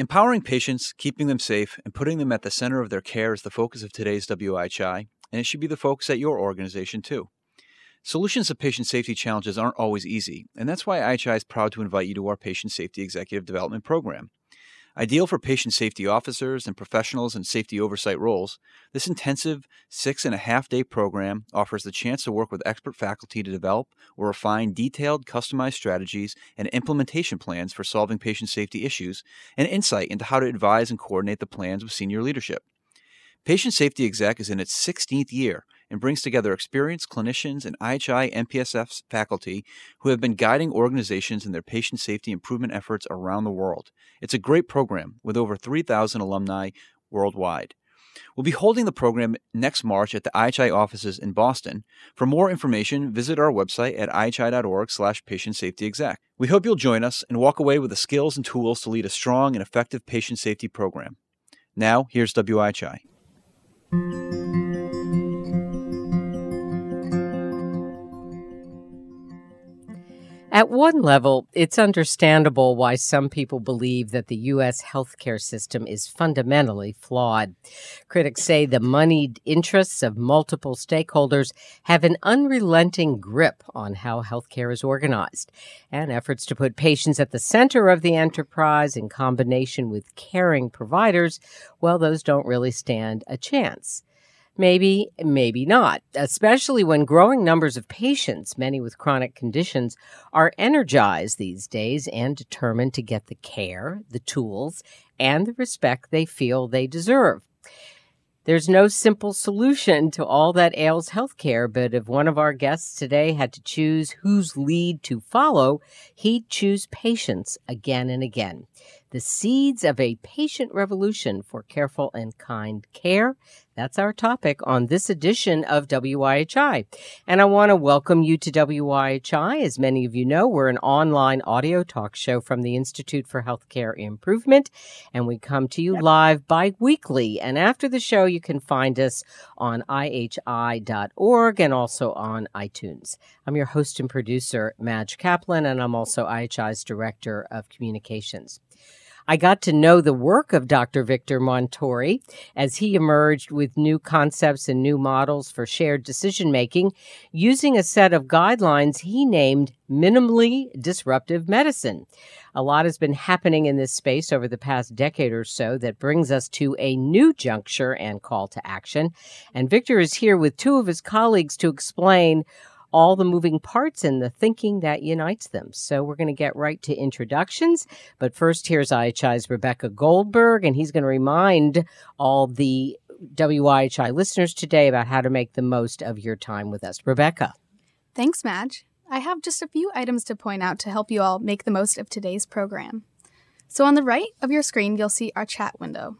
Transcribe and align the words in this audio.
Empowering 0.00 0.42
patients, 0.42 0.94
keeping 0.96 1.26
them 1.26 1.40
safe, 1.40 1.76
and 1.84 1.92
putting 1.92 2.18
them 2.18 2.30
at 2.30 2.42
the 2.42 2.52
center 2.52 2.80
of 2.80 2.88
their 2.88 3.00
care 3.00 3.34
is 3.34 3.42
the 3.42 3.50
focus 3.50 3.82
of 3.82 3.92
today's 3.92 4.28
WIHI, 4.28 5.08
and 5.32 5.40
it 5.40 5.44
should 5.44 5.58
be 5.58 5.66
the 5.66 5.76
focus 5.76 6.08
at 6.08 6.20
your 6.20 6.38
organization 6.38 7.02
too. 7.02 7.30
Solutions 8.04 8.46
to 8.46 8.54
patient 8.54 8.86
safety 8.86 9.12
challenges 9.12 9.58
aren't 9.58 9.74
always 9.74 10.06
easy, 10.06 10.46
and 10.56 10.68
that's 10.68 10.86
why 10.86 11.00
IHI 11.00 11.38
is 11.38 11.42
proud 11.42 11.72
to 11.72 11.82
invite 11.82 12.06
you 12.06 12.14
to 12.14 12.28
our 12.28 12.36
Patient 12.36 12.70
Safety 12.70 13.02
Executive 13.02 13.44
Development 13.44 13.82
Program. 13.82 14.30
Ideal 14.98 15.28
for 15.28 15.38
patient 15.38 15.74
safety 15.74 16.08
officers 16.08 16.66
and 16.66 16.76
professionals 16.76 17.36
in 17.36 17.44
safety 17.44 17.80
oversight 17.80 18.18
roles, 18.18 18.58
this 18.92 19.06
intensive 19.06 19.68
six 19.88 20.24
and 20.24 20.34
a 20.34 20.38
half 20.38 20.68
day 20.68 20.82
program 20.82 21.44
offers 21.54 21.84
the 21.84 21.92
chance 21.92 22.24
to 22.24 22.32
work 22.32 22.50
with 22.50 22.66
expert 22.66 22.96
faculty 22.96 23.44
to 23.44 23.50
develop 23.52 23.86
or 24.16 24.26
refine 24.26 24.72
detailed, 24.72 25.24
customized 25.24 25.74
strategies 25.74 26.34
and 26.56 26.66
implementation 26.68 27.38
plans 27.38 27.72
for 27.72 27.84
solving 27.84 28.18
patient 28.18 28.50
safety 28.50 28.84
issues 28.84 29.22
and 29.56 29.68
insight 29.68 30.08
into 30.08 30.24
how 30.24 30.40
to 30.40 30.46
advise 30.46 30.90
and 30.90 30.98
coordinate 30.98 31.38
the 31.38 31.46
plans 31.46 31.84
with 31.84 31.92
senior 31.92 32.20
leadership. 32.20 32.64
Patient 33.44 33.74
Safety 33.74 34.04
Exec 34.04 34.40
is 34.40 34.50
in 34.50 34.58
its 34.58 34.74
16th 34.74 35.32
year 35.32 35.64
and 35.90 36.00
brings 36.00 36.22
together 36.22 36.52
experienced 36.52 37.08
clinicians 37.08 37.64
and 37.64 37.78
IHI 37.78 38.32
NPSF 38.32 39.02
faculty 39.10 39.64
who 40.00 40.10
have 40.10 40.20
been 40.20 40.34
guiding 40.34 40.72
organizations 40.72 41.46
in 41.46 41.52
their 41.52 41.62
patient 41.62 42.00
safety 42.00 42.30
improvement 42.30 42.72
efforts 42.72 43.06
around 43.10 43.44
the 43.44 43.50
world. 43.50 43.90
It's 44.20 44.34
a 44.34 44.38
great 44.38 44.68
program 44.68 45.20
with 45.22 45.36
over 45.36 45.56
3,000 45.56 46.20
alumni 46.20 46.70
worldwide. 47.10 47.74
We'll 48.36 48.44
be 48.44 48.50
holding 48.50 48.84
the 48.84 48.92
program 48.92 49.36
next 49.54 49.84
March 49.84 50.14
at 50.14 50.24
the 50.24 50.30
IHI 50.34 50.74
offices 50.74 51.18
in 51.18 51.32
Boston. 51.32 51.84
For 52.14 52.26
more 52.26 52.50
information, 52.50 53.12
visit 53.12 53.38
our 53.38 53.52
website 53.52 53.98
at 53.98 54.08
ihi.org 54.10 54.90
slash 54.90 55.24
patient 55.24 55.56
safety 55.56 55.86
exec. 55.86 56.20
We 56.36 56.48
hope 56.48 56.64
you'll 56.64 56.76
join 56.76 57.04
us 57.04 57.24
and 57.28 57.38
walk 57.38 57.58
away 57.60 57.78
with 57.78 57.90
the 57.90 57.96
skills 57.96 58.36
and 58.36 58.44
tools 58.44 58.80
to 58.82 58.90
lead 58.90 59.06
a 59.06 59.10
strong 59.10 59.54
and 59.54 59.62
effective 59.62 60.06
patient 60.06 60.38
safety 60.38 60.68
program. 60.68 61.16
Now, 61.76 62.06
here's 62.10 62.32
WIHI. 62.32 62.98
At 70.50 70.70
one 70.70 71.02
level, 71.02 71.46
it's 71.52 71.78
understandable 71.78 72.74
why 72.74 72.94
some 72.94 73.28
people 73.28 73.60
believe 73.60 74.12
that 74.12 74.28
the 74.28 74.36
U.S. 74.36 74.82
healthcare 74.82 75.38
system 75.38 75.86
is 75.86 76.06
fundamentally 76.06 76.96
flawed. 76.98 77.54
Critics 78.08 78.44
say 78.44 78.64
the 78.64 78.80
moneyed 78.80 79.40
interests 79.44 80.02
of 80.02 80.16
multiple 80.16 80.74
stakeholders 80.74 81.52
have 81.82 82.02
an 82.02 82.16
unrelenting 82.22 83.20
grip 83.20 83.62
on 83.74 83.96
how 83.96 84.22
healthcare 84.22 84.72
is 84.72 84.82
organized, 84.82 85.52
and 85.92 86.10
efforts 86.10 86.46
to 86.46 86.56
put 86.56 86.76
patients 86.76 87.20
at 87.20 87.30
the 87.30 87.38
center 87.38 87.90
of 87.90 88.00
the 88.00 88.16
enterprise 88.16 88.96
in 88.96 89.10
combination 89.10 89.90
with 89.90 90.16
caring 90.16 90.70
providers, 90.70 91.40
well, 91.82 91.98
those 91.98 92.22
don't 92.22 92.46
really 92.46 92.70
stand 92.70 93.22
a 93.26 93.36
chance. 93.36 94.02
Maybe, 94.60 95.06
maybe 95.22 95.64
not, 95.64 96.02
especially 96.16 96.82
when 96.82 97.04
growing 97.04 97.44
numbers 97.44 97.76
of 97.76 97.86
patients, 97.86 98.58
many 98.58 98.80
with 98.80 98.98
chronic 98.98 99.36
conditions, 99.36 99.96
are 100.32 100.52
energized 100.58 101.38
these 101.38 101.68
days 101.68 102.08
and 102.12 102.36
determined 102.36 102.92
to 102.94 103.02
get 103.02 103.28
the 103.28 103.36
care, 103.36 104.02
the 104.10 104.18
tools, 104.18 104.82
and 105.16 105.46
the 105.46 105.54
respect 105.56 106.10
they 106.10 106.24
feel 106.24 106.66
they 106.66 106.88
deserve. 106.88 107.44
There's 108.46 108.68
no 108.68 108.88
simple 108.88 109.34
solution 109.34 110.10
to 110.12 110.24
all 110.24 110.52
that 110.54 110.76
ails 110.76 111.10
healthcare, 111.10 111.70
but 111.72 111.94
if 111.94 112.08
one 112.08 112.26
of 112.26 112.38
our 112.38 112.54
guests 112.54 112.96
today 112.96 113.34
had 113.34 113.52
to 113.52 113.62
choose 113.62 114.12
whose 114.22 114.56
lead 114.56 115.02
to 115.04 115.20
follow, 115.20 115.82
he'd 116.14 116.48
choose 116.48 116.88
patients 116.88 117.58
again 117.68 118.10
and 118.10 118.22
again 118.24 118.64
the 119.10 119.20
seeds 119.20 119.84
of 119.84 119.98
a 119.98 120.16
patient 120.16 120.72
revolution 120.72 121.42
for 121.42 121.62
careful 121.62 122.10
and 122.12 122.36
kind 122.38 122.86
care. 122.92 123.36
That's 123.78 123.96
our 123.96 124.12
topic 124.12 124.58
on 124.64 124.86
this 124.86 125.08
edition 125.08 125.62
of 125.62 125.86
WIHI. 125.86 126.86
And 127.28 127.40
I 127.40 127.44
want 127.44 127.70
to 127.70 127.76
welcome 127.76 128.24
you 128.24 128.36
to 128.36 128.50
WIHI. 128.50 129.62
As 129.62 129.78
many 129.78 130.04
of 130.04 130.16
you 130.16 130.24
know, 130.24 130.48
we're 130.48 130.66
an 130.66 130.78
online 130.78 131.42
audio 131.42 131.84
talk 131.84 132.16
show 132.16 132.40
from 132.40 132.62
the 132.62 132.74
Institute 132.74 133.28
for 133.28 133.44
Healthcare 133.44 133.96
Improvement, 133.96 134.68
and 135.14 135.28
we 135.28 135.38
come 135.38 135.68
to 135.68 135.80
you 135.80 135.96
live 136.00 136.48
bi-weekly. 136.48 137.40
And 137.40 137.56
after 137.56 137.88
the 137.88 138.00
show, 138.00 138.24
you 138.24 138.40
can 138.40 138.58
find 138.58 138.98
us 138.98 139.22
on 139.56 139.84
IHI.org 139.88 141.60
and 141.60 141.72
also 141.72 142.12
on 142.14 142.48
iTunes. 142.56 143.16
I'm 143.46 143.54
your 143.54 143.66
host 143.66 144.00
and 144.00 144.10
producer, 144.10 144.74
Madge 144.80 145.18
Kaplan, 145.18 145.64
and 145.66 145.80
I'm 145.80 145.94
also 145.94 146.26
IHI's 146.26 146.82
Director 146.82 147.46
of 147.48 147.68
Communications. 147.68 148.58
I 149.30 149.36
got 149.36 149.60
to 149.62 149.74
know 149.74 150.00
the 150.00 150.14
work 150.14 150.54
of 150.54 150.66
Dr. 150.66 151.04
Victor 151.04 151.38
Montori 151.38 152.22
as 152.56 152.76
he 152.76 152.94
emerged 152.94 153.50
with 153.50 153.76
new 153.76 153.98
concepts 153.98 154.70
and 154.70 154.82
new 154.82 154.96
models 154.96 155.50
for 155.50 155.66
shared 155.66 156.02
decision 156.02 156.50
making 156.50 156.92
using 157.30 157.76
a 157.76 157.82
set 157.82 158.14
of 158.14 158.24
guidelines 158.24 159.00
he 159.00 159.26
named 159.26 159.72
minimally 159.90 160.68
disruptive 160.80 161.46
medicine. 161.46 162.06
A 162.54 162.62
lot 162.62 162.86
has 162.86 162.96
been 162.96 163.12
happening 163.12 163.66
in 163.66 163.76
this 163.76 163.92
space 163.92 164.32
over 164.32 164.48
the 164.48 164.56
past 164.56 164.96
decade 164.96 165.32
or 165.32 165.44
so 165.44 165.76
that 165.76 165.98
brings 165.98 166.30
us 166.30 166.48
to 166.48 166.74
a 166.78 166.96
new 166.96 167.34
juncture 167.34 167.94
and 167.94 168.22
call 168.22 168.48
to 168.48 168.66
action. 168.66 169.10
And 169.52 169.68
Victor 169.68 169.98
is 169.98 170.14
here 170.14 170.38
with 170.38 170.56
two 170.56 170.78
of 170.78 170.86
his 170.86 171.02
colleagues 171.02 171.58
to 171.58 171.68
explain 171.68 172.44
all 172.92 173.16
the 173.16 173.24
moving 173.24 173.60
parts 173.60 174.04
and 174.04 174.22
the 174.22 174.30
thinking 174.30 174.80
that 174.80 175.02
unites 175.02 175.48
them. 175.48 175.72
So 175.72 176.02
we're 176.02 176.16
going 176.16 176.28
to 176.28 176.32
get 176.32 176.56
right 176.56 176.80
to 176.82 176.94
introductions. 176.94 177.86
But 178.18 178.34
first, 178.34 178.68
here's 178.68 178.90
IHI's 178.90 179.50
Rebecca 179.50 179.88
Goldberg, 179.88 180.64
and 180.64 180.74
he's 180.74 180.92
going 180.92 181.02
to 181.02 181.08
remind 181.08 181.84
all 182.18 182.46
the 182.46 182.98
WIHI 183.34 184.12
listeners 184.12 184.54
today 184.54 184.88
about 184.88 185.08
how 185.08 185.20
to 185.20 185.30
make 185.30 185.54
the 185.54 185.62
most 185.62 186.02
of 186.02 186.18
your 186.18 186.36
time 186.36 186.70
with 186.70 186.84
us. 186.84 187.00
Rebecca. 187.04 187.52
Thanks, 188.14 188.44
Madge. 188.44 188.84
I 189.10 189.20
have 189.20 189.42
just 189.42 189.62
a 189.62 189.68
few 189.68 189.90
items 189.94 190.24
to 190.24 190.36
point 190.36 190.62
out 190.62 190.78
to 190.80 190.90
help 190.90 191.10
you 191.10 191.22
all 191.22 191.38
make 191.38 191.64
the 191.64 191.70
most 191.70 191.98
of 191.98 192.08
today's 192.08 192.46
program. 192.46 193.04
So, 193.66 193.84
on 193.84 193.94
the 193.94 194.02
right 194.02 194.28
of 194.40 194.50
your 194.50 194.62
screen, 194.62 194.96
you'll 194.96 195.08
see 195.08 195.32
our 195.34 195.46
chat 195.46 195.78
window. 195.80 196.16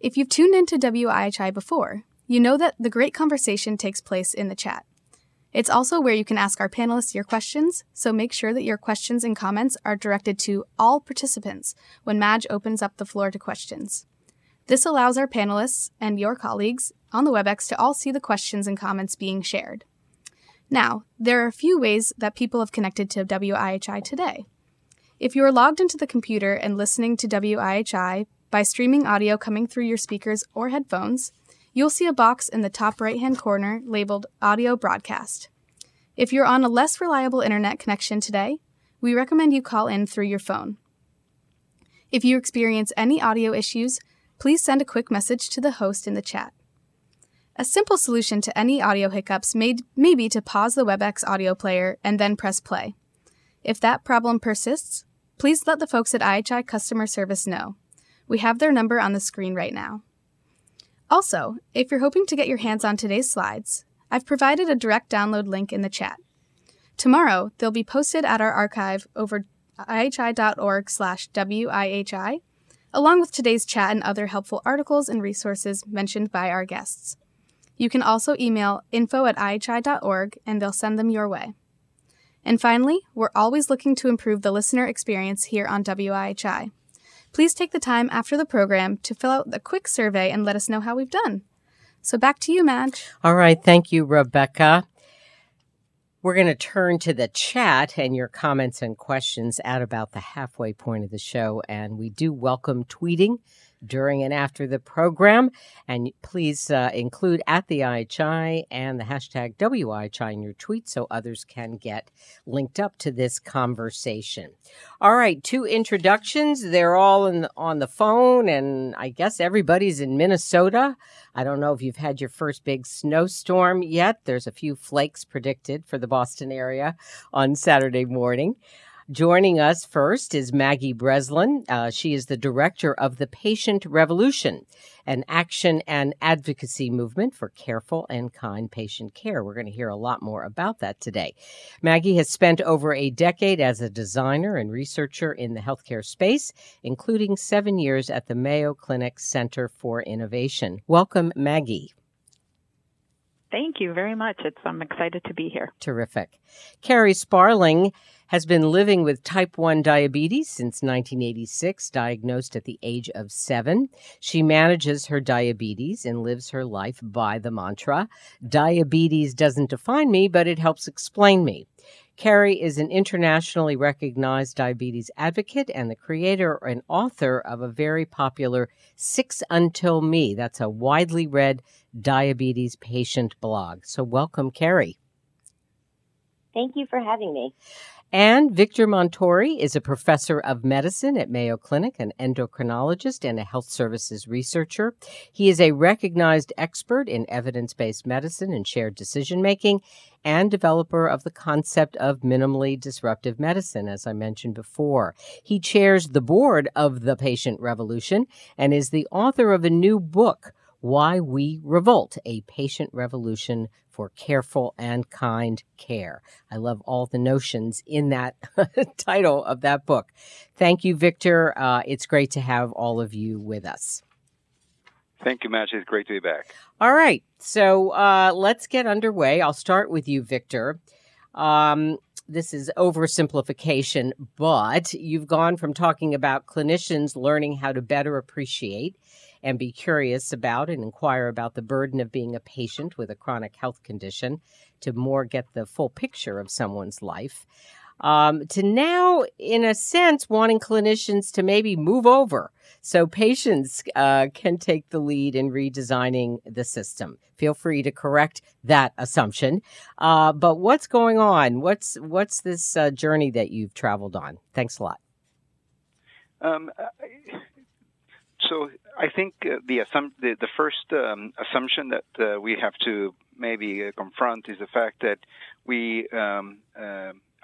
If 0.00 0.16
you've 0.16 0.28
tuned 0.28 0.54
into 0.54 0.78
WIHI 0.78 1.52
before, 1.52 2.04
you 2.26 2.40
know 2.40 2.56
that 2.56 2.74
the 2.78 2.90
great 2.90 3.14
conversation 3.14 3.76
takes 3.76 4.00
place 4.00 4.34
in 4.34 4.48
the 4.48 4.54
chat. 4.54 4.84
It's 5.52 5.70
also 5.70 6.00
where 6.00 6.14
you 6.14 6.24
can 6.24 6.38
ask 6.38 6.60
our 6.60 6.68
panelists 6.68 7.14
your 7.14 7.24
questions, 7.24 7.84
so 7.92 8.12
make 8.12 8.32
sure 8.32 8.54
that 8.54 8.64
your 8.64 8.78
questions 8.78 9.22
and 9.22 9.36
comments 9.36 9.76
are 9.84 9.96
directed 9.96 10.38
to 10.40 10.64
all 10.78 11.00
participants 11.00 11.74
when 12.04 12.18
Madge 12.18 12.46
opens 12.48 12.80
up 12.80 12.96
the 12.96 13.04
floor 13.04 13.30
to 13.30 13.38
questions. 13.38 14.06
This 14.66 14.86
allows 14.86 15.18
our 15.18 15.26
panelists 15.26 15.90
and 16.00 16.18
your 16.18 16.36
colleagues 16.36 16.92
on 17.12 17.24
the 17.24 17.32
WebEx 17.32 17.68
to 17.68 17.78
all 17.78 17.92
see 17.92 18.10
the 18.10 18.20
questions 18.20 18.66
and 18.66 18.78
comments 18.78 19.14
being 19.14 19.42
shared. 19.42 19.84
Now, 20.70 21.04
there 21.18 21.44
are 21.44 21.48
a 21.48 21.52
few 21.52 21.78
ways 21.78 22.14
that 22.16 22.34
people 22.34 22.60
have 22.60 22.72
connected 22.72 23.10
to 23.10 23.26
WIHI 23.26 24.02
today. 24.02 24.46
If 25.20 25.36
you 25.36 25.44
are 25.44 25.52
logged 25.52 25.80
into 25.80 25.98
the 25.98 26.06
computer 26.06 26.54
and 26.54 26.78
listening 26.78 27.18
to 27.18 27.28
WIHI 27.28 28.26
by 28.50 28.62
streaming 28.62 29.06
audio 29.06 29.36
coming 29.36 29.66
through 29.66 29.84
your 29.84 29.98
speakers 29.98 30.44
or 30.54 30.70
headphones, 30.70 31.30
you'll 31.72 31.90
see 31.90 32.06
a 32.06 32.12
box 32.12 32.48
in 32.48 32.60
the 32.60 32.70
top 32.70 33.00
right 33.00 33.18
hand 33.18 33.38
corner 33.38 33.80
labeled 33.84 34.26
Audio 34.40 34.76
Broadcast. 34.76 35.48
If 36.16 36.32
you're 36.32 36.44
on 36.44 36.64
a 36.64 36.68
less 36.68 37.00
reliable 37.00 37.40
internet 37.40 37.78
connection 37.78 38.20
today, 38.20 38.58
we 39.00 39.14
recommend 39.14 39.52
you 39.52 39.62
call 39.62 39.88
in 39.88 40.06
through 40.06 40.26
your 40.26 40.38
phone. 40.38 40.76
If 42.10 42.24
you 42.24 42.36
experience 42.36 42.92
any 42.96 43.22
audio 43.22 43.54
issues, 43.54 43.98
please 44.38 44.62
send 44.62 44.82
a 44.82 44.86
quick 44.86 45.10
message 45.10 45.48
to 45.50 45.60
the 45.60 45.72
host 45.72 46.06
in 46.06 46.14
the 46.14 46.22
chat. 46.22 46.52
A 47.56 47.64
simple 47.64 47.96
solution 47.96 48.40
to 48.42 48.58
any 48.58 48.82
audio 48.82 49.08
hiccups 49.08 49.54
may, 49.54 49.76
may 49.96 50.14
be 50.14 50.28
to 50.28 50.42
pause 50.42 50.74
the 50.74 50.84
WebEx 50.84 51.26
audio 51.26 51.54
player 51.54 51.98
and 52.04 52.18
then 52.18 52.36
press 52.36 52.60
play. 52.60 52.94
If 53.64 53.80
that 53.80 54.04
problem 54.04 54.40
persists, 54.40 55.04
please 55.38 55.66
let 55.66 55.78
the 55.78 55.86
folks 55.86 56.14
at 56.14 56.20
IHI 56.20 56.66
Customer 56.66 57.06
Service 57.06 57.46
know. 57.46 57.76
We 58.28 58.38
have 58.38 58.58
their 58.58 58.72
number 58.72 59.00
on 59.00 59.12
the 59.12 59.20
screen 59.20 59.54
right 59.54 59.72
now. 59.72 60.02
Also, 61.12 61.56
if 61.74 61.90
you're 61.90 62.00
hoping 62.00 62.24
to 62.24 62.34
get 62.34 62.48
your 62.48 62.56
hands 62.56 62.86
on 62.86 62.96
today's 62.96 63.30
slides, 63.30 63.84
I've 64.10 64.24
provided 64.24 64.70
a 64.70 64.74
direct 64.74 65.10
download 65.10 65.46
link 65.46 65.70
in 65.70 65.82
the 65.82 65.90
chat. 65.90 66.18
Tomorrow, 66.96 67.50
they'll 67.58 67.70
be 67.70 67.84
posted 67.84 68.24
at 68.24 68.40
our 68.40 68.50
archive 68.50 69.06
over 69.14 69.44
ihi.org 69.78 70.88
slash 70.88 71.28
wihi, 71.32 72.40
along 72.94 73.20
with 73.20 73.30
today's 73.30 73.66
chat 73.66 73.90
and 73.90 74.02
other 74.02 74.28
helpful 74.28 74.62
articles 74.64 75.10
and 75.10 75.20
resources 75.20 75.84
mentioned 75.86 76.32
by 76.32 76.48
our 76.48 76.64
guests. 76.64 77.18
You 77.76 77.90
can 77.90 78.00
also 78.00 78.34
email 78.40 78.80
info 78.90 79.26
at 79.26 79.36
ihi.org 79.36 80.38
and 80.46 80.62
they'll 80.62 80.72
send 80.72 80.98
them 80.98 81.10
your 81.10 81.28
way. 81.28 81.52
And 82.42 82.58
finally, 82.58 83.00
we're 83.14 83.28
always 83.34 83.68
looking 83.68 83.94
to 83.96 84.08
improve 84.08 84.40
the 84.40 84.50
listener 84.50 84.86
experience 84.86 85.44
here 85.44 85.66
on 85.66 85.84
WIHI. 85.84 86.70
Please 87.32 87.54
take 87.54 87.72
the 87.72 87.80
time 87.80 88.08
after 88.12 88.36
the 88.36 88.44
program 88.44 88.98
to 88.98 89.14
fill 89.14 89.30
out 89.30 89.48
a 89.52 89.60
quick 89.60 89.88
survey 89.88 90.30
and 90.30 90.44
let 90.44 90.56
us 90.56 90.68
know 90.68 90.80
how 90.80 90.94
we've 90.94 91.10
done. 91.10 91.42
So 92.02 92.18
back 92.18 92.38
to 92.40 92.52
you, 92.52 92.64
Madge. 92.64 93.06
All 93.24 93.34
right. 93.34 93.62
Thank 93.62 93.92
you, 93.92 94.04
Rebecca. 94.04 94.84
We're 96.20 96.34
going 96.34 96.46
to 96.46 96.54
turn 96.54 96.98
to 97.00 97.14
the 97.14 97.28
chat 97.28 97.98
and 97.98 98.14
your 98.14 98.28
comments 98.28 98.82
and 98.82 98.96
questions 98.96 99.60
at 99.64 99.82
about 99.82 100.12
the 100.12 100.20
halfway 100.20 100.72
point 100.72 101.04
of 101.04 101.10
the 101.10 101.18
show. 101.18 101.62
And 101.68 101.98
we 101.98 102.10
do 102.10 102.32
welcome 102.32 102.84
tweeting 102.84 103.38
during 103.86 104.22
and 104.22 104.32
after 104.32 104.66
the 104.66 104.78
program. 104.78 105.50
And 105.88 106.10
please 106.22 106.70
uh, 106.70 106.90
include 106.94 107.42
at 107.46 107.68
the 107.68 107.80
IHI 107.80 108.64
and 108.70 108.98
the 108.98 109.04
hashtag 109.04 109.56
WIHI 109.56 110.32
in 110.32 110.42
your 110.42 110.54
tweet 110.54 110.88
so 110.88 111.06
others 111.10 111.44
can 111.44 111.76
get 111.76 112.10
linked 112.46 112.80
up 112.80 112.98
to 112.98 113.10
this 113.10 113.38
conversation. 113.38 114.52
All 115.00 115.16
right, 115.16 115.42
two 115.42 115.64
introductions. 115.64 116.62
They're 116.62 116.96
all 116.96 117.30
the, 117.30 117.50
on 117.56 117.78
the 117.78 117.88
phone, 117.88 118.48
and 118.48 118.94
I 118.96 119.08
guess 119.08 119.40
everybody's 119.40 120.00
in 120.00 120.16
Minnesota. 120.16 120.96
I 121.34 121.44
don't 121.44 121.60
know 121.60 121.72
if 121.72 121.82
you've 121.82 121.96
had 121.96 122.20
your 122.20 122.30
first 122.30 122.64
big 122.64 122.86
snowstorm 122.86 123.82
yet. 123.82 124.20
There's 124.24 124.46
a 124.46 124.52
few 124.52 124.76
flakes 124.76 125.24
predicted 125.24 125.86
for 125.86 125.98
the 125.98 126.06
Boston 126.06 126.52
area 126.52 126.96
on 127.32 127.56
Saturday 127.56 128.04
morning. 128.04 128.56
Joining 129.12 129.60
us 129.60 129.84
first 129.84 130.34
is 130.34 130.54
Maggie 130.54 130.94
Breslin. 130.94 131.64
Uh, 131.68 131.90
she 131.90 132.14
is 132.14 132.24
the 132.24 132.36
director 132.38 132.94
of 132.94 133.18
the 133.18 133.26
Patient 133.26 133.84
Revolution, 133.84 134.64
an 135.04 135.22
action 135.28 135.82
and 135.86 136.14
advocacy 136.22 136.88
movement 136.88 137.34
for 137.34 137.50
careful 137.50 138.06
and 138.08 138.32
kind 138.32 138.70
patient 138.72 139.14
care. 139.14 139.44
We're 139.44 139.52
going 139.52 139.66
to 139.66 139.72
hear 139.72 139.90
a 139.90 139.96
lot 139.96 140.22
more 140.22 140.44
about 140.44 140.78
that 140.78 140.98
today. 140.98 141.34
Maggie 141.82 142.16
has 142.16 142.30
spent 142.30 142.62
over 142.62 142.94
a 142.94 143.10
decade 143.10 143.60
as 143.60 143.82
a 143.82 143.90
designer 143.90 144.56
and 144.56 144.72
researcher 144.72 145.30
in 145.30 145.52
the 145.52 145.60
healthcare 145.60 146.02
space, 146.02 146.50
including 146.82 147.36
seven 147.36 147.78
years 147.78 148.08
at 148.08 148.28
the 148.28 148.34
Mayo 148.34 148.72
Clinic 148.72 149.20
Center 149.20 149.68
for 149.68 150.00
Innovation. 150.00 150.78
Welcome, 150.86 151.32
Maggie. 151.36 151.92
Thank 153.52 153.80
you 153.80 153.92
very 153.92 154.14
much. 154.14 154.40
It's, 154.46 154.56
I'm 154.64 154.80
excited 154.80 155.22
to 155.26 155.34
be 155.34 155.50
here. 155.50 155.74
Terrific. 155.78 156.40
Kerri 156.82 157.14
Sparling 157.14 157.92
has 158.28 158.46
been 158.46 158.70
living 158.70 159.02
with 159.02 159.22
type 159.22 159.58
1 159.58 159.82
diabetes 159.82 160.48
since 160.48 160.80
1986, 160.80 161.90
diagnosed 161.90 162.56
at 162.56 162.64
the 162.64 162.78
age 162.82 163.10
of 163.10 163.30
seven. 163.30 163.90
She 164.20 164.42
manages 164.42 165.06
her 165.06 165.20
diabetes 165.20 166.06
and 166.06 166.22
lives 166.22 166.48
her 166.50 166.64
life 166.64 166.98
by 167.02 167.38
the 167.38 167.50
mantra 167.50 168.08
Diabetes 168.48 169.34
doesn't 169.34 169.68
define 169.68 170.10
me, 170.10 170.28
but 170.28 170.48
it 170.48 170.58
helps 170.58 170.88
explain 170.88 171.44
me. 171.44 171.66
Kerri 172.18 172.60
is 172.60 172.78
an 172.78 172.90
internationally 172.90 173.74
recognized 173.74 174.56
diabetes 174.56 175.10
advocate 175.16 175.70
and 175.74 175.90
the 175.90 175.96
creator 175.96 176.54
and 176.56 176.82
author 176.86 177.40
of 177.40 177.62
a 177.62 177.68
very 177.68 178.04
popular 178.04 178.68
Six 178.94 179.42
Until 179.50 180.00
Me. 180.02 180.34
That's 180.34 180.60
a 180.60 180.68
widely 180.68 181.26
read 181.26 181.62
diabetes 181.98 182.76
patient 182.76 183.34
blog. 183.40 183.84
So, 183.84 184.02
welcome, 184.02 184.50
Kerri. 184.50 184.96
Thank 186.54 186.76
you 186.76 186.86
for 186.86 187.00
having 187.00 187.32
me. 187.32 187.54
And 188.14 188.54
Victor 188.54 188.86
Montori 188.86 189.58
is 189.58 189.74
a 189.74 189.80
professor 189.80 190.38
of 190.38 190.66
medicine 190.66 191.16
at 191.16 191.30
Mayo 191.30 191.56
Clinic, 191.56 191.96
an 191.98 192.12
endocrinologist, 192.20 193.26
and 193.26 193.40
a 193.40 193.44
health 193.44 193.70
services 193.70 194.28
researcher. 194.28 194.92
He 195.32 195.48
is 195.48 195.58
a 195.58 195.72
recognized 195.72 196.52
expert 196.58 197.08
in 197.08 197.24
evidence 197.30 197.72
based 197.72 198.06
medicine 198.06 198.52
and 198.52 198.68
shared 198.68 198.96
decision 198.96 199.40
making, 199.40 199.80
and 200.22 200.50
developer 200.50 201.06
of 201.06 201.24
the 201.24 201.30
concept 201.30 201.96
of 201.96 202.20
minimally 202.20 202.78
disruptive 202.78 203.40
medicine, 203.40 203.88
as 203.88 204.06
I 204.06 204.12
mentioned 204.12 204.56
before. 204.56 205.14
He 205.42 205.58
chairs 205.58 206.08
the 206.08 206.20
board 206.20 206.68
of 206.76 207.00
the 207.00 207.16
Patient 207.16 207.60
Revolution 207.60 208.26
and 208.58 208.74
is 208.74 208.90
the 208.90 209.08
author 209.10 209.54
of 209.54 209.64
a 209.64 209.70
new 209.70 209.98
book. 209.98 210.52
Why 210.82 211.20
We 211.20 211.60
Revolt, 211.62 212.18
a 212.26 212.40
patient 212.40 212.90
revolution 212.92 213.68
for 213.88 214.08
careful 214.16 214.74
and 214.76 215.08
kind 215.10 215.62
care. 215.76 216.22
I 216.50 216.56
love 216.56 216.80
all 216.80 217.06
the 217.06 217.20
notions 217.20 217.84
in 217.86 218.08
that 218.08 218.34
title 218.96 219.44
of 219.44 219.60
that 219.60 219.86
book. 219.86 220.08
Thank 220.56 220.82
you, 220.82 220.96
Victor. 220.96 221.56
Uh, 221.56 221.82
it's 221.86 222.04
great 222.04 222.32
to 222.32 222.40
have 222.40 222.72
all 222.72 223.00
of 223.00 223.14
you 223.14 223.38
with 223.38 223.64
us. 223.64 224.02
Thank 225.22 225.44
you, 225.44 225.50
Madge. 225.50 225.68
It's 225.72 225.84
great 225.84 226.08
to 226.08 226.14
be 226.14 226.18
back. 226.18 226.52
All 226.80 226.92
right. 226.92 227.22
So 227.38 227.90
uh, 227.90 228.32
let's 228.34 228.66
get 228.66 228.84
underway. 228.84 229.40
I'll 229.40 229.52
start 229.52 229.88
with 229.88 230.08
you, 230.08 230.24
Victor. 230.24 230.80
Um, 231.32 231.98
this 232.28 232.52
is 232.52 232.72
oversimplification, 232.76 234.10
but 234.36 234.94
you've 234.94 235.28
gone 235.28 235.56
from 235.56 235.74
talking 235.74 236.12
about 236.12 236.46
clinicians 236.46 237.14
learning 237.14 237.58
how 237.58 237.72
to 237.72 237.82
better 237.82 238.16
appreciate 238.16 238.96
and 239.42 239.58
be 239.58 239.72
curious 239.72 240.32
about 240.32 240.70
and 240.70 240.82
inquire 240.82 241.28
about 241.28 241.54
the 241.54 241.62
burden 241.62 242.00
of 242.00 242.12
being 242.12 242.34
a 242.34 242.40
patient 242.40 242.96
with 242.96 243.10
a 243.10 243.14
chronic 243.16 243.56
health 243.56 243.82
condition 243.82 244.40
to 244.80 244.92
more 244.92 245.24
get 245.24 245.46
the 245.54 245.66
full 245.66 245.90
picture 245.90 246.38
of 246.38 246.50
someone's 246.50 247.02
life. 247.02 247.46
Um, 248.00 248.46
to 248.48 248.62
now, 248.62 249.24
in 249.38 249.64
a 249.64 249.74
sense, 249.74 250.28
wanting 250.28 250.58
clinicians 250.58 251.30
to 251.32 251.42
maybe 251.42 251.76
move 251.76 252.06
over 252.06 252.50
so 252.80 253.06
patients 253.06 253.84
uh, 253.94 254.26
can 254.34 254.58
take 254.58 254.88
the 254.90 254.98
lead 254.98 255.36
in 255.36 255.50
redesigning 255.50 256.38
the 256.44 256.64
system. 256.64 257.18
Feel 257.36 257.54
free 257.54 257.82
to 257.82 257.92
correct 257.92 258.42
that 258.64 258.92
assumption. 258.98 259.62
Uh, 259.98 260.32
but 260.32 260.56
what's 260.56 260.86
going 260.86 261.18
on? 261.18 261.60
What's 261.60 261.96
what's 262.00 262.42
this 262.42 262.76
uh, 262.76 262.90
journey 262.90 263.30
that 263.32 263.50
you've 263.50 263.74
traveled 263.74 264.16
on? 264.16 264.38
Thanks 264.52 264.78
a 264.78 264.84
lot. 264.84 265.00
Um, 266.40 266.72
so 268.52 268.70
I 268.98 269.08
think 269.08 269.34
uh, 269.46 269.56
the, 269.66 269.78
assum- 269.78 270.12
the, 270.20 270.36
the 270.38 270.48
first 270.56 270.92
um, 270.92 271.32
assumption 271.38 271.90
that 271.90 272.04
uh, 272.18 272.40
we 272.40 272.56
have 272.60 272.74
to 272.84 273.14
maybe 273.38 273.86
uh, 273.86 273.92
confront 273.96 274.48
is 274.48 274.58
the 274.58 274.66
fact 274.66 275.00
that 275.00 275.18
we 275.66 276.08
um, 276.10 276.58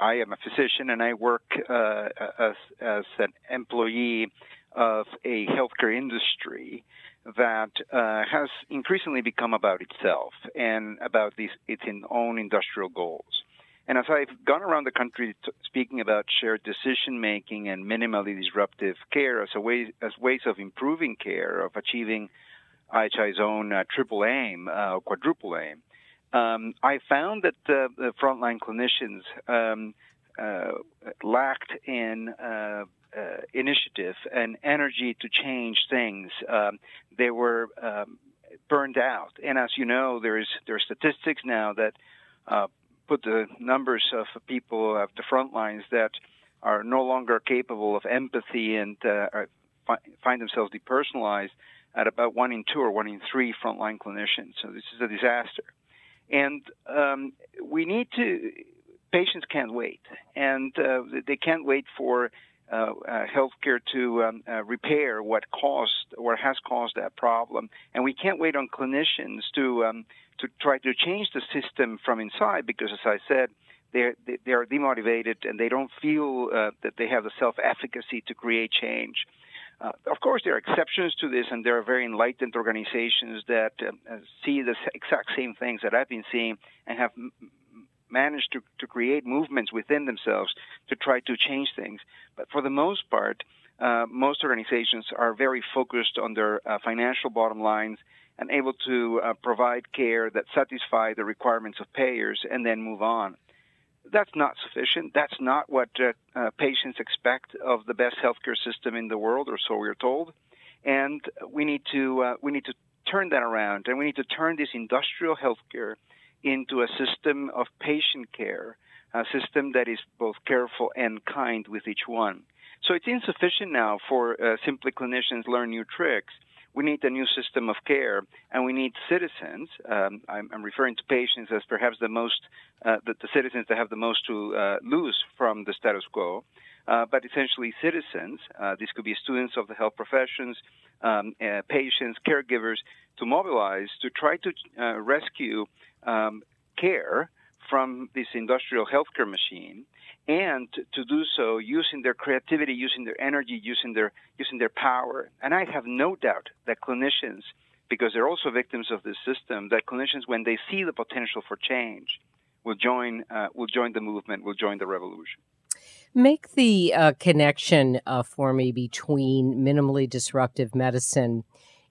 I 0.00 0.14
am 0.14 0.32
a 0.32 0.36
physician 0.36 0.90
and 0.90 1.02
I 1.02 1.14
work 1.14 1.42
as 1.68 2.54
as 2.80 3.04
an 3.18 3.32
employee 3.50 4.30
of 4.72 5.06
a 5.24 5.46
healthcare 5.46 5.96
industry 5.96 6.84
that 7.36 7.72
uh, 7.92 8.22
has 8.30 8.48
increasingly 8.70 9.22
become 9.22 9.54
about 9.54 9.80
itself 9.80 10.34
and 10.54 10.98
about 11.00 11.34
these 11.36 11.50
its 11.66 11.82
own 12.10 12.38
industrial 12.38 12.90
goals. 12.90 13.42
And 13.88 13.96
as 13.96 14.04
I've 14.10 14.44
gone 14.44 14.62
around 14.62 14.84
the 14.84 14.90
country 14.90 15.34
t- 15.42 15.50
speaking 15.64 16.00
about 16.00 16.26
shared 16.40 16.62
decision 16.62 17.20
making 17.20 17.70
and 17.70 17.86
minimally 17.86 18.38
disruptive 18.38 18.96
care 19.10 19.42
as 19.42 19.48
a 19.54 19.60
way 19.60 19.92
as 20.02 20.12
ways 20.20 20.42
of 20.44 20.58
improving 20.58 21.16
care, 21.16 21.62
of 21.64 21.74
achieving 21.74 22.28
IHI's 22.92 23.40
own 23.40 23.72
uh, 23.72 23.84
triple 23.90 24.26
aim, 24.26 24.68
uh, 24.70 25.00
quadruple 25.00 25.56
aim, 25.56 25.82
um, 26.34 26.74
I 26.82 26.98
found 27.08 27.44
that 27.44 27.54
uh, 27.66 27.88
the 27.96 28.12
frontline 28.22 28.58
clinicians 28.58 29.22
um, 29.48 29.94
uh, 30.38 30.72
lacked 31.22 31.72
in 31.86 32.28
uh, 32.28 32.84
uh, 33.16 33.36
initiative 33.54 34.16
and 34.32 34.58
energy 34.62 35.16
to 35.20 35.28
change 35.30 35.78
things. 35.88 36.30
Um, 36.46 36.78
they 37.16 37.30
were 37.30 37.68
um, 37.82 38.18
burned 38.68 38.98
out, 38.98 39.32
and 39.42 39.56
as 39.56 39.70
you 39.78 39.86
know, 39.86 40.20
there 40.20 40.36
is 40.38 40.46
there 40.66 40.76
are 40.76 40.80
statistics 40.80 41.40
now 41.44 41.72
that 41.72 41.94
uh, 42.46 42.66
put 43.08 43.22
the 43.22 43.46
numbers 43.58 44.04
of 44.12 44.26
people 44.46 44.98
at 44.98 45.08
the 45.16 45.22
front 45.28 45.52
lines 45.52 45.82
that 45.90 46.10
are 46.62 46.82
no 46.84 47.04
longer 47.04 47.40
capable 47.40 47.96
of 47.96 48.04
empathy 48.04 48.76
and 48.76 48.96
uh, 49.04 49.26
find 50.22 50.40
themselves 50.40 50.72
depersonalized 50.72 51.50
at 51.94 52.06
about 52.06 52.34
one 52.34 52.52
in 52.52 52.64
two 52.72 52.80
or 52.80 52.90
one 52.90 53.08
in 53.08 53.20
three 53.30 53.54
frontline 53.64 53.98
clinicians. 53.98 54.52
So 54.62 54.68
this 54.68 54.82
is 54.94 55.00
a 55.00 55.08
disaster. 55.08 55.64
And 56.30 56.62
um, 56.88 57.32
we 57.62 57.84
need 57.84 58.08
to, 58.16 58.52
patients 59.12 59.46
can't 59.50 59.72
wait. 59.72 60.00
And 60.36 60.76
uh, 60.78 61.02
they 61.26 61.36
can't 61.36 61.64
wait 61.64 61.86
for 61.96 62.30
uh, 62.70 62.74
uh, 62.76 63.24
healthcare 63.34 63.78
to 63.94 64.24
um, 64.24 64.42
uh, 64.46 64.62
repair 64.62 65.22
what 65.22 65.50
caused 65.50 66.12
or 66.18 66.36
has 66.36 66.56
caused 66.66 66.96
that 66.96 67.16
problem. 67.16 67.70
And 67.94 68.04
we 68.04 68.12
can't 68.12 68.38
wait 68.38 68.56
on 68.56 68.68
clinicians 68.68 69.40
to 69.54 69.86
um, 69.86 70.04
to 70.38 70.48
try 70.60 70.78
to 70.78 70.92
change 70.94 71.28
the 71.34 71.42
system 71.52 71.98
from 72.04 72.20
inside 72.20 72.66
because, 72.66 72.90
as 72.92 72.98
I 73.04 73.18
said, 73.26 73.50
they're, 73.92 74.14
they 74.44 74.52
are 74.52 74.66
demotivated 74.66 75.36
and 75.48 75.58
they 75.58 75.68
don't 75.68 75.90
feel 76.02 76.50
uh, 76.54 76.70
that 76.82 76.94
they 76.98 77.08
have 77.08 77.24
the 77.24 77.30
self-efficacy 77.38 78.22
to 78.28 78.34
create 78.34 78.70
change. 78.70 79.16
Uh, 79.80 79.92
of 80.10 80.20
course, 80.20 80.42
there 80.44 80.54
are 80.54 80.58
exceptions 80.58 81.14
to 81.20 81.30
this, 81.30 81.46
and 81.50 81.64
there 81.64 81.78
are 81.78 81.82
very 81.82 82.04
enlightened 82.04 82.54
organizations 82.56 83.44
that 83.46 83.72
uh, 83.80 84.16
see 84.44 84.60
the 84.62 84.74
exact 84.92 85.30
same 85.36 85.54
things 85.54 85.80
that 85.82 85.94
I've 85.94 86.08
been 86.08 86.24
seeing 86.32 86.58
and 86.86 86.98
have 86.98 87.12
m- 87.16 87.32
managed 88.10 88.52
to, 88.52 88.60
to 88.80 88.86
create 88.86 89.24
movements 89.24 89.72
within 89.72 90.04
themselves 90.04 90.52
to 90.88 90.96
try 90.96 91.20
to 91.20 91.36
change 91.36 91.68
things. 91.76 92.00
But 92.36 92.50
for 92.50 92.60
the 92.60 92.70
most 92.70 93.08
part, 93.08 93.44
uh, 93.80 94.06
most 94.10 94.42
organizations 94.42 95.06
are 95.16 95.34
very 95.34 95.62
focused 95.74 96.18
on 96.20 96.34
their 96.34 96.60
uh, 96.68 96.78
financial 96.84 97.30
bottom 97.30 97.60
lines 97.60 97.98
and 98.38 98.50
able 98.50 98.72
to 98.86 99.20
uh, 99.22 99.32
provide 99.42 99.92
care 99.92 100.30
that 100.30 100.44
satisfy 100.54 101.14
the 101.14 101.24
requirements 101.24 101.78
of 101.80 101.92
payers 101.92 102.40
and 102.50 102.64
then 102.64 102.80
move 102.82 103.02
on. 103.02 103.36
That's 104.10 104.30
not 104.34 104.54
sufficient. 104.62 105.12
That's 105.14 105.34
not 105.40 105.68
what 105.68 105.90
uh, 106.00 106.12
uh, 106.34 106.50
patients 106.58 106.98
expect 106.98 107.54
of 107.56 107.84
the 107.86 107.94
best 107.94 108.16
healthcare 108.24 108.56
system 108.64 108.94
in 108.94 109.08
the 109.08 109.18
world, 109.18 109.48
or 109.48 109.58
so 109.58 109.76
we're 109.76 109.94
told. 109.94 110.32
And 110.84 111.20
we 111.50 111.64
need 111.64 111.82
to 111.92 112.22
uh, 112.22 112.34
we 112.40 112.52
need 112.52 112.64
to 112.66 112.74
turn 113.10 113.30
that 113.30 113.42
around, 113.42 113.86
and 113.88 113.98
we 113.98 114.06
need 114.06 114.16
to 114.16 114.24
turn 114.24 114.56
this 114.56 114.68
industrial 114.72 115.36
healthcare 115.36 115.94
into 116.42 116.82
a 116.82 116.88
system 116.96 117.50
of 117.50 117.66
patient 117.80 118.32
care, 118.32 118.76
a 119.12 119.24
system 119.32 119.72
that 119.72 119.88
is 119.88 119.98
both 120.18 120.36
careful 120.46 120.92
and 120.96 121.24
kind 121.24 121.66
with 121.68 121.86
each 121.88 122.06
one. 122.06 122.42
So 122.84 122.94
it's 122.94 123.06
insufficient 123.06 123.72
now 123.72 123.98
for 124.08 124.32
uh, 124.40 124.56
simply 124.64 124.92
clinicians 124.92 125.46
learn 125.46 125.70
new 125.70 125.84
tricks. 125.84 126.32
We 126.74 126.84
need 126.84 127.02
a 127.02 127.10
new 127.10 127.26
system 127.26 127.68
of 127.68 127.76
care, 127.86 128.22
and 128.52 128.64
we 128.64 128.72
need 128.72 128.92
citizens. 129.08 129.68
Um, 129.88 130.20
I'm, 130.28 130.48
I'm, 130.52 130.62
referring 130.62 130.96
to 130.96 131.02
patients 131.08 131.50
as 131.52 131.62
perhaps 131.68 131.96
the 132.00 132.08
most, 132.08 132.40
uh, 132.84 132.98
the, 133.04 133.14
the, 133.20 133.28
citizens 133.34 133.66
that 133.68 133.78
have 133.78 133.88
the 133.88 133.96
most 133.96 134.20
to 134.26 134.54
uh, 134.54 134.76
lose 134.84 135.16
from 135.36 135.64
the 135.64 135.72
status 135.72 136.04
quo. 136.12 136.44
Uh, 136.86 137.04
but 137.10 137.24
essentially, 137.24 137.74
citizens. 137.82 138.38
Uh, 138.58 138.76
this 138.78 138.88
could 138.94 139.04
be 139.04 139.14
students 139.22 139.54
of 139.56 139.66
the 139.66 139.74
health 139.74 139.94
professions, 139.96 140.56
um, 141.02 141.34
uh, 141.40 141.62
patients, 141.68 142.18
caregivers, 142.26 142.76
to 143.18 143.26
mobilize 143.26 143.88
to 144.00 144.08
try 144.10 144.36
to 144.36 144.52
rescue 145.02 145.66
um, 146.06 146.42
care 146.78 147.30
from 147.68 148.08
this 148.14 148.26
industrial 148.34 148.86
healthcare 148.86 149.28
machine 149.28 149.84
and 150.26 150.68
to 150.92 151.04
do 151.04 151.22
so 151.36 151.58
using 151.58 152.02
their 152.02 152.14
creativity, 152.14 152.74
using 152.74 153.04
their 153.04 153.20
energy, 153.20 153.58
using 153.62 153.94
their 153.94 154.12
using 154.38 154.58
their 154.58 154.68
power. 154.68 155.30
And 155.42 155.54
I 155.54 155.64
have 155.64 155.84
no 155.86 156.16
doubt 156.16 156.48
that 156.66 156.78
clinicians, 156.80 157.42
because 157.88 158.12
they're 158.12 158.28
also 158.28 158.50
victims 158.50 158.88
of 158.90 159.02
this 159.02 159.16
system, 159.24 159.68
that 159.70 159.86
clinicians, 159.86 160.22
when 160.26 160.44
they 160.44 160.58
see 160.70 160.84
the 160.84 160.92
potential 160.92 161.42
for 161.48 161.56
change, 161.56 162.20
will 162.64 162.74
join 162.74 163.24
uh, 163.30 163.48
will 163.54 163.66
join 163.66 163.92
the 163.92 164.00
movement, 164.00 164.44
will 164.44 164.54
join 164.54 164.78
the 164.78 164.86
revolution. 164.86 165.40
Make 166.14 166.52
the 166.52 166.94
uh, 166.94 167.12
connection 167.18 168.00
uh, 168.06 168.22
for 168.22 168.52
me 168.52 168.72
between 168.72 169.64
minimally 169.64 170.08
disruptive 170.08 170.74
medicine 170.74 171.44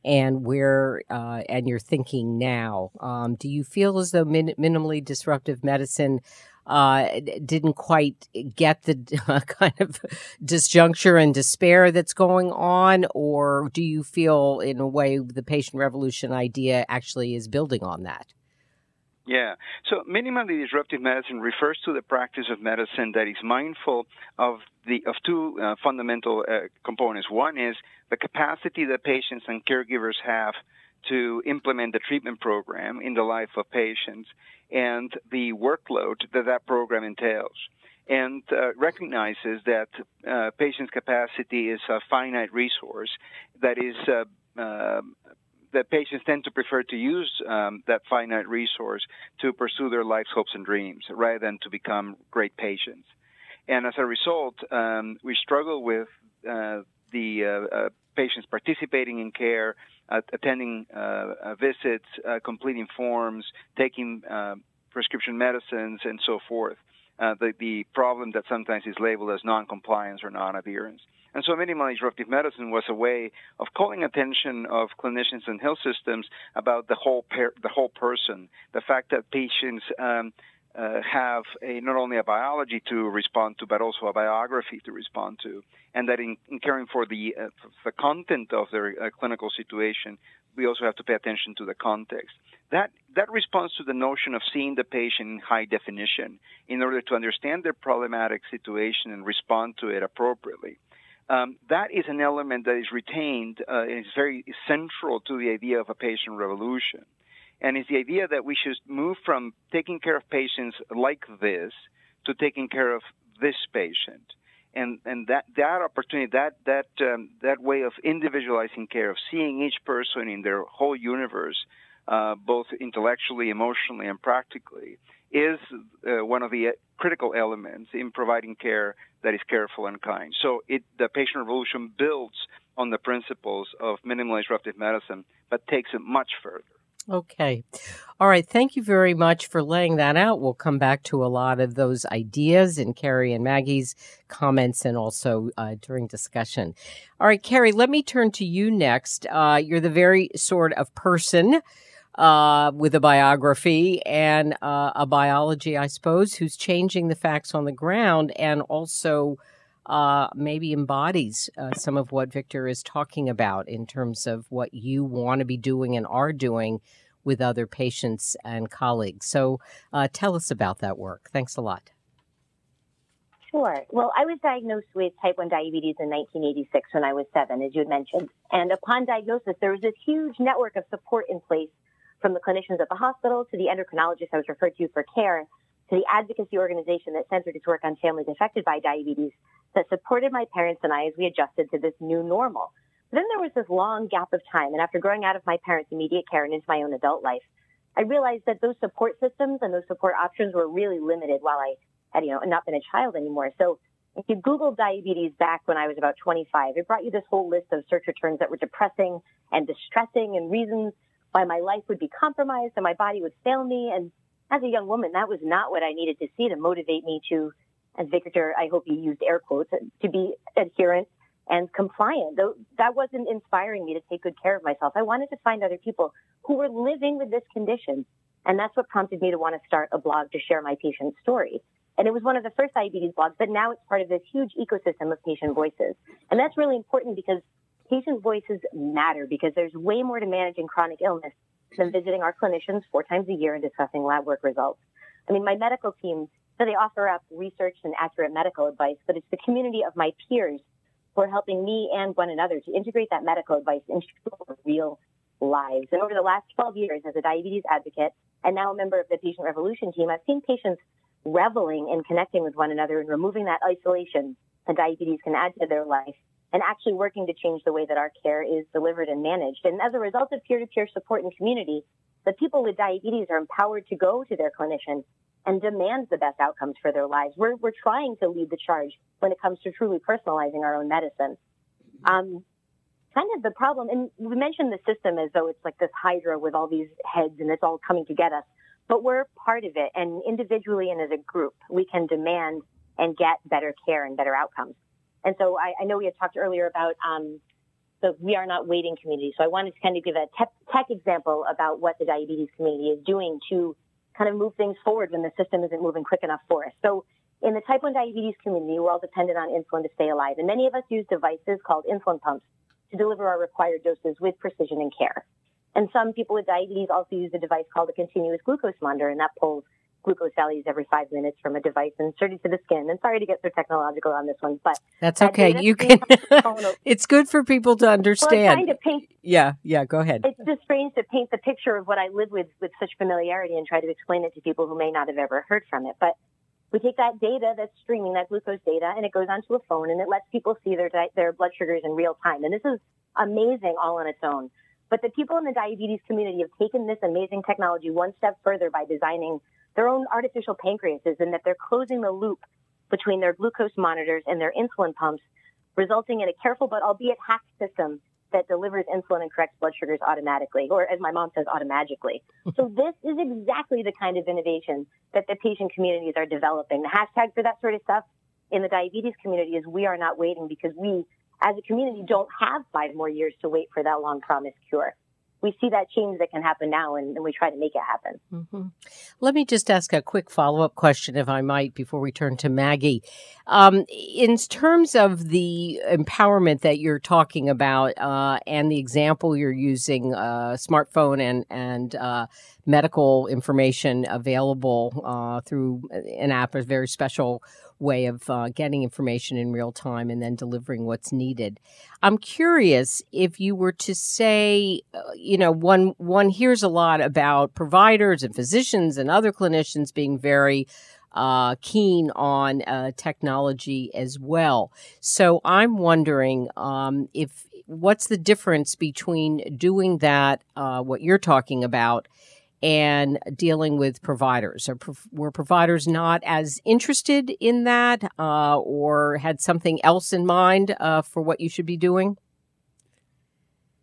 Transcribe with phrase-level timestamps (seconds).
[0.05, 2.91] and where uh, and your thinking now.
[2.99, 6.19] Um, do you feel as though min- minimally disruptive medicine
[6.67, 9.99] uh, didn't quite get the uh, kind of
[10.43, 15.75] disjuncture and despair that's going on, or do you feel, in a way, the patient
[15.75, 18.27] revolution idea actually is building on that?
[19.27, 19.55] Yeah.
[19.89, 24.07] So minimally disruptive medicine refers to the practice of medicine that is mindful
[24.39, 27.29] of the of two uh, fundamental uh, components.
[27.29, 27.75] One is
[28.09, 30.53] the capacity that patients and caregivers have
[31.09, 34.29] to implement the treatment program in the life of patients
[34.71, 37.57] and the workload that that program entails
[38.09, 39.89] and uh, recognizes that
[40.25, 43.09] uh, patient's capacity is a finite resource
[43.61, 44.23] that is uh,
[44.61, 45.01] uh
[45.73, 49.05] that patients tend to prefer to use um, that finite resource
[49.41, 53.07] to pursue their life's hopes and dreams rather than to become great patients.
[53.67, 56.07] And as a result, um, we struggle with
[56.49, 56.81] uh,
[57.11, 59.75] the uh, uh, patients participating in care,
[60.09, 63.45] attending uh, visits, uh, completing forms,
[63.77, 64.55] taking uh,
[64.91, 66.77] prescription medicines, and so forth.
[67.19, 71.01] The, the problem that sometimes is labeled as non-compliance or non-adherence.
[71.33, 75.77] And so minimally disruptive medicine was a way of calling attention of clinicians and health
[75.83, 80.33] systems about the whole per- the whole person, the fact that patients um,
[80.75, 84.91] uh, have a, not only a biology to respond to, but also a biography to
[84.91, 87.49] respond to, and that in, in caring for the uh,
[87.85, 90.17] the content of their uh, clinical situation,
[90.55, 92.35] we also have to pay attention to the context.
[92.71, 97.01] That that responds to the notion of seeing the patient in high definition in order
[97.01, 100.77] to understand their problematic situation and respond to it appropriately
[101.29, 105.49] um, that is an element that is retained uh, and is very central to the
[105.49, 107.05] idea of a patient revolution.
[107.59, 111.73] And it's the idea that we should move from taking care of patients like this
[112.25, 113.01] to taking care of
[113.41, 114.21] this patient.
[114.73, 119.63] And, and that, that opportunity, that, that, um, that way of individualizing care, of seeing
[119.63, 121.57] each person in their whole universe,
[122.07, 124.97] uh, both intellectually, emotionally, and practically,
[125.31, 125.59] is
[126.07, 130.33] uh, one of the critical elements in providing care that is careful and kind.
[130.41, 132.35] So it, the patient revolution builds
[132.77, 136.63] on the principles of minimally disruptive medicine, but takes it much further.
[137.09, 137.63] Okay.
[138.19, 138.45] All right.
[138.45, 140.41] Thank you very much for laying that out.
[140.41, 143.95] We'll come back to a lot of those ideas in Kerri and Maggie's
[144.27, 146.73] comments and also uh, during discussion.
[147.19, 149.25] All right, Kerri, let me turn to you next.
[149.29, 151.61] Uh, you're the very sort of person
[152.17, 157.65] uh, with a biography and uh, a biology, I suppose, who's changing the facts on
[157.65, 159.37] the ground and also
[159.85, 164.73] uh, maybe embodies uh, some of what Victor is talking about in terms of what
[164.73, 166.81] you want to be doing and are doing
[167.23, 169.27] with other patients and colleagues.
[169.27, 169.59] So
[169.93, 171.29] uh, tell us about that work.
[171.31, 171.91] Thanks a lot.
[173.51, 173.85] Sure.
[173.91, 177.73] Well, I was diagnosed with type 1 diabetes in 1986 when I was seven, as
[177.73, 178.29] you had mentioned.
[178.51, 181.69] And upon diagnosis, there was this huge network of support in place
[182.21, 185.45] from the clinicians at the hospital to the endocrinologist I was referred to for care
[185.89, 189.31] to the advocacy organization that centered its work on families affected by diabetes
[189.75, 192.71] that supported my parents and I as we adjusted to this new normal.
[193.09, 195.57] But then there was this long gap of time, and after growing out of my
[195.65, 197.43] parents' immediate care and into my own adult life,
[197.95, 201.75] I realized that those support systems and those support options were really limited while I
[202.09, 203.51] had, you know, not been a child anymore.
[203.57, 203.79] So
[204.15, 207.49] if you Google diabetes back when I was about 25, it brought you this whole
[207.49, 209.19] list of search returns that were depressing
[209.51, 210.93] and distressing and reasons
[211.31, 213.91] why my life would be compromised and my body would fail me.
[213.93, 214.11] And
[214.51, 217.21] as a young woman, that was not what I needed to see to motivate me
[217.29, 217.51] to,
[217.97, 221.07] as Victor, I hope you used air quotes, to be adherent
[221.49, 222.39] and compliant.
[222.77, 224.93] That wasn't inspiring me to take good care of myself.
[224.95, 228.05] I wanted to find other people who were living with this condition.
[228.45, 231.17] And that's what prompted me to want to start a blog to share my patient's
[231.21, 231.61] story.
[231.97, 234.21] And it was one of the first diabetes blogs, but now it's part of this
[234.31, 235.95] huge ecosystem of patient voices.
[236.29, 237.41] And that's really important because
[237.89, 241.33] patient voices matter because there's way more to managing chronic illness
[241.77, 244.79] than visiting our clinicians four times a year and discussing lab work results.
[245.29, 246.27] I mean, my medical team,
[246.57, 250.11] so they offer up research and accurate medical advice, but it's the community of my
[250.27, 250.61] peers
[251.15, 254.07] who are helping me and one another to integrate that medical advice into
[254.65, 254.99] real
[255.39, 255.87] lives.
[255.91, 258.13] And over the last 12 years as a diabetes advocate
[258.43, 260.81] and now a member of the Patient Revolution team, I've seen patients
[261.25, 265.67] reveling in connecting with one another and removing that isolation that diabetes can add to
[265.67, 266.15] their life
[266.53, 269.59] and actually working to change the way that our care is delivered and managed.
[269.65, 271.83] And as a result of peer-to-peer support and community,
[272.25, 275.03] the people with diabetes are empowered to go to their clinician
[275.45, 277.33] and demand the best outcomes for their lives.
[277.37, 280.89] We're, we're trying to lead the charge when it comes to truly personalizing our own
[280.89, 281.37] medicine.
[282.03, 282.43] Um,
[283.13, 286.37] kind of the problem, and we mentioned the system as though it's like this hydra
[286.37, 288.43] with all these heads and it's all coming to get us,
[288.87, 289.91] but we're part of it.
[289.95, 292.61] And individually and as a group, we can demand
[292.97, 294.75] and get better care and better outcomes.
[295.25, 297.39] And so I, I know we had talked earlier about um,
[298.01, 299.33] the We Are Not Waiting community.
[299.37, 302.49] So I wanted to kind of give a tech, tech example about what the diabetes
[302.55, 303.75] community is doing to
[304.17, 306.73] kind of move things forward when the system isn't moving quick enough for us.
[306.81, 307.05] So
[307.41, 310.35] in the type 1 diabetes community, we're all dependent on insulin to stay alive.
[310.37, 312.45] And many of us use devices called insulin pumps
[312.91, 315.25] to deliver our required doses with precision and care.
[315.75, 319.19] And some people with diabetes also use a device called a continuous glucose monitor, and
[319.19, 319.63] that pulls
[320.03, 322.87] glucose values every five minutes from a device inserted to the skin.
[322.89, 325.61] And sorry to get so technological on this one, but that's okay.
[325.61, 325.99] You can.
[326.85, 328.59] it's good for people to understand.
[328.59, 329.85] Well, to paint, yeah, yeah.
[329.85, 330.21] Go ahead.
[330.25, 333.55] It's just strange to paint the picture of what I live with with such familiarity
[333.57, 335.95] and try to explain it to people who may not have ever heard from it.
[335.99, 336.13] But
[336.71, 339.89] we take that data that's streaming, that glucose data, and it goes onto a phone
[339.89, 342.43] and it lets people see their their blood sugars in real time.
[342.43, 342.79] And this is
[343.15, 344.49] amazing all on its own.
[344.89, 348.69] But the people in the diabetes community have taken this amazing technology one step further
[348.69, 349.39] by designing
[349.77, 352.39] their own artificial pancreases and that they're closing the loop
[352.89, 355.21] between their glucose monitors and their insulin pumps,
[355.77, 358.01] resulting in a careful but albeit hacked system
[358.33, 362.21] that delivers insulin and corrects blood sugars automatically, or as my mom says, automagically.
[362.57, 366.81] so this is exactly the kind of innovation that the patient communities are developing.
[366.81, 368.03] The hashtag for that sort of stuff
[368.51, 371.03] in the diabetes community is we are not waiting because we
[371.41, 374.95] as a community don't have five more years to wait for that long promised cure
[375.41, 377.81] we see that change that can happen now and, and we try to make it
[377.87, 378.19] happen.
[378.33, 378.67] Mm-hmm.
[379.19, 382.37] Let me just ask a quick follow up question, if I might, before we turn
[382.37, 383.03] to Maggie.
[383.45, 389.51] Um, in terms of the empowerment that you're talking about uh, and the example you're
[389.51, 392.27] using, uh, smartphone and, and uh,
[392.65, 397.41] medical information available uh, through an app, a very special
[397.79, 401.59] way of uh, getting information in real time and then delivering what's needed.
[402.01, 407.01] I'm curious if you were to say, uh, you know, one one hears a lot
[407.01, 410.67] about providers and physicians and other clinicians being very
[411.13, 414.71] uh, keen on uh, technology as well.
[414.99, 421.63] So I'm wondering um, if what's the difference between doing that, uh, what you're talking
[421.63, 422.07] about,
[422.61, 424.67] and dealing with providers?
[424.69, 424.77] Or
[425.11, 431.01] were providers not as interested in that uh, or had something else in mind uh,
[431.01, 432.17] for what you should be doing?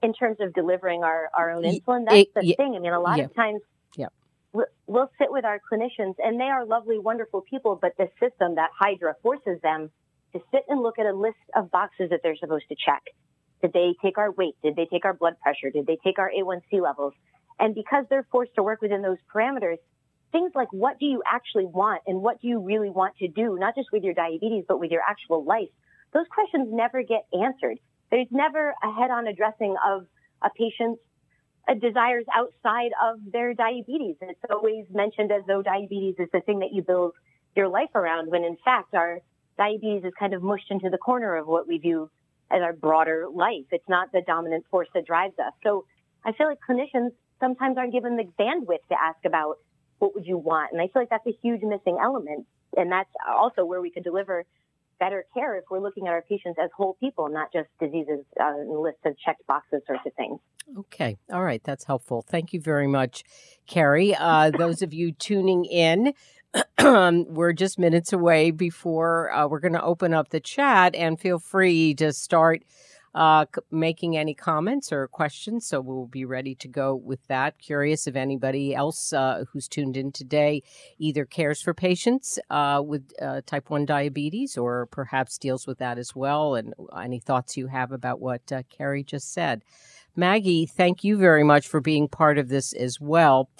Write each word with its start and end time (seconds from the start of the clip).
In 0.02 0.12
terms 0.12 0.36
of 0.40 0.52
delivering 0.52 1.02
our, 1.02 1.30
our 1.36 1.50
own 1.52 1.62
insulin, 1.62 2.04
that's 2.06 2.16
it, 2.16 2.34
the 2.34 2.50
it, 2.50 2.56
thing. 2.56 2.74
I 2.76 2.78
mean, 2.78 2.92
a 2.92 3.00
lot 3.00 3.18
yeah. 3.18 3.24
of 3.24 3.34
times 3.34 3.62
yeah. 3.96 4.08
we'll 4.52 5.10
sit 5.18 5.30
with 5.30 5.46
our 5.46 5.60
clinicians 5.72 6.14
and 6.18 6.38
they 6.38 6.44
are 6.44 6.66
lovely, 6.66 6.98
wonderful 6.98 7.40
people, 7.40 7.78
but 7.80 7.92
the 7.96 8.08
system, 8.20 8.56
that 8.56 8.70
Hydra, 8.78 9.14
forces 9.22 9.60
them 9.62 9.90
to 10.34 10.40
sit 10.50 10.64
and 10.68 10.82
look 10.82 10.98
at 10.98 11.06
a 11.06 11.14
list 11.14 11.38
of 11.56 11.70
boxes 11.70 12.10
that 12.10 12.20
they're 12.22 12.36
supposed 12.36 12.66
to 12.68 12.74
check. 12.74 13.02
Did 13.62 13.72
they 13.72 13.94
take 14.02 14.18
our 14.18 14.30
weight? 14.30 14.56
Did 14.62 14.76
they 14.76 14.84
take 14.84 15.06
our 15.06 15.14
blood 15.14 15.36
pressure? 15.40 15.70
Did 15.70 15.86
they 15.86 15.96
take 16.04 16.18
our 16.18 16.30
A1C 16.30 16.82
levels? 16.82 17.14
And 17.58 17.74
because 17.74 18.04
they're 18.10 18.26
forced 18.30 18.54
to 18.56 18.62
work 18.62 18.82
within 18.82 19.02
those 19.02 19.18
parameters, 19.32 19.78
things 20.32 20.52
like 20.54 20.72
what 20.72 20.98
do 20.98 21.06
you 21.06 21.22
actually 21.30 21.66
want 21.66 22.02
and 22.06 22.20
what 22.20 22.40
do 22.40 22.48
you 22.48 22.60
really 22.60 22.90
want 22.90 23.16
to 23.18 23.28
do, 23.28 23.56
not 23.58 23.74
just 23.76 23.90
with 23.92 24.02
your 24.02 24.14
diabetes, 24.14 24.64
but 24.66 24.80
with 24.80 24.90
your 24.90 25.02
actual 25.08 25.44
life, 25.44 25.68
those 26.12 26.26
questions 26.34 26.68
never 26.72 27.02
get 27.02 27.26
answered. 27.32 27.78
There's 28.10 28.26
never 28.30 28.74
a 28.82 28.92
head 28.92 29.10
on 29.10 29.26
addressing 29.26 29.76
of 29.86 30.06
a 30.42 30.50
patient's 30.50 31.00
uh, 31.68 31.74
desires 31.74 32.24
outside 32.34 32.90
of 33.02 33.18
their 33.32 33.54
diabetes. 33.54 34.16
And 34.20 34.30
it's 34.30 34.40
always 34.50 34.84
mentioned 34.92 35.32
as 35.32 35.42
though 35.46 35.62
diabetes 35.62 36.16
is 36.18 36.28
the 36.32 36.40
thing 36.40 36.58
that 36.60 36.72
you 36.72 36.82
build 36.82 37.12
your 37.56 37.68
life 37.68 37.94
around, 37.94 38.30
when 38.30 38.44
in 38.44 38.56
fact 38.64 38.94
our 38.94 39.20
diabetes 39.56 40.04
is 40.04 40.12
kind 40.18 40.34
of 40.34 40.42
mushed 40.42 40.70
into 40.70 40.90
the 40.90 40.98
corner 40.98 41.36
of 41.36 41.46
what 41.46 41.66
we 41.68 41.78
view 41.78 42.10
as 42.50 42.60
our 42.60 42.72
broader 42.72 43.26
life. 43.32 43.66
It's 43.70 43.88
not 43.88 44.12
the 44.12 44.22
dominant 44.26 44.64
force 44.70 44.88
that 44.94 45.06
drives 45.06 45.38
us. 45.38 45.52
So 45.62 45.84
I 46.24 46.32
feel 46.32 46.48
like 46.48 46.58
clinicians 46.68 47.12
sometimes 47.44 47.76
aren't 47.76 47.92
given 47.92 48.16
the 48.16 48.24
bandwidth 48.40 48.86
to 48.88 48.96
ask 49.00 49.18
about 49.26 49.58
what 49.98 50.14
would 50.14 50.26
you 50.26 50.38
want. 50.38 50.72
And 50.72 50.80
I 50.80 50.86
feel 50.86 51.02
like 51.02 51.10
that's 51.10 51.26
a 51.26 51.36
huge 51.42 51.62
missing 51.62 51.98
element. 52.02 52.46
And 52.76 52.90
that's 52.90 53.10
also 53.28 53.64
where 53.64 53.80
we 53.80 53.90
could 53.90 54.04
deliver 54.04 54.44
better 54.98 55.24
care 55.34 55.56
if 55.56 55.64
we're 55.70 55.80
looking 55.80 56.06
at 56.06 56.12
our 56.12 56.22
patients 56.22 56.58
as 56.62 56.70
whole 56.76 56.96
people, 57.00 57.28
not 57.28 57.52
just 57.52 57.68
diseases 57.80 58.24
uh, 58.40 58.54
and 58.58 58.80
lists 58.80 59.00
of 59.04 59.14
checked 59.18 59.46
boxes 59.46 59.82
sorts 59.86 60.02
of 60.06 60.12
things. 60.14 60.38
Okay. 60.78 61.16
All 61.32 61.42
right. 61.42 61.62
That's 61.62 61.84
helpful. 61.84 62.24
Thank 62.26 62.52
you 62.52 62.60
very 62.60 62.86
much, 62.86 63.22
Kerri. 63.68 64.16
Uh, 64.18 64.50
those 64.58 64.82
of 64.82 64.94
you 64.94 65.12
tuning 65.12 65.64
in, 65.64 66.14
we're 66.78 67.52
just 67.52 67.78
minutes 67.78 68.12
away 68.12 68.50
before 68.50 69.30
uh, 69.32 69.46
we're 69.46 69.60
going 69.60 69.74
to 69.74 69.82
open 69.82 70.14
up 70.14 70.30
the 70.30 70.40
chat 70.40 70.94
and 70.94 71.20
feel 71.20 71.38
free 71.38 71.94
to 71.94 72.12
start 72.12 72.62
uh, 73.14 73.46
making 73.70 74.16
any 74.16 74.34
comments 74.34 74.92
or 74.92 75.06
questions. 75.08 75.66
So 75.66 75.80
we'll 75.80 76.06
be 76.06 76.24
ready 76.24 76.54
to 76.56 76.68
go 76.68 76.94
with 76.94 77.24
that. 77.28 77.58
Curious 77.58 78.06
if 78.06 78.16
anybody 78.16 78.74
else 78.74 79.12
uh, 79.12 79.44
who's 79.52 79.68
tuned 79.68 79.96
in 79.96 80.12
today 80.12 80.62
either 80.98 81.24
cares 81.24 81.62
for 81.62 81.74
patients 81.74 82.38
uh, 82.50 82.82
with 82.84 83.12
uh, 83.22 83.42
type 83.46 83.70
1 83.70 83.86
diabetes 83.86 84.56
or 84.58 84.86
perhaps 84.86 85.38
deals 85.38 85.66
with 85.66 85.78
that 85.78 85.98
as 85.98 86.14
well. 86.14 86.54
And 86.54 86.74
any 86.98 87.20
thoughts 87.20 87.56
you 87.56 87.68
have 87.68 87.92
about 87.92 88.20
what 88.20 88.50
uh, 88.52 88.62
Kerri 88.64 89.04
just 89.04 89.32
said. 89.32 89.62
Maggie, 90.16 90.66
thank 90.66 91.02
you 91.02 91.16
very 91.16 91.42
much 91.42 91.66
for 91.66 91.80
being 91.80 92.06
part 92.06 92.38
of 92.38 92.48
this 92.48 92.72
as 92.72 93.00
well. 93.00 93.50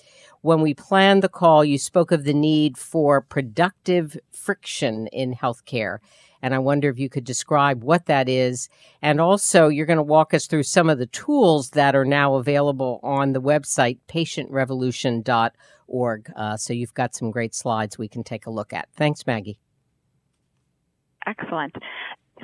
When 0.41 0.61
we 0.61 0.75
planned 0.75 1.23
the 1.23 1.29
call, 1.29 1.65
you 1.65 1.79
spoke 1.79 2.13
of 2.13 2.25
the 2.25 2.35
need 2.35 2.77
for 2.77 3.21
productive 3.21 4.17
friction 4.31 5.09
in 5.09 5.35
healthcare 5.35 5.99
And 6.45 6.55
I 6.55 6.59
wonder 6.59 6.91
if 6.91 6.99
you 6.99 7.09
could 7.09 7.25
describe 7.25 7.83
what 7.83 8.05
that 8.05 8.29
is. 8.29 8.69
And 9.01 9.19
also, 9.19 9.69
you're 9.69 9.87
going 9.87 9.97
to 9.97 10.03
walk 10.03 10.35
us 10.35 10.47
through 10.47 10.65
some 10.65 10.91
of 10.91 10.99
the 10.99 11.07
tools 11.07 11.71
that 11.71 11.97
are 11.97 12.05
now 12.05 12.35
available 12.35 13.01
on 13.03 13.33
the 13.33 13.41
website, 13.41 13.99
patientrevolution.org. 14.09 16.33
Uh, 16.37 16.57
so 16.59 16.75
you've 16.75 16.93
got 16.93 17.15
some 17.15 17.31
great 17.31 17.55
slides 17.55 17.97
we 17.97 18.09
can 18.09 18.23
take 18.23 18.45
a 18.45 18.51
look 18.51 18.75
at. 18.75 18.91
Thanks, 18.95 19.27
Maggie. 19.27 19.59
Excellent. 21.27 21.75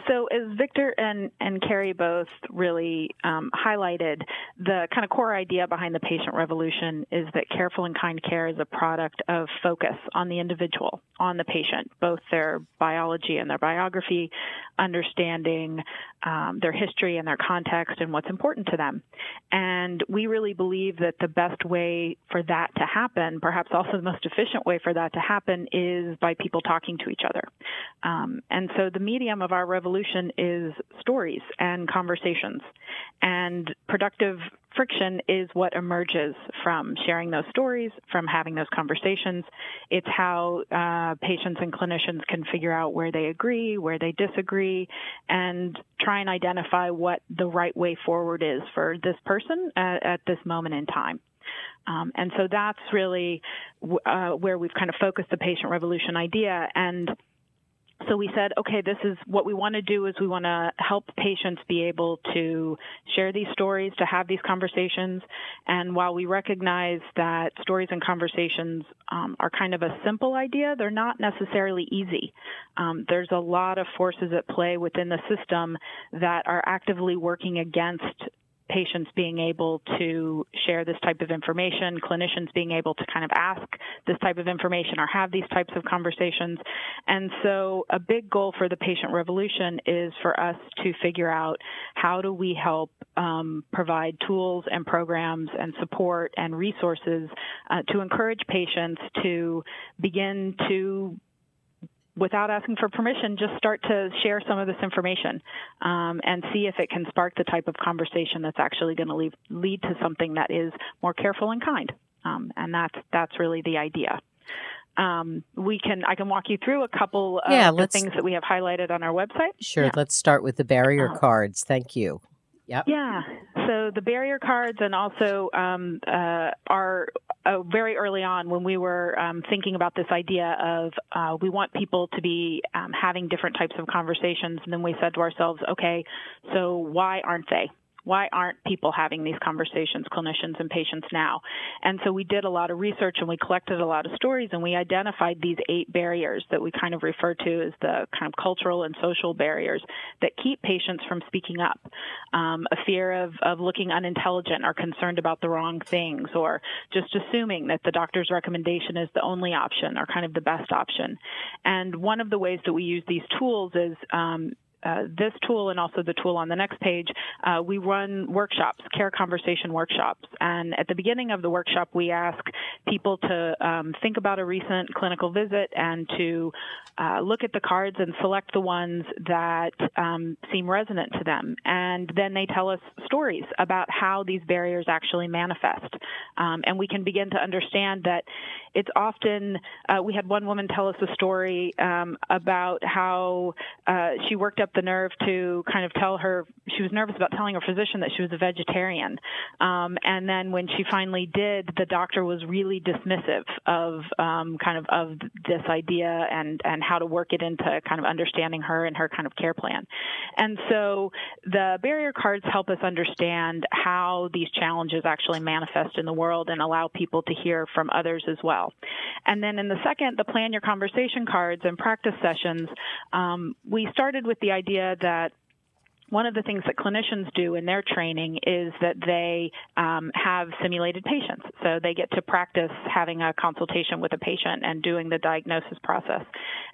So, 0.06 0.26
as 0.26 0.56
Victor 0.56 0.94
and, 0.96 1.30
and 1.40 1.60
Kerri 1.60 1.96
both 1.96 2.28
really 2.48 3.10
um, 3.24 3.50
highlighted, 3.54 4.22
the 4.58 4.86
kind 4.94 5.04
of 5.04 5.10
core 5.10 5.34
idea 5.34 5.66
behind 5.66 5.94
the 5.94 6.00
patient 6.00 6.34
revolution 6.34 7.04
is 7.10 7.26
that 7.34 7.48
careful 7.48 7.86
and 7.86 7.98
kind 7.98 8.22
care 8.22 8.46
is 8.46 8.56
a 8.60 8.64
product 8.64 9.20
of 9.28 9.48
focus 9.62 9.96
on 10.14 10.28
the 10.28 10.38
individual, 10.38 11.00
on 11.18 11.36
the 11.36 11.44
patient, 11.44 11.90
both 12.00 12.20
their 12.30 12.60
biology 12.78 13.38
and 13.38 13.50
their 13.50 13.58
biography, 13.58 14.30
understanding 14.78 15.82
um, 16.22 16.58
their 16.60 16.72
history 16.72 17.16
and 17.16 17.26
their 17.26 17.36
context 17.36 18.00
and 18.00 18.12
what's 18.12 18.28
important 18.30 18.68
to 18.68 18.76
them. 18.76 19.02
And 19.50 20.02
we 20.08 20.26
really 20.26 20.52
believe 20.52 20.98
that 20.98 21.14
the 21.20 21.28
best 21.28 21.64
way 21.64 22.16
for 22.30 22.42
that 22.44 22.68
to 22.76 22.86
happen, 22.86 23.40
perhaps 23.40 23.70
also 23.72 23.92
the 23.92 24.02
most 24.02 24.24
efficient 24.24 24.64
way 24.66 24.78
for 24.82 24.94
that 24.94 25.12
to 25.14 25.20
happen, 25.20 25.66
is 25.72 26.16
by 26.20 26.34
people 26.34 26.60
talking 26.60 26.98
to 26.98 27.10
each 27.10 27.22
other. 27.28 27.42
Um, 28.02 28.40
and 28.50 28.70
so 28.76 28.90
the 28.92 29.00
medium 29.00 29.42
of 29.42 29.52
our 29.52 29.66
revolution 29.80 30.30
is 30.36 30.72
stories 31.00 31.40
and 31.58 31.88
conversations. 31.88 32.60
And 33.22 33.74
productive 33.88 34.38
friction 34.76 35.22
is 35.26 35.48
what 35.54 35.72
emerges 35.72 36.34
from 36.62 36.94
sharing 37.06 37.30
those 37.30 37.44
stories, 37.48 37.90
from 38.12 38.26
having 38.26 38.54
those 38.54 38.66
conversations. 38.74 39.44
It's 39.90 40.06
how 40.06 40.62
uh, 40.70 41.14
patients 41.26 41.60
and 41.62 41.72
clinicians 41.72 42.26
can 42.28 42.44
figure 42.52 42.72
out 42.72 42.92
where 42.92 43.10
they 43.10 43.26
agree, 43.26 43.78
where 43.78 43.98
they 43.98 44.12
disagree, 44.12 44.86
and 45.30 45.78
try 45.98 46.20
and 46.20 46.28
identify 46.28 46.90
what 46.90 47.22
the 47.30 47.46
right 47.46 47.76
way 47.76 47.96
forward 48.04 48.42
is 48.42 48.60
for 48.74 48.96
this 49.02 49.16
person 49.24 49.70
at, 49.76 50.04
at 50.04 50.20
this 50.26 50.38
moment 50.44 50.74
in 50.74 50.84
time. 50.86 51.20
Um, 51.86 52.12
and 52.14 52.30
so 52.36 52.46
that's 52.50 52.78
really 52.92 53.40
uh, 54.04 54.32
where 54.32 54.58
we've 54.58 54.74
kind 54.78 54.90
of 54.90 54.96
focused 55.00 55.30
the 55.30 55.38
patient 55.38 55.70
revolution 55.70 56.16
idea. 56.16 56.68
And 56.74 57.10
so 58.08 58.16
we 58.16 58.30
said, 58.34 58.52
okay, 58.58 58.82
this 58.84 58.96
is 59.04 59.16
what 59.26 59.44
we 59.44 59.54
want 59.54 59.74
to 59.74 59.82
do 59.82 60.06
is 60.06 60.14
we 60.20 60.26
want 60.26 60.44
to 60.44 60.72
help 60.78 61.04
patients 61.16 61.60
be 61.68 61.84
able 61.84 62.18
to 62.34 62.76
share 63.14 63.32
these 63.32 63.46
stories, 63.52 63.92
to 63.98 64.06
have 64.06 64.26
these 64.26 64.38
conversations. 64.44 65.22
And 65.66 65.94
while 65.94 66.14
we 66.14 66.26
recognize 66.26 67.00
that 67.16 67.52
stories 67.60 67.88
and 67.90 68.02
conversations 68.02 68.84
um, 69.10 69.36
are 69.38 69.50
kind 69.50 69.74
of 69.74 69.82
a 69.82 69.96
simple 70.04 70.34
idea, 70.34 70.74
they're 70.76 70.90
not 70.90 71.20
necessarily 71.20 71.86
easy. 71.90 72.32
Um, 72.76 73.04
there's 73.08 73.28
a 73.30 73.38
lot 73.38 73.78
of 73.78 73.86
forces 73.96 74.32
at 74.36 74.48
play 74.48 74.76
within 74.76 75.08
the 75.08 75.18
system 75.28 75.76
that 76.12 76.42
are 76.46 76.62
actively 76.64 77.16
working 77.16 77.58
against 77.58 78.04
patients 78.72 79.10
being 79.16 79.38
able 79.38 79.82
to 79.98 80.46
share 80.66 80.84
this 80.84 80.96
type 81.02 81.20
of 81.20 81.30
information, 81.30 81.98
clinicians 82.00 82.52
being 82.54 82.70
able 82.70 82.94
to 82.94 83.04
kind 83.12 83.24
of 83.24 83.30
ask 83.34 83.66
this 84.06 84.16
type 84.22 84.38
of 84.38 84.48
information 84.48 84.98
or 84.98 85.06
have 85.06 85.30
these 85.32 85.48
types 85.52 85.72
of 85.76 85.84
conversations. 85.84 86.58
And 87.06 87.30
so 87.42 87.84
a 87.90 87.98
big 87.98 88.30
goal 88.30 88.54
for 88.56 88.68
the 88.68 88.76
patient 88.76 89.12
revolution 89.12 89.80
is 89.86 90.12
for 90.22 90.38
us 90.38 90.56
to 90.82 90.92
figure 91.02 91.30
out 91.30 91.56
how 91.94 92.22
do 92.22 92.32
we 92.32 92.56
help 92.60 92.90
um, 93.16 93.64
provide 93.72 94.16
tools 94.26 94.64
and 94.70 94.86
programs 94.86 95.50
and 95.58 95.74
support 95.80 96.32
and 96.36 96.56
resources 96.56 97.28
uh, 97.70 97.82
to 97.88 98.00
encourage 98.00 98.40
patients 98.48 99.00
to 99.22 99.64
begin 100.00 100.54
to 100.68 101.18
without 102.16 102.50
asking 102.50 102.76
for 102.76 102.88
permission, 102.88 103.36
just 103.38 103.56
start 103.56 103.82
to 103.82 104.10
share 104.22 104.40
some 104.46 104.58
of 104.58 104.66
this 104.66 104.76
information 104.82 105.42
um, 105.82 106.20
and 106.24 106.44
see 106.52 106.66
if 106.66 106.74
it 106.78 106.90
can 106.90 107.06
spark 107.08 107.34
the 107.36 107.44
type 107.44 107.68
of 107.68 107.74
conversation 107.74 108.42
that's 108.42 108.58
actually 108.58 108.94
going 108.94 109.08
to 109.08 109.30
lead, 109.50 109.82
to 109.82 109.94
something 110.02 110.34
that 110.34 110.50
is 110.50 110.72
more 111.02 111.14
careful 111.14 111.50
and 111.50 111.64
kind. 111.64 111.92
Um, 112.24 112.52
and 112.56 112.74
that's 112.74 112.94
that's 113.12 113.38
really 113.38 113.62
the 113.62 113.78
idea. 113.78 114.20
Um, 114.96 115.44
we 115.56 115.78
can 115.78 116.04
I 116.04 116.14
can 116.16 116.28
walk 116.28 116.44
you 116.48 116.58
through 116.62 116.84
a 116.84 116.88
couple 116.88 117.40
of 117.44 117.50
yeah, 117.50 117.70
the 117.70 117.86
things 117.86 118.12
that 118.14 118.24
we 118.24 118.32
have 118.32 118.42
highlighted 118.42 118.90
on 118.90 119.02
our 119.02 119.12
website. 119.12 119.52
Sure. 119.60 119.84
Yeah. 119.84 119.90
Let's 119.94 120.14
start 120.14 120.42
with 120.42 120.56
the 120.56 120.64
barrier 120.64 121.10
uh, 121.10 121.16
cards. 121.16 121.64
Thank 121.64 121.96
you. 121.96 122.20
Yep. 122.70 122.84
Yeah. 122.86 123.22
So 123.66 123.90
the 123.92 124.00
barrier 124.00 124.38
cards 124.38 124.78
and 124.80 124.94
also 124.94 125.50
um, 125.52 125.98
uh, 126.06 126.50
are 126.68 127.08
uh, 127.44 127.62
very 127.62 127.96
early 127.96 128.22
on 128.22 128.48
when 128.48 128.62
we 128.62 128.76
were 128.76 129.18
um, 129.18 129.42
thinking 129.50 129.74
about 129.74 129.96
this 129.96 130.06
idea 130.12 130.56
of 130.62 130.92
uh, 131.10 131.36
we 131.42 131.50
want 131.50 131.72
people 131.72 132.06
to 132.14 132.22
be 132.22 132.62
um, 132.72 132.92
having 132.92 133.26
different 133.26 133.56
types 133.58 133.74
of 133.76 133.88
conversations, 133.88 134.60
and 134.62 134.72
then 134.72 134.84
we 134.84 134.94
said 135.00 135.14
to 135.14 135.20
ourselves, 135.20 135.60
okay, 135.68 136.04
so 136.54 136.76
why 136.76 137.20
aren't 137.24 137.50
they? 137.50 137.68
Why 138.04 138.28
aren't 138.32 138.62
people 138.64 138.92
having 138.92 139.24
these 139.24 139.38
conversations, 139.42 140.06
clinicians 140.12 140.58
and 140.58 140.70
patients 140.70 141.06
now? 141.12 141.40
And 141.82 142.00
so 142.04 142.12
we 142.12 142.24
did 142.24 142.44
a 142.44 142.50
lot 142.50 142.70
of 142.70 142.78
research 142.78 143.16
and 143.18 143.28
we 143.28 143.36
collected 143.36 143.80
a 143.80 143.86
lot 143.86 144.06
of 144.06 144.12
stories 144.16 144.50
and 144.52 144.62
we 144.62 144.74
identified 144.74 145.38
these 145.42 145.58
eight 145.68 145.92
barriers 145.92 146.44
that 146.50 146.60
we 146.60 146.70
kind 146.78 146.94
of 146.94 147.02
refer 147.02 147.34
to 147.34 147.66
as 147.66 147.72
the 147.80 148.06
kind 148.18 148.26
of 148.26 148.34
cultural 148.42 148.84
and 148.84 148.94
social 149.02 149.34
barriers 149.34 149.82
that 150.22 150.32
keep 150.42 150.60
patients 150.62 151.04
from 151.08 151.22
speaking 151.26 151.60
up. 151.60 151.80
Um, 152.32 152.66
a 152.70 152.76
fear 152.86 153.24
of, 153.24 153.34
of 153.42 153.60
looking 153.60 153.90
unintelligent 153.90 154.64
or 154.64 154.74
concerned 154.74 155.18
about 155.18 155.40
the 155.40 155.48
wrong 155.48 155.80
things 155.80 156.28
or 156.34 156.62
just 156.92 157.14
assuming 157.14 157.68
that 157.68 157.80
the 157.84 157.90
doctor's 157.90 158.30
recommendation 158.30 158.96
is 158.96 159.08
the 159.14 159.22
only 159.22 159.52
option 159.52 159.98
or 159.98 160.06
kind 160.06 160.24
of 160.24 160.34
the 160.34 160.40
best 160.40 160.72
option. 160.72 161.18
And 161.64 161.96
one 161.96 162.20
of 162.20 162.30
the 162.30 162.38
ways 162.38 162.60
that 162.66 162.72
we 162.72 162.82
use 162.82 163.02
these 163.06 163.22
tools 163.38 163.72
is 163.74 163.96
um, 164.12 164.52
uh, 164.82 165.02
this 165.16 165.32
tool 165.46 165.70
and 165.70 165.78
also 165.78 166.02
the 166.02 166.14
tool 166.22 166.36
on 166.36 166.48
the 166.48 166.56
next 166.56 166.80
page, 166.80 167.08
uh, 167.44 167.62
we 167.62 167.78
run 167.78 168.32
workshops, 168.32 168.82
care 168.96 169.10
conversation 169.10 169.72
workshops. 169.72 170.28
And 170.40 170.78
at 170.78 170.88
the 170.88 170.94
beginning 170.94 171.30
of 171.30 171.42
the 171.42 171.50
workshop, 171.50 171.90
we 171.92 172.10
ask 172.10 172.42
people 172.88 173.18
to 173.18 173.66
um, 173.66 173.94
think 174.02 174.16
about 174.16 174.38
a 174.38 174.44
recent 174.44 174.92
clinical 174.94 175.30
visit 175.30 175.70
and 175.74 176.08
to 176.16 176.52
uh, 176.98 177.20
look 177.20 177.44
at 177.44 177.52
the 177.52 177.60
cards 177.60 177.96
and 177.98 178.14
select 178.20 178.52
the 178.52 178.60
ones 178.60 179.04
that 179.26 179.72
um, 179.96 180.36
seem 180.52 180.68
resonant 180.68 181.12
to 181.18 181.24
them. 181.24 181.56
And 181.64 182.10
then 182.14 182.34
they 182.34 182.46
tell 182.46 182.68
us 182.68 182.80
stories 183.06 183.44
about 183.58 183.88
how 183.90 184.24
these 184.24 184.42
barriers 184.46 184.86
actually 184.88 185.28
manifest. 185.28 185.94
Um, 186.36 186.62
and 186.64 186.78
we 186.78 186.86
can 186.86 187.04
begin 187.04 187.30
to 187.30 187.36
understand 187.36 188.04
that 188.04 188.24
it's 188.74 188.88
often, 188.94 189.58
uh, 189.88 190.02
we 190.02 190.14
had 190.14 190.28
one 190.28 190.46
woman 190.46 190.68
tell 190.68 190.88
us 190.88 190.96
a 191.00 191.12
story 191.14 191.72
um, 191.78 192.16
about 192.28 192.84
how 192.84 193.54
uh, 193.86 194.10
she 194.28 194.36
worked 194.36 194.60
up 194.60 194.69
the 194.74 194.82
nerve 194.82 195.10
to 195.26 195.64
kind 195.70 195.84
of 195.84 195.92
tell 195.94 196.18
her, 196.18 196.46
she 196.76 196.82
was 196.82 196.92
nervous 196.92 197.16
about 197.16 197.32
telling 197.32 197.54
her 197.54 197.60
physician 197.60 198.00
that 198.00 198.10
she 198.16 198.22
was 198.22 198.30
a 198.32 198.38
vegetarian. 198.38 199.18
Um, 199.60 199.96
and 200.02 200.28
then 200.28 200.52
when 200.52 200.68
she 200.68 200.84
finally 200.90 201.28
did, 201.32 201.70
the 201.76 201.86
doctor 201.86 202.24
was 202.24 202.44
really 202.46 202.80
dismissive 202.80 203.44
of 203.66 204.02
um, 204.18 204.58
kind 204.62 204.78
of 204.78 204.86
of 204.90 205.18
this 205.48 205.62
idea 205.68 206.26
and, 206.30 206.60
and 206.64 206.82
how 206.82 206.98
to 206.98 207.06
work 207.06 207.32
it 207.32 207.42
into 207.42 207.80
kind 207.88 207.98
of 207.98 208.04
understanding 208.04 208.62
her 208.62 208.84
and 208.84 208.96
her 208.96 209.08
kind 209.08 209.26
of 209.26 209.34
care 209.36 209.54
plan. 209.54 209.86
And 210.36 210.58
so 210.68 211.12
the 211.44 211.78
barrier 211.82 212.12
cards 212.12 212.44
help 212.50 212.68
us 212.68 212.78
understand 212.82 213.66
how 213.70 214.28
these 214.32 214.50
challenges 214.50 215.02
actually 215.04 215.40
manifest 215.40 215.98
in 215.98 216.04
the 216.04 216.12
world 216.12 216.50
and 216.50 216.60
allow 216.60 216.88
people 216.88 217.22
to 217.22 217.34
hear 217.42 217.66
from 217.74 217.90
others 217.90 218.24
as 218.28 218.36
well 218.42 218.50
well. 218.50 218.72
And 219.26 219.40
then 219.40 219.60
in 219.60 219.68
the 219.68 219.76
second, 219.84 220.18
the 220.18 220.24
plan 220.24 220.52
your 220.52 220.60
conversation 220.60 221.24
cards 221.30 221.62
and 221.64 221.78
practice 221.78 222.14
sessions, 222.20 222.68
um, 223.12 223.54
we 223.68 223.88
started 223.92 224.26
with 224.26 224.40
the 224.40 224.50
idea 224.50 224.59
that 225.00 225.32
one 226.10 226.26
of 226.26 226.34
the 226.34 226.42
things 226.42 226.62
that 226.66 226.76
clinicians 226.76 227.32
do 227.34 227.54
in 227.54 227.64
their 227.64 227.82
training 227.86 228.38
is 228.46 228.72
that 228.80 228.96
they 229.04 229.50
um, 229.76 230.10
have 230.14 230.48
simulated 230.60 231.04
patients. 231.04 231.46
So 231.62 231.78
they 231.82 231.94
get 231.94 232.10
to 232.12 232.22
practice 232.22 232.70
having 232.92 233.22
a 233.22 233.32
consultation 233.32 234.00
with 234.00 234.12
a 234.12 234.18
patient 234.18 234.64
and 234.64 234.82
doing 234.82 235.08
the 235.08 235.18
diagnosis 235.18 235.78
process. 235.82 236.24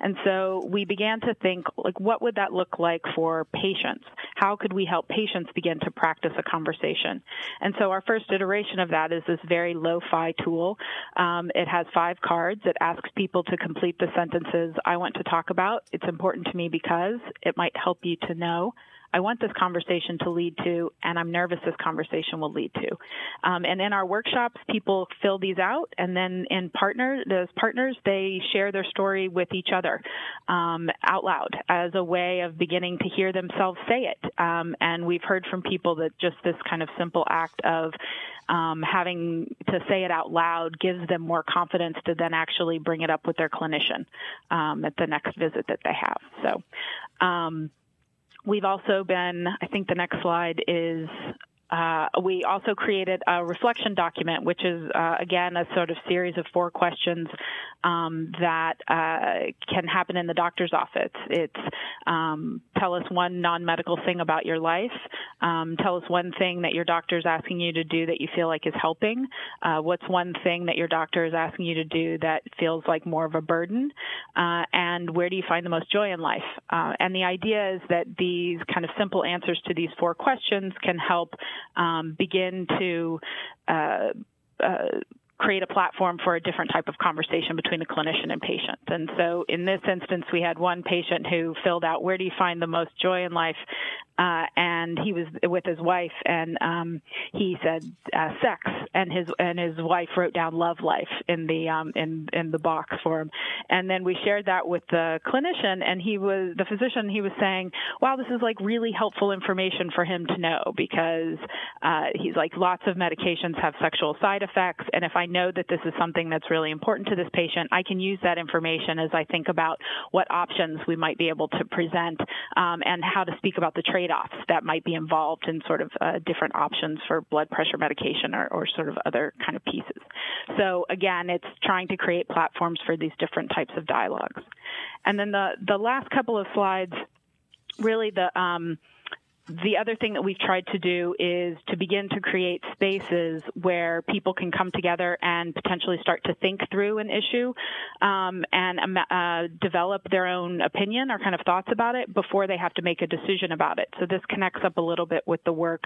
And 0.01 0.17
so 0.25 0.67
we 0.69 0.85
began 0.85 1.21
to 1.21 1.35
think, 1.35 1.67
like, 1.77 2.01
what 2.01 2.23
would 2.23 2.37
that 2.37 2.53
look 2.53 2.79
like 2.79 3.03
for 3.15 3.45
patients? 3.45 4.05
How 4.35 4.57
could 4.57 4.73
we 4.73 4.85
help 4.85 5.09
patients 5.09 5.51
begin 5.55 5.79
to 5.81 5.91
practice 5.91 6.33
a 6.39 6.43
conversation? 6.43 7.23
And 7.61 7.75
so 7.79 7.91
our 7.91 8.03
first 8.07 8.31
iteration 8.33 8.79
of 8.81 8.91
that 8.91 9.13
is 9.13 9.23
this 9.27 9.41
very 9.47 9.75
lo-fi 9.75 10.33
tool. 10.43 10.79
Um, 11.17 11.51
it 11.55 11.69
has 11.69 11.87
five 11.93 12.21
cards. 12.21 12.63
It 12.65 12.77
asks 12.81 13.09
people 13.17 13.45
to 13.45 13.57
complete 13.57 13.99
the 13.99 14.09
sentences 14.17 14.75
I 14.85 14.97
want 14.97 15.15
to 15.17 15.23
talk 15.25 15.51
about. 15.51 15.85
It's 15.93 16.09
important 16.09 16.47
to 16.47 16.57
me 16.57 16.69
because 16.69 17.19
it 17.43 17.57
might 17.57 17.77
help 17.77 17.99
you 18.03 18.17
to 18.29 18.35
know. 18.35 18.73
I 19.13 19.21
want 19.21 19.41
this 19.41 19.51
conversation 19.59 20.19
to 20.23 20.31
lead 20.31 20.57
to, 20.65 20.93
and 21.03 21.19
I'm 21.19 21.31
nervous 21.31 21.59
this 21.65 21.75
conversation 21.83 22.41
will 22.41 22.53
lead 22.53 22.73
to. 22.75 22.97
Um, 23.45 23.65
and 23.65 23.81
in 23.81 23.93
our 23.93 24.07
workshops, 24.07 24.61
people 24.71 25.09
fill 25.23 25.39
these 25.39 25.59
out, 25.59 25.93
and 25.99 26.17
then 26.17 26.47
in 26.51 26.71
partner, 26.71 27.23
those 27.29 27.49
partners, 27.57 27.97
they 28.05 28.41
share 28.53 28.73
their 28.73 28.85
story 28.85 29.29
with 29.29 29.49
each 29.53 29.69
other 29.75 30.01
um, 30.49 30.89
out 31.05 31.25
loud 31.25 31.57
as 31.69 31.93
a 31.95 32.03
way 32.03 32.41
of 32.41 32.59
beginning 32.59 32.99
to 32.99 33.09
hear 33.09 33.33
themselves 33.33 33.79
say 33.89 34.13
it. 34.13 34.31
Um, 34.39 34.77
and 34.81 35.07
we've 35.07 35.23
heard 35.23 35.47
from 35.51 35.63
people 35.63 35.97
that 35.97 36.11
just 36.21 36.37
this 36.45 36.57
kind 36.69 36.83
of 36.83 36.89
simple 36.99 37.25
act 37.29 37.61
of 37.65 37.93
um, 38.49 38.83
having 38.83 39.55
to 39.69 39.81
say 39.89 40.05
it 40.05 40.11
out 40.11 40.31
loud 40.31 40.79
gives 40.79 41.07
them 41.09 41.23
more 41.23 41.43
confidence 41.43 41.97
to 42.07 42.15
then 42.15 42.33
actually 42.33 42.79
bring 42.79 43.01
it 43.01 43.11
up 43.11 43.27
with 43.27 43.37
their 43.37 43.49
clinician 43.49 44.07
um, 44.51 44.85
at 44.85 44.95
the 44.97 45.07
next 45.07 45.37
visit 45.37 45.67
that 45.69 45.81
they 45.85 45.95
have. 45.95 46.19
So. 46.43 46.63
We've 48.47 48.65
also 48.65 49.03
been, 49.03 49.47
I 49.61 49.67
think 49.67 49.89
the 49.89 49.97
next 49.97 50.23
slide 50.23 50.63
is 50.69 51.09
uh, 51.71 52.07
we 52.23 52.45
also 52.45 52.75
created 52.75 53.23
a 53.27 53.45
reflection 53.45 53.95
document, 53.95 54.45
which 54.45 54.65
is 54.65 54.91
uh, 54.95 55.17
again 55.21 55.57
a 55.57 55.65
sort 55.75 55.91
of 55.91 55.97
series 56.09 56.37
of 56.39 56.47
four 56.53 56.71
questions 56.71 57.29
um, 57.83 58.33
that 58.41 58.75
uh, 58.89 59.51
can 59.69 59.87
happen 59.87 60.17
in 60.17 60.27
the 60.27 60.35
doctor's 60.35 60.73
office. 60.73 61.13
It's 61.29 61.55
um, 62.07 62.61
tell 62.79 62.95
us 62.95 63.05
one 63.11 63.41
non-medical 63.41 63.99
thing 64.05 64.21
about 64.21 64.47
your 64.47 64.59
life. 64.59 64.93
Um, 65.41 65.77
tell 65.83 65.97
us 65.97 66.05
one 66.09 66.33
thing 66.39 66.63
that 66.63 66.73
your 66.73 66.85
doctor 66.85 67.19
is 67.19 67.25
asking 67.27 67.61
you 67.61 67.73
to 67.73 67.85
do 67.85 68.07
that 68.07 68.21
you 68.21 68.29
feel 68.35 68.47
like 68.47 68.67
is 68.67 68.75
helping. 68.81 69.27
Uh, 69.63 69.79
what's 69.79 70.09
one 70.09 70.35
thing 70.45 70.67
that 70.67 70.77
your 70.77 70.89
doctor 70.89 71.25
is 71.25 71.35
asking 71.35 71.67
you 71.67 71.75
to 71.75 71.85
do 71.85 72.19
that 72.19 72.43
feels 72.59 72.85
like 72.87 73.05
more 73.07 73.25
of 73.25 73.35
a 73.35 73.43
burden? 73.43 73.91
Uh, 74.35 74.63
and 74.73 75.15
where 75.15 75.29
do 75.29 75.37
you 75.37 75.45
find 75.49 75.65
the 75.67 75.71
most 75.71 75.91
joy 75.91 76.13
in 76.13 76.21
life? 76.21 76.43
Uh, 76.71 76.93
and 76.99 77.15
the 77.15 77.25
idea 77.25 77.75
is 77.75 77.81
that 77.89 78.07
these 78.19 78.59
kind 78.73 78.85
of 78.85 78.91
simple 78.99 79.25
answers 79.25 79.61
to 79.67 79.75
these 79.75 79.91
four 79.99 80.15
questions 80.15 80.73
can 80.83 80.99
help 80.99 81.35
um, 81.77 82.15
begin 82.19 82.67
to 82.79 83.21
uh, 83.69 84.09
uh, 84.63 85.01
create 85.39 85.63
a 85.63 85.67
platform 85.67 86.19
for 86.23 86.37
a 86.37 86.41
different 86.41 86.71
type 86.73 86.89
of 86.89 86.97
conversation 86.99 87.57
between 87.57 87.81
the 87.81 87.87
clinician 87.87 88.33
and 88.33 88.41
patient. 88.41 88.79
And 88.89 89.11
so 89.17 89.45
in 89.49 89.65
this 89.65 89.81
instance, 89.91 90.25
we 90.33 90.41
had 90.41 90.59
one 90.59 90.83
patient 90.83 91.27
who 91.27 91.55
filled 91.65 91.85
out, 91.85 92.03
where 92.03 92.19
do 92.19 92.25
you 92.25 92.33
find 92.39 92.61
the 92.61 92.67
most 92.67 92.91
joy 93.01 93.25
in 93.25 93.33
life? 93.33 93.57
uh, 94.19 94.45
and 94.57 94.99
he 95.05 95.13
was 95.13 95.27
with 95.43 95.65
his 95.65 95.79
wife, 95.79 96.13
and 96.25 96.57
um, 96.61 97.03
he 97.33 97.57
said 97.63 97.85
uh, 98.17 98.31
sex, 98.43 98.63
and 98.95 99.13
his 99.13 99.29
and 99.39 99.59
his 99.59 99.77
wife 99.79 100.09
wrote 100.17 100.33
down 100.33 100.55
love 100.55 100.79
life 100.83 101.09
in 101.29 101.47
the 101.47 101.69
um, 101.69 101.93
in 101.95 102.27
in 102.33 102.51
the 102.51 102.59
box 102.59 102.97
for 103.03 103.21
him, 103.21 103.31
and 103.69 103.91
then 103.91 104.05
we 104.05 104.17
shared 104.25 104.47
that 104.47 104.67
with 104.67 104.83
the 104.91 105.21
clinician, 105.27 105.85
and 105.85 106.01
he 106.01 106.17
was 106.17 106.55
the 106.57 106.65
physician. 106.65 107.11
He 107.11 107.21
was 107.21 107.33
saying, 107.39 107.73
"Wow, 108.01 108.17
this 108.17 108.27
is 108.35 108.41
like 108.41 108.59
really 108.61 108.91
helpful 108.91 109.33
information 109.33 109.91
for 109.95 110.05
him 110.05 110.27
to 110.27 110.39
know 110.39 110.73
because 110.75 111.37
uh, 111.83 112.05
he's 112.15 112.37
like 112.37 112.57
lots 112.57 112.83
of 112.87 112.97
medications 112.97 113.61
have 113.61 113.75
sexual 113.83 114.17
side 114.21 114.43
effects, 114.43 114.85
and 114.95 115.05
if 115.05 115.13
I 115.15 115.26
know 115.27 115.51
that 115.55 115.67
this 115.69 115.81
is 115.85 115.93
something 115.99 116.31
that's 116.31 116.51
really 116.51 116.71
important 116.71 117.09
to 117.09 117.17
this 117.17 117.29
patient, 117.33 117.69
I 117.73 117.83
can 117.83 118.01
use 118.01 118.19
that 118.23 118.39
information 118.39 118.99
as 118.99 119.11
I 119.13 119.25
think 119.25 119.49
about 119.49 119.81
what 120.11 120.31
options 120.31 120.81
we 120.89 120.97
might 120.97 121.19
be 121.19 121.29
able 121.29 121.49
to 121.49 121.65
present 121.65 122.21
um, 122.57 122.83
and 122.85 123.03
how 123.05 123.25
to 123.25 123.33
speak 123.39 123.59
about 123.59 123.75
the 123.75 123.83
trade." 123.83 124.07
trade-offs 124.07 124.45
that 124.49 124.65
might 124.65 124.85
be 124.85 124.95
involved 124.95 125.45
in 125.49 125.61
sort 125.67 125.81
of 125.81 125.91
uh, 126.01 126.19
different 126.25 126.55
options 126.55 126.99
for 127.07 127.23
blood 127.23 127.49
pressure 127.51 127.79
medication 127.79 128.35
or, 128.35 128.47
or 128.49 128.67
sort 128.75 128.89
of 128.89 128.97
other 129.05 129.33
kind 129.45 129.57
of 129.57 129.65
pieces. 129.65 130.03
So 130.59 130.85
again, 130.91 131.31
it's 131.31 131.47
trying 131.63 131.89
to 131.89 131.97
create 131.97 132.29
platforms 132.29 132.79
for 132.85 132.97
these 132.97 133.13
different 133.19 133.51
types 133.55 133.73
of 133.77 133.87
dialogues. 133.87 134.43
And 135.05 135.19
then 135.19 135.31
the 135.31 135.53
the 135.67 135.79
last 135.79 136.11
couple 136.11 136.39
of 136.39 136.47
slides, 136.55 136.93
really 137.79 138.11
the 138.11 138.39
um, 138.39 138.79
the 139.49 139.77
other 139.81 139.95
thing 139.95 140.15
that 140.15 140.23
we've 140.23 140.39
tried 140.39 140.67
to 140.73 140.79
do 140.79 141.15
is 141.21 141.57
to 141.69 141.77
begin 141.77 142.09
to 142.09 142.21
create 142.21 142.63
spaces 142.73 143.43
where 143.55 144.03
people 144.03 144.35
can 144.35 144.51
come 144.51 144.73
together 144.75 145.17
and 145.23 145.55
potentially 145.55 145.99
start 146.01 146.21
to 146.25 146.35
think 146.37 146.61
through 146.71 146.99
an 146.99 147.09
issue 147.11 147.55
um, 148.03 148.45
and 148.53 148.81
um, 148.81 148.97
uh, 148.97 149.47
develop 149.61 150.03
their 150.11 150.27
own 150.27 150.61
opinion 150.61 151.13
or 151.13 151.21
kind 151.21 151.35
of 151.35 151.41
thoughts 151.47 151.69
about 151.71 151.95
it 151.95 152.13
before 152.13 152.49
they 152.49 152.57
have 152.57 152.75
to 152.75 152.83
make 152.83 153.03
a 153.03 153.07
decision 153.07 153.53
about 153.53 153.79
it. 153.79 153.89
So 154.01 154.07
this 154.09 154.21
connects 154.29 154.63
up 154.65 154.79
a 154.79 154.83
little 154.83 155.07
bit 155.07 155.23
with 155.27 155.45
the 155.45 155.53
work 155.53 155.85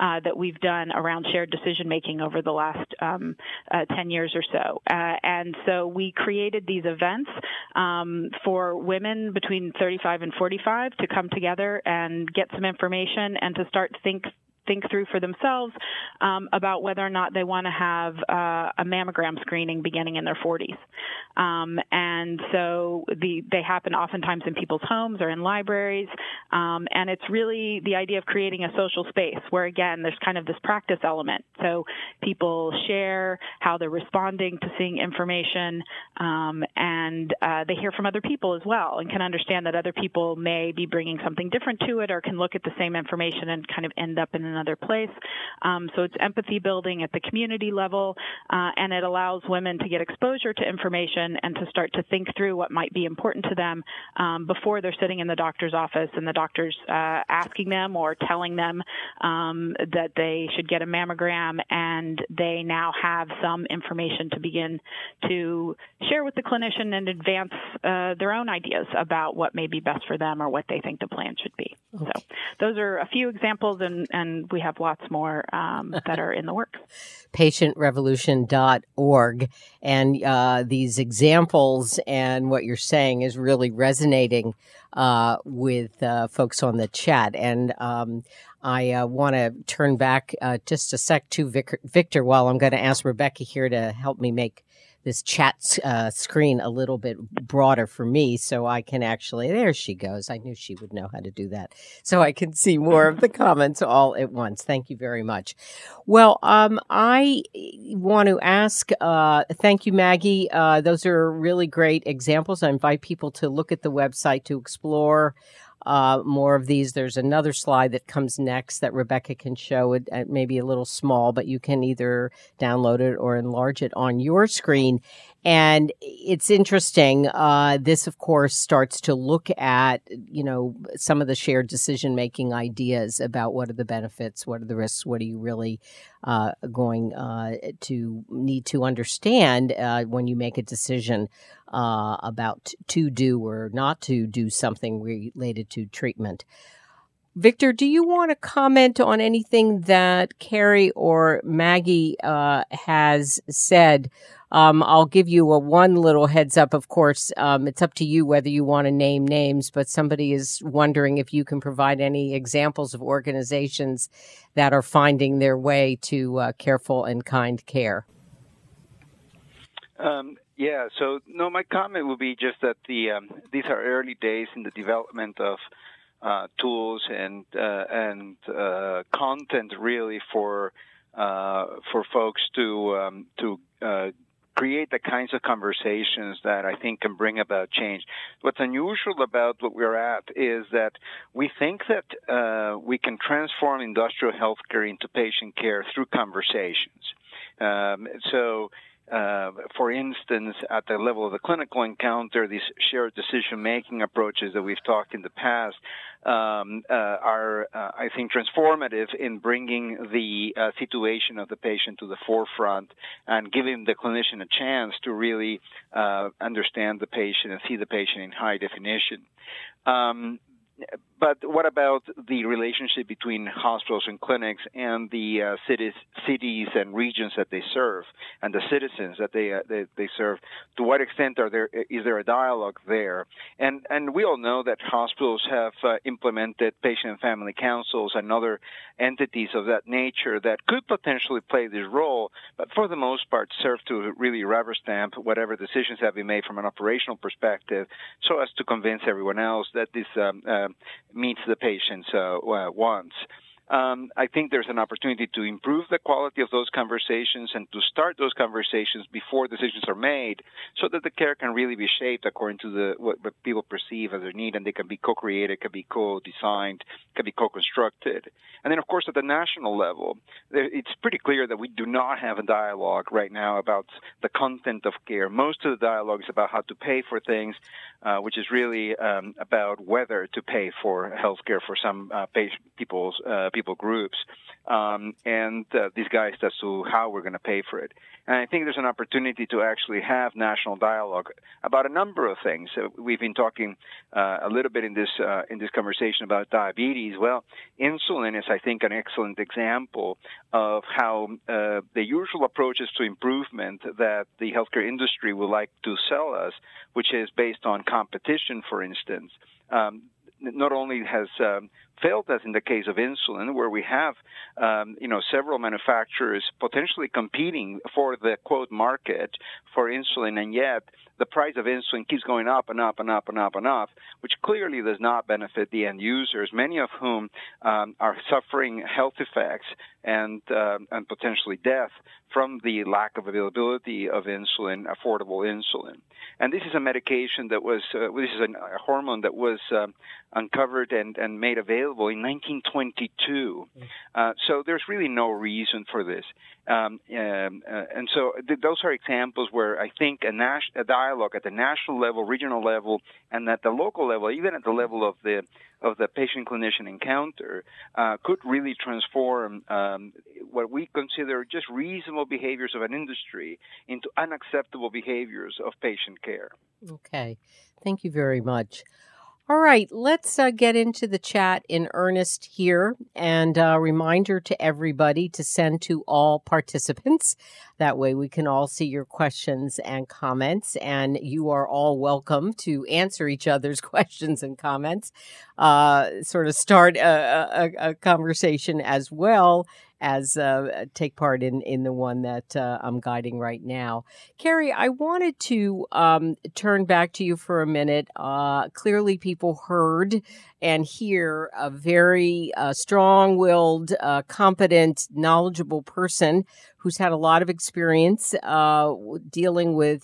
uh, 0.00 0.20
that 0.24 0.36
we've 0.36 0.58
done 0.60 0.90
around 0.90 1.26
shared 1.32 1.50
decision 1.50 1.88
making 1.88 2.22
over 2.22 2.40
the 2.40 2.52
last 2.52 2.94
um, 3.02 3.36
uh, 3.70 3.84
10 3.94 4.10
years 4.10 4.34
or 4.34 4.42
so. 4.50 4.80
Uh, 4.88 5.16
and 5.22 5.54
so 5.66 5.86
we 5.86 6.12
created 6.16 6.64
these 6.66 6.84
events 6.86 7.30
um, 7.76 8.30
for 8.42 8.74
women 8.74 9.32
between 9.34 9.70
35 9.78 10.22
and 10.22 10.32
45 10.38 10.92
to 10.96 11.06
come 11.06 11.28
together 11.28 11.82
and 11.84 12.32
get 12.32 12.48
some 12.54 12.64
information 12.64 13.01
information 13.02 13.36
and 13.40 13.54
to 13.56 13.64
start 13.68 13.92
think 14.02 14.24
think 14.66 14.88
through 14.90 15.06
for 15.10 15.20
themselves 15.20 15.72
um, 16.20 16.48
about 16.52 16.82
whether 16.82 17.04
or 17.04 17.10
not 17.10 17.34
they 17.34 17.44
want 17.44 17.66
to 17.66 17.70
have 17.70 18.16
uh, 18.28 18.72
a 18.78 18.84
mammogram 18.84 19.40
screening 19.40 19.82
beginning 19.82 20.16
in 20.16 20.24
their 20.24 20.38
40s. 20.44 20.76
Um, 21.36 21.78
and 21.90 22.40
so 22.52 23.04
the, 23.08 23.42
they 23.50 23.62
happen 23.62 23.94
oftentimes 23.94 24.42
in 24.46 24.54
people's 24.54 24.82
homes 24.84 25.20
or 25.20 25.30
in 25.30 25.42
libraries. 25.42 26.08
Um, 26.50 26.86
and 26.92 27.08
it's 27.08 27.22
really 27.30 27.80
the 27.84 27.96
idea 27.96 28.18
of 28.18 28.24
creating 28.24 28.64
a 28.64 28.68
social 28.76 29.04
space 29.08 29.38
where, 29.50 29.64
again, 29.64 30.02
there's 30.02 30.18
kind 30.24 30.36
of 30.36 30.46
this 30.46 30.56
practice 30.62 30.98
element. 31.02 31.44
So 31.60 31.84
people 32.22 32.72
share 32.86 33.38
how 33.60 33.78
they're 33.78 33.90
responding 33.90 34.58
to 34.60 34.68
seeing 34.78 34.98
information, 34.98 35.82
um, 36.18 36.62
and 36.76 37.32
uh, 37.40 37.64
they 37.66 37.74
hear 37.74 37.92
from 37.92 38.06
other 38.06 38.20
people 38.20 38.54
as 38.54 38.62
well 38.64 38.98
and 38.98 39.10
can 39.10 39.22
understand 39.22 39.66
that 39.66 39.74
other 39.74 39.92
people 39.92 40.36
may 40.36 40.72
be 40.72 40.86
bringing 40.86 41.18
something 41.24 41.48
different 41.50 41.80
to 41.88 42.00
it 42.00 42.10
or 42.10 42.20
can 42.20 42.38
look 42.38 42.54
at 42.54 42.62
the 42.62 42.72
same 42.78 42.94
information 42.96 43.48
and 43.48 43.66
kind 43.68 43.86
of 43.86 43.92
end 43.96 44.18
up 44.18 44.28
in 44.34 44.42
another 44.52 44.76
place. 44.76 45.10
Um, 45.62 45.90
so 45.94 46.02
it's 46.02 46.14
empathy 46.20 46.58
building 46.58 47.02
at 47.02 47.12
the 47.12 47.20
community 47.20 47.70
level, 47.72 48.16
uh, 48.50 48.70
and 48.76 48.92
it 48.92 49.04
allows 49.04 49.42
women 49.48 49.78
to 49.78 49.88
get 49.88 50.00
exposure 50.00 50.52
to 50.52 50.68
information 50.68 51.36
and 51.42 51.54
to 51.56 51.66
start 51.70 51.92
to 51.94 52.02
think 52.04 52.28
through 52.36 52.56
what 52.56 52.70
might 52.70 52.92
be 52.92 53.04
important 53.04 53.44
to 53.48 53.54
them 53.54 53.82
um, 54.16 54.46
before 54.46 54.80
they're 54.80 54.94
sitting 55.00 55.20
in 55.20 55.26
the 55.26 55.36
doctor's 55.36 55.74
office 55.74 56.10
and 56.14 56.26
the 56.26 56.32
doctor's 56.32 56.76
uh, 56.88 57.22
asking 57.28 57.68
them 57.68 57.96
or 57.96 58.14
telling 58.14 58.56
them 58.56 58.82
um, 59.20 59.74
that 59.92 60.12
they 60.16 60.48
should 60.56 60.68
get 60.68 60.82
a 60.82 60.86
mammogram, 60.86 61.58
and 61.70 62.20
they 62.30 62.62
now 62.62 62.92
have 63.00 63.28
some 63.42 63.66
information 63.66 64.30
to 64.30 64.40
begin 64.40 64.80
to 65.28 65.76
share 66.08 66.24
with 66.24 66.34
the 66.34 66.42
clinician 66.42 66.92
and 66.94 67.08
advance 67.08 67.52
uh, 67.84 68.14
their 68.18 68.32
own 68.32 68.48
ideas 68.48 68.86
about 68.96 69.36
what 69.36 69.54
may 69.54 69.66
be 69.66 69.80
best 69.80 70.04
for 70.06 70.18
them 70.18 70.42
or 70.42 70.48
what 70.48 70.64
they 70.68 70.80
think 70.80 71.00
the 71.00 71.08
plan 71.08 71.34
should 71.42 71.56
be. 71.56 71.76
Okay. 71.94 72.10
So 72.14 72.22
those 72.60 72.78
are 72.78 72.98
a 72.98 73.06
few 73.06 73.28
examples, 73.28 73.80
and, 73.80 74.06
and 74.10 74.41
we 74.50 74.60
have 74.60 74.80
lots 74.80 75.02
more 75.10 75.44
um, 75.54 75.94
that 76.06 76.18
are 76.18 76.32
in 76.32 76.46
the 76.46 76.54
works. 76.54 76.80
PatientRevolution.org. 77.32 79.50
And 79.82 80.22
uh, 80.22 80.64
these 80.66 80.98
examples 80.98 82.00
and 82.06 82.50
what 82.50 82.64
you're 82.64 82.76
saying 82.76 83.22
is 83.22 83.38
really 83.38 83.70
resonating 83.70 84.54
uh, 84.92 85.38
with 85.44 86.02
uh, 86.02 86.28
folks 86.28 86.62
on 86.62 86.76
the 86.76 86.88
chat. 86.88 87.34
And 87.34 87.72
um, 87.78 88.24
I 88.62 88.92
uh, 88.92 89.06
want 89.06 89.34
to 89.34 89.54
turn 89.66 89.96
back 89.96 90.34
uh, 90.40 90.58
just 90.66 90.92
a 90.92 90.98
sec 90.98 91.28
to 91.30 91.48
Vic- 91.48 91.80
Victor 91.84 92.22
while 92.22 92.48
I'm 92.48 92.58
going 92.58 92.72
to 92.72 92.82
ask 92.82 93.04
Rebecca 93.04 93.44
here 93.44 93.68
to 93.68 93.92
help 93.92 94.20
me 94.20 94.30
make 94.30 94.64
this 95.04 95.22
chat 95.22 95.78
uh, 95.84 96.10
screen 96.10 96.60
a 96.60 96.68
little 96.68 96.98
bit 96.98 97.18
broader 97.46 97.86
for 97.86 98.04
me 98.04 98.36
so 98.36 98.66
I 98.66 98.82
can 98.82 99.02
actually, 99.02 99.48
there 99.48 99.74
she 99.74 99.94
goes. 99.94 100.30
I 100.30 100.38
knew 100.38 100.54
she 100.54 100.74
would 100.76 100.92
know 100.92 101.08
how 101.12 101.20
to 101.20 101.30
do 101.30 101.48
that. 101.48 101.74
So 102.02 102.22
I 102.22 102.32
can 102.32 102.52
see 102.52 102.78
more 102.78 103.08
of 103.08 103.20
the 103.20 103.28
comments 103.42 103.82
all 103.82 104.16
at 104.16 104.32
once. 104.32 104.62
Thank 104.62 104.90
you 104.90 104.96
very 104.96 105.22
much. 105.22 105.56
Well, 106.06 106.38
um, 106.42 106.80
I 106.90 107.42
want 107.90 108.28
to 108.28 108.40
ask, 108.40 108.90
uh, 109.00 109.44
thank 109.60 109.86
you, 109.86 109.92
Maggie. 109.92 110.50
Uh, 110.50 110.80
those 110.80 111.06
are 111.06 111.32
really 111.32 111.66
great 111.66 112.02
examples. 112.06 112.62
I 112.62 112.70
invite 112.70 113.02
people 113.02 113.30
to 113.32 113.48
look 113.48 113.72
at 113.72 113.82
the 113.82 113.90
website 113.90 114.44
to 114.44 114.58
explore 114.58 115.34
uh, 115.86 116.22
more 116.24 116.54
of 116.54 116.66
these. 116.66 116.92
There's 116.92 117.16
another 117.16 117.52
slide 117.52 117.92
that 117.92 118.06
comes 118.06 118.38
next 118.38 118.80
that 118.80 118.92
Rebecca 118.92 119.34
can 119.34 119.54
show. 119.54 119.92
It, 119.94 120.08
it 120.12 120.28
may 120.28 120.46
be 120.46 120.58
a 120.58 120.64
little 120.64 120.84
small, 120.84 121.32
but 121.32 121.46
you 121.46 121.58
can 121.58 121.82
either 121.82 122.30
download 122.60 123.00
it 123.00 123.16
or 123.16 123.36
enlarge 123.36 123.82
it 123.82 123.92
on 123.94 124.20
your 124.20 124.46
screen. 124.46 125.00
And 125.44 125.92
it's 126.00 126.50
interesting. 126.50 127.26
Uh, 127.26 127.78
this, 127.80 128.06
of 128.06 128.18
course, 128.18 128.54
starts 128.54 129.00
to 129.02 129.14
look 129.14 129.48
at, 129.58 130.00
you 130.08 130.44
know, 130.44 130.76
some 130.94 131.20
of 131.20 131.26
the 131.26 131.34
shared 131.34 131.66
decision 131.66 132.14
making 132.14 132.54
ideas 132.54 133.18
about 133.18 133.52
what 133.52 133.68
are 133.68 133.74
the 133.74 133.84
benefits, 133.84 134.46
what 134.46 134.62
are 134.62 134.66
the 134.66 134.76
risks, 134.76 135.04
what 135.04 135.20
are 135.20 135.24
you 135.24 135.38
really 135.38 135.80
uh, 136.22 136.52
going 136.70 137.12
uh, 137.14 137.56
to 137.80 138.24
need 138.28 138.66
to 138.66 138.84
understand 138.84 139.72
uh, 139.72 140.04
when 140.04 140.28
you 140.28 140.36
make 140.36 140.58
a 140.58 140.62
decision 140.62 141.28
uh, 141.72 142.16
about 142.22 142.72
to 142.86 143.10
do 143.10 143.44
or 143.44 143.68
not 143.72 144.00
to 144.02 144.28
do 144.28 144.48
something 144.48 145.02
related 145.02 145.68
to 145.70 145.86
treatment. 145.86 146.44
Victor, 147.34 147.72
do 147.72 147.86
you 147.86 148.06
want 148.06 148.30
to 148.30 148.36
comment 148.36 149.00
on 149.00 149.18
anything 149.18 149.80
that 149.82 150.38
Kerri 150.38 150.92
or 150.94 151.40
Maggie 151.42 152.16
uh, 152.22 152.64
has 152.70 153.40
said? 153.48 154.10
Um, 154.52 154.82
I'll 154.82 155.06
give 155.06 155.28
you 155.28 155.50
a 155.50 155.58
one 155.58 155.94
little 155.96 156.26
heads 156.26 156.58
up. 156.58 156.74
Of 156.74 156.88
course, 156.88 157.32
um, 157.38 157.66
it's 157.66 157.80
up 157.80 157.94
to 157.94 158.04
you 158.04 158.26
whether 158.26 158.50
you 158.50 158.64
want 158.64 158.84
to 158.84 158.90
name 158.90 159.26
names, 159.26 159.70
but 159.70 159.88
somebody 159.88 160.34
is 160.34 160.60
wondering 160.62 161.16
if 161.16 161.32
you 161.32 161.42
can 161.42 161.58
provide 161.58 162.02
any 162.02 162.34
examples 162.34 162.92
of 162.92 163.00
organizations 163.02 164.10
that 164.54 164.74
are 164.74 164.82
finding 164.82 165.38
their 165.38 165.56
way 165.56 165.96
to 166.02 166.38
uh, 166.38 166.52
careful 166.58 167.04
and 167.06 167.24
kind 167.24 167.64
care. 167.64 168.06
Um, 169.98 170.36
yeah, 170.56 170.88
so 170.98 171.20
no, 171.26 171.48
my 171.48 171.62
comment 171.62 172.06
would 172.08 172.18
be 172.18 172.36
just 172.36 172.60
that 172.60 172.76
the 172.86 173.12
um, 173.12 173.30
these 173.52 173.64
are 173.64 173.82
early 173.82 174.16
days 174.20 174.48
in 174.54 174.64
the 174.64 174.70
development 174.70 175.40
of 175.40 175.58
uh, 176.20 176.48
tools 176.60 177.02
and 177.10 177.46
uh, 177.56 177.84
and 177.90 178.36
uh, 178.48 179.02
content 179.14 179.72
really 179.78 180.20
for 180.30 180.74
uh, 181.14 181.66
for 181.90 182.04
folks 182.12 182.42
to 182.54 182.96
um, 182.96 183.26
to 183.38 183.60
uh, 183.80 184.10
create 184.54 184.90
the 184.90 184.98
kinds 184.98 185.32
of 185.34 185.42
conversations 185.42 186.38
that 186.44 186.64
I 186.64 186.74
think 186.74 187.00
can 187.00 187.14
bring 187.14 187.38
about 187.38 187.70
change. 187.70 188.04
What's 188.42 188.60
unusual 188.60 189.22
about 189.22 189.56
what 189.60 189.74
we're 189.74 189.96
at 189.96 190.24
is 190.36 190.66
that 190.72 190.92
we 191.32 191.50
think 191.58 191.82
that 191.88 192.32
uh, 192.32 192.78
we 192.78 192.98
can 192.98 193.18
transform 193.18 193.80
industrial 193.80 194.34
healthcare 194.34 194.88
into 194.88 195.08
patient 195.08 195.56
care 195.56 195.84
through 195.94 196.06
conversations. 196.06 197.02
Um, 197.60 198.08
so 198.30 198.70
uh, 199.10 199.50
for 199.76 199.90
instance, 199.90 200.54
at 200.70 200.86
the 200.86 200.96
level 200.96 201.26
of 201.26 201.32
the 201.32 201.38
clinical 201.38 201.82
encounter, 201.82 202.46
these 202.46 202.60
shared 202.90 203.14
decision-making 203.14 204.00
approaches 204.00 204.54
that 204.54 204.62
we've 204.62 204.82
talked 204.84 205.14
in 205.14 205.22
the 205.22 205.30
past 205.30 205.76
um, 206.24 206.82
uh, 206.88 206.94
are, 206.94 207.66
uh, 207.74 207.90
I 207.98 208.08
think, 208.14 208.30
transformative 208.32 209.14
in 209.18 209.38
bringing 209.38 209.96
the 210.12 210.54
uh, 210.56 210.70
situation 210.78 211.38
of 211.38 211.48
the 211.48 211.56
patient 211.56 211.98
to 211.98 212.06
the 212.06 212.16
forefront 212.26 212.92
and 213.26 213.50
giving 213.50 213.84
the 213.84 213.94
clinician 213.94 214.40
a 214.40 214.46
chance 214.58 214.94
to 215.02 215.12
really 215.12 215.60
uh, 215.92 216.30
understand 216.40 217.00
the 217.00 217.08
patient 217.08 217.52
and 217.52 217.60
see 217.68 217.76
the 217.76 217.86
patient 217.86 218.22
in 218.22 218.32
high 218.32 218.58
definition. 218.58 219.26
Um, 219.84 220.38
but 221.22 221.38
what 221.44 221.66
about 221.66 222.02
the 222.28 222.46
relationship 222.46 223.06
between 223.06 223.46
hospitals 223.46 224.06
and 224.08 224.20
clinics 224.20 224.64
and 224.74 225.08
the 225.12 225.40
uh, 225.40 225.56
cities, 225.68 225.92
cities 226.26 226.66
and 226.74 226.92
regions 226.96 227.32
that 227.36 227.46
they 227.48 227.62
serve, 227.72 228.06
and 228.42 228.52
the 228.52 228.60
citizens 228.68 229.18
that 229.20 229.32
they, 229.32 229.52
uh, 229.52 229.60
they, 229.68 229.84
they 229.96 230.08
serve? 230.16 230.40
To 230.78 230.82
what 230.82 231.00
extent 231.00 231.38
are 231.38 231.48
there 231.48 231.68
is 231.88 232.02
there 232.02 232.18
a 232.18 232.24
dialogue 232.24 232.80
there? 232.88 233.26
And 233.60 233.86
and 233.88 234.12
we 234.12 234.24
all 234.24 234.36
know 234.36 234.64
that 234.64 234.78
hospitals 234.80 235.46
have 235.48 235.74
uh, 235.84 235.98
implemented 236.04 236.74
patient 236.82 237.12
and 237.12 237.20
family 237.20 237.52
councils 237.52 238.12
and 238.16 238.32
other 238.32 238.58
entities 238.98 239.50
of 239.54 239.66
that 239.66 239.86
nature 239.86 240.40
that 240.40 240.66
could 240.66 240.84
potentially 240.88 241.40
play 241.40 241.68
this 241.68 241.86
role, 241.88 242.32
but 242.56 242.72
for 242.74 242.88
the 242.88 242.96
most 242.96 243.30
part 243.30 243.48
serve 243.62 243.78
to 243.86 244.12
really 244.18 244.42
rubber 244.42 244.74
stamp 244.74 245.16
whatever 245.16 245.54
decisions 245.54 246.00
have 246.00 246.16
been 246.16 246.26
made 246.26 246.44
from 246.44 246.58
an 246.58 246.66
operational 246.66 247.16
perspective, 247.16 247.86
so 248.22 248.40
as 248.40 248.48
to 248.56 248.64
convince 248.64 249.02
everyone 249.06 249.38
else 249.38 249.68
that 249.72 249.88
this 249.94 250.06
um, 250.16 250.42
uh, 250.48 250.66
meets 251.14 251.40
the 251.46 251.56
patient's 251.56 252.08
uh, 252.14 252.38
wants 252.42 253.14
um, 253.72 254.10
I 254.14 254.26
think 254.26 254.50
there's 254.50 254.68
an 254.68 254.78
opportunity 254.78 255.26
to 255.34 255.42
improve 255.42 255.86
the 255.90 255.98
quality 255.98 256.42
of 256.42 256.50
those 256.50 256.68
conversations 256.68 257.52
and 257.54 257.66
to 257.72 257.80
start 257.80 258.18
those 258.18 258.34
conversations 258.34 259.06
before 259.10 259.48
decisions 259.48 259.84
are 259.88 259.94
made 259.94 260.42
so 260.76 260.88
that 260.92 261.02
the 261.02 261.10
care 261.10 261.34
can 261.34 261.54
really 261.54 261.74
be 261.74 261.88
shaped 261.98 262.26
according 262.26 262.58
to 262.58 262.70
the 262.70 262.94
what, 262.98 263.24
what 263.24 263.42
people 263.42 263.62
perceive 263.62 264.12
as 264.12 264.20
their 264.20 264.32
need 264.32 264.56
and 264.56 264.66
they 264.66 264.72
can 264.72 264.86
be 264.88 264.98
co-created, 264.98 265.58
can 265.62 265.72
be 265.72 265.86
co-designed, 265.88 266.84
can 267.16 267.24
be 267.24 267.32
co-constructed. 267.32 268.30
And 268.62 268.70
then 268.70 268.78
of 268.78 268.86
course 268.86 269.06
at 269.08 269.14
the 269.14 269.22
national 269.22 269.78
level, 269.78 270.18
it's 270.50 270.94
pretty 271.00 271.18
clear 271.18 271.46
that 271.46 271.58
we 271.58 271.68
do 271.68 271.86
not 271.86 272.18
have 272.18 272.38
a 272.38 272.42
dialogue 272.42 273.10
right 273.10 273.32
now 273.32 273.56
about 273.56 273.86
the 274.20 274.28
content 274.28 274.84
of 274.84 274.92
care. 275.08 275.30
Most 275.30 275.64
of 275.64 275.80
the 275.80 275.86
dialogue 275.86 276.20
is 276.20 276.28
about 276.28 276.50
how 276.50 276.60
to 276.60 276.74
pay 276.74 277.02
for 277.08 277.20
things, 277.20 277.56
uh, 278.02 278.18
which 278.18 278.36
is 278.36 278.50
really 278.50 278.94
um, 278.96 279.34
about 279.38 279.80
whether 279.80 280.28
to 280.34 280.42
pay 280.42 280.70
for 280.82 281.10
healthcare 281.10 281.60
for 281.66 281.74
some 281.82 282.12
uh, 282.12 282.26
people's 282.76 283.18
uh, 283.26 283.48
people 283.54 283.61
groups, 283.62 284.18
um, 284.66 285.14
and 285.24 285.66
uh, 285.74 285.88
these 285.94 286.08
guys 286.08 286.34
as 286.42 286.52
to 286.60 286.84
how 286.84 287.10
we're 287.10 287.22
going 287.22 287.32
to 287.32 287.38
pay 287.38 287.62
for 287.68 287.78
it. 287.78 287.92
And 288.26 288.36
I 288.36 288.46
think 288.46 288.64
there's 288.64 288.78
an 288.78 288.86
opportunity 288.86 289.46
to 289.46 289.62
actually 289.62 290.00
have 290.00 290.36
national 290.36 290.76
dialogue 290.76 291.30
about 291.64 291.86
a 291.86 291.88
number 291.88 292.30
of 292.30 292.36
things. 292.44 292.70
We've 292.96 293.18
been 293.18 293.34
talking 293.34 293.76
uh, 294.12 294.38
a 294.42 294.48
little 294.48 294.70
bit 294.70 294.84
in 294.84 294.94
this 294.94 295.08
uh, 295.18 295.42
in 295.50 295.58
this 295.58 295.70
conversation 295.70 296.24
about 296.24 296.48
diabetes. 296.50 297.14
Well, 297.18 297.44
insulin 297.80 298.38
is, 298.38 298.44
I 298.48 298.58
think, 298.58 298.84
an 298.84 298.92
excellent 298.92 299.40
example 299.40 300.18
of 300.52 300.84
how 300.86 301.30
uh, 301.48 301.80
the 301.94 302.04
usual 302.04 302.44
approaches 302.44 302.88
to 302.98 303.02
improvement 303.02 303.82
that 303.98 304.26
the 304.38 304.52
healthcare 304.52 304.86
industry 304.86 305.32
would 305.34 305.50
like 305.50 305.70
to 305.84 305.96
sell 306.08 306.34
us, 306.34 306.52
which 306.92 307.12
is 307.12 307.28
based 307.36 307.66
on 307.66 307.82
competition, 307.82 308.62
for 308.68 308.84
instance. 308.84 309.32
Um, 309.70 310.02
not 310.42 310.72
only 310.72 311.02
has 311.04 311.28
um, 311.40 311.70
failed 312.02 312.26
as 312.28 312.40
in 312.44 312.52
the 312.52 312.60
case 312.60 312.86
of 312.88 312.96
insulin, 312.96 313.54
where 313.54 313.70
we 313.70 313.82
have, 313.82 314.14
um, 314.56 314.96
you 315.00 315.08
know, 315.08 315.20
several 315.30 315.58
manufacturers 315.58 316.44
potentially 316.60 317.08
competing 317.08 317.80
for 317.94 318.16
the 318.16 318.36
quote 318.44 318.70
market 318.70 319.30
for 319.74 319.88
insulin, 319.88 320.40
and 320.40 320.52
yet 320.52 320.82
the 321.18 321.26
price 321.26 321.54
of 321.56 321.66
insulin 321.66 322.08
keeps 322.08 322.22
going 322.24 322.48
up 322.48 322.68
and 322.68 322.80
up 322.80 322.98
and 322.98 323.10
up 323.10 323.28
and 323.28 323.38
up 323.38 323.54
and 323.54 323.66
up, 323.66 323.90
which 324.20 324.32
clearly 324.42 324.82
does 324.82 324.98
not 324.98 325.26
benefit 325.26 325.70
the 325.70 325.86
end 325.86 326.00
users, 326.00 326.50
many 326.52 326.78
of 326.78 326.88
whom 326.98 327.30
um, 327.62 327.94
are 328.00 328.16
suffering 328.28 328.82
health 328.84 329.14
effects 329.18 329.66
and 330.02 330.42
uh, 330.50 330.78
and 330.90 331.06
potentially 331.06 331.58
death 331.62 331.90
from 332.32 332.60
the 332.64 332.84
lack 332.84 333.18
of 333.18 333.28
availability 333.28 334.08
of 334.08 334.24
insulin, 334.24 334.84
affordable 334.86 335.44
insulin. 335.46 335.96
And 336.40 336.52
this 336.52 336.62
is 336.66 336.74
a 336.74 336.80
medication 336.80 337.48
that 337.50 337.62
was, 337.62 337.82
uh, 337.94 338.10
this 338.16 338.30
is 338.34 338.40
a, 338.40 338.78
hormone 338.78 339.20
that 339.20 339.34
was 339.34 339.60
uh, 339.70 339.86
uncovered 340.32 340.92
and, 340.92 341.16
and 341.18 341.38
made 341.38 341.58
available 341.58 341.91
in 342.08 342.22
1922. 342.22 343.68
Mm. 343.78 343.82
Uh, 344.14 344.32
so 344.46 344.62
there's 344.64 344.82
really 344.88 345.08
no 345.08 345.30
reason 345.30 345.84
for 345.90 346.04
this. 346.04 346.24
Um, 346.68 347.00
um, 347.10 347.62
uh, 347.70 347.84
and 347.94 348.08
so 348.14 348.32
th- 348.46 348.60
those 348.60 348.80
are 348.84 348.92
examples 348.92 349.48
where 349.50 349.80
I 349.80 349.90
think 349.98 350.20
a, 350.22 350.32
nas- 350.32 350.70
a 350.76 350.84
dialogue 350.84 351.32
at 351.34 351.42
the 351.42 351.50
national 351.50 352.00
level, 352.00 352.24
regional 352.24 352.62
level, 352.62 353.00
and 353.30 353.48
at 353.48 353.62
the 353.62 353.70
local 353.70 354.06
level, 354.06 354.30
even 354.30 354.54
at 354.54 354.62
the 354.64 354.70
level 354.70 355.06
of 355.08 355.16
the 355.24 355.42
of 355.82 355.96
the 355.98 356.06
patient 356.06 356.46
clinician 356.46 356.88
encounter, 356.88 357.64
uh, 357.96 358.16
could 358.22 358.38
really 358.44 358.74
transform 358.80 359.64
um, 359.66 360.12
what 360.50 360.70
we 360.70 360.88
consider 360.94 361.44
just 361.44 361.68
reasonable 361.68 362.24
behaviors 362.24 362.72
of 362.76 362.82
an 362.82 362.94
industry 362.94 363.58
into 363.88 364.08
unacceptable 364.16 364.90
behaviors 364.90 365.56
of 365.64 365.72
patient 365.80 366.22
care. 366.22 366.50
Okay, 366.88 367.36
thank 367.82 368.04
you 368.04 368.12
very 368.12 368.40
much. 368.40 368.84
All 369.52 369.60
right, 369.60 369.86
let's 369.92 370.38
uh, 370.38 370.50
get 370.50 370.76
into 370.76 371.06
the 371.06 371.18
chat 371.18 371.62
in 371.68 371.90
earnest 371.92 372.48
here. 372.54 372.96
And 373.14 373.58
a 373.58 373.72
uh, 373.72 373.76
reminder 373.76 374.40
to 374.40 374.62
everybody 374.62 375.28
to 375.28 375.44
send 375.44 375.82
to 375.82 376.04
all 376.08 376.40
participants. 376.40 377.36
That 377.76 377.98
way 377.98 378.14
we 378.14 378.30
can 378.30 378.46
all 378.46 378.66
see 378.66 378.86
your 378.86 379.04
questions 379.04 379.78
and 379.80 380.08
comments. 380.08 380.76
And 380.76 381.18
you 381.20 381.50
are 381.50 381.68
all 381.68 381.98
welcome 381.98 382.54
to 382.62 382.86
answer 382.86 383.28
each 383.28 383.46
other's 383.46 383.80
questions 383.82 384.42
and 384.42 384.56
comments, 384.56 385.12
uh, 385.58 386.22
sort 386.22 386.46
of 386.46 386.54
start 386.54 386.96
a, 386.96 387.02
a, 387.76 387.90
a 387.90 387.94
conversation 387.94 388.80
as 388.80 389.12
well 389.12 389.66
as 390.02 390.36
uh, 390.36 390.84
take 390.94 391.16
part 391.16 391.42
in 391.42 391.62
in 391.62 391.84
the 391.84 391.92
one 391.92 392.22
that 392.22 392.56
uh, 392.56 392.78
I'm 392.82 393.00
guiding 393.00 393.38
right 393.38 393.62
now. 393.62 394.04
Kerri, 394.38 394.72
I 394.76 394.88
wanted 394.88 395.38
to 395.40 395.86
um, 395.92 396.34
turn 396.54 396.84
back 396.84 397.12
to 397.14 397.24
you 397.24 397.36
for 397.36 397.62
a 397.62 397.66
minute. 397.66 398.08
Uh, 398.16 398.68
clearly, 398.70 399.16
people 399.16 399.62
heard 399.68 400.20
and 400.60 400.84
hear 400.84 401.50
a 401.58 401.70
very 401.70 402.52
uh, 402.56 402.72
strong-willed, 402.72 403.92
uh, 404.00 404.22
competent, 404.22 405.08
knowledgeable 405.12 405.82
person 405.82 406.44
who's 406.76 406.98
had 406.98 407.12
a 407.12 407.16
lot 407.16 407.42
of 407.42 407.50
experience 407.50 408.34
uh, 408.42 408.92
dealing 409.30 409.74
with 409.74 410.02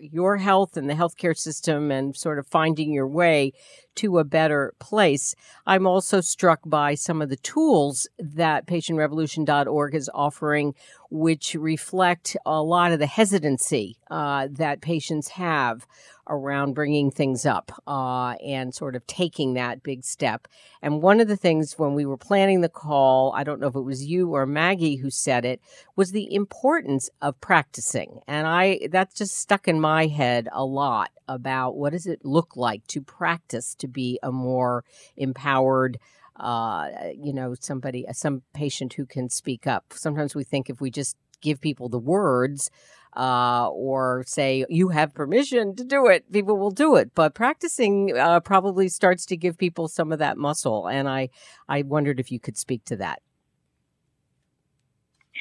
your 0.00 0.36
health 0.38 0.76
and 0.76 0.88
the 0.88 0.94
healthcare 0.94 1.36
system 1.36 1.90
and 1.90 2.16
sort 2.16 2.38
of 2.38 2.46
finding 2.46 2.92
your 2.92 3.08
way 3.08 3.52
to 3.96 4.18
a 4.18 4.24
better 4.24 4.74
place. 4.78 5.34
I'm 5.66 5.86
also 5.86 6.20
struck 6.20 6.60
by 6.64 6.94
some 6.94 7.22
of 7.22 7.28
the 7.28 7.36
tools 7.36 8.08
that 8.18 8.66
patientrevolution.org 8.66 9.94
is 9.94 10.10
offering, 10.12 10.74
which 11.10 11.54
reflect 11.54 12.36
a 12.44 12.62
lot 12.62 12.92
of 12.92 12.98
the 12.98 13.06
hesitancy 13.06 13.98
uh, 14.10 14.48
that 14.50 14.80
patients 14.80 15.28
have 15.28 15.86
around 16.28 16.74
bringing 16.74 17.10
things 17.10 17.44
up 17.44 17.70
uh, 17.86 18.30
and 18.44 18.74
sort 18.74 18.96
of 18.96 19.06
taking 19.06 19.54
that 19.54 19.82
big 19.82 20.04
step. 20.04 20.48
And 20.82 21.02
one 21.02 21.20
of 21.20 21.28
the 21.28 21.36
things 21.36 21.78
when 21.78 21.94
we 21.94 22.06
were 22.06 22.16
planning 22.16 22.60
the 22.60 22.68
call, 22.68 23.32
I 23.34 23.44
don't 23.44 23.60
know 23.60 23.66
if 23.68 23.74
it 23.74 23.80
was 23.80 24.04
you 24.04 24.34
or 24.34 24.46
Maggie 24.46 24.96
who 24.96 25.10
said 25.10 25.44
it, 25.44 25.60
was 25.96 26.12
the 26.12 26.32
importance 26.34 27.10
of 27.20 27.40
practicing. 27.40 28.20
And 28.26 28.46
I 28.46 28.88
that's 28.90 29.14
just 29.14 29.36
stuck 29.38 29.68
in 29.68 29.80
my 29.80 30.06
head 30.06 30.48
a 30.52 30.64
lot 30.64 31.10
about 31.28 31.76
what 31.76 31.92
does 31.92 32.06
it 32.06 32.24
look 32.24 32.56
like 32.56 32.86
to 32.88 33.00
practice 33.00 33.74
to 33.84 33.88
be 33.88 34.18
a 34.22 34.32
more 34.32 34.84
empowered 35.16 35.98
uh, 36.36 36.88
you 37.16 37.32
know, 37.32 37.54
somebody, 37.60 38.04
some 38.12 38.42
patient 38.52 38.94
who 38.94 39.06
can 39.06 39.28
speak 39.28 39.66
up. 39.66 39.84
Sometimes 39.92 40.34
we 40.34 40.44
think 40.44 40.68
if 40.68 40.80
we 40.80 40.90
just 40.90 41.16
give 41.40 41.60
people 41.60 41.88
the 41.88 41.98
words, 41.98 42.70
uh, 43.16 43.68
or 43.68 44.24
say 44.26 44.64
you 44.68 44.88
have 44.88 45.14
permission 45.14 45.76
to 45.76 45.84
do 45.84 46.06
it, 46.08 46.30
people 46.32 46.56
will 46.56 46.70
do 46.70 46.96
it. 46.96 47.14
But 47.14 47.34
practicing 47.34 48.16
uh, 48.16 48.40
probably 48.40 48.88
starts 48.88 49.24
to 49.26 49.36
give 49.36 49.56
people 49.56 49.86
some 49.88 50.10
of 50.10 50.18
that 50.18 50.36
muscle, 50.36 50.88
and 50.88 51.08
I 51.08 51.28
I 51.68 51.82
wondered 51.82 52.18
if 52.18 52.32
you 52.32 52.40
could 52.40 52.56
speak 52.56 52.84
to 52.86 52.96
that. 52.96 53.22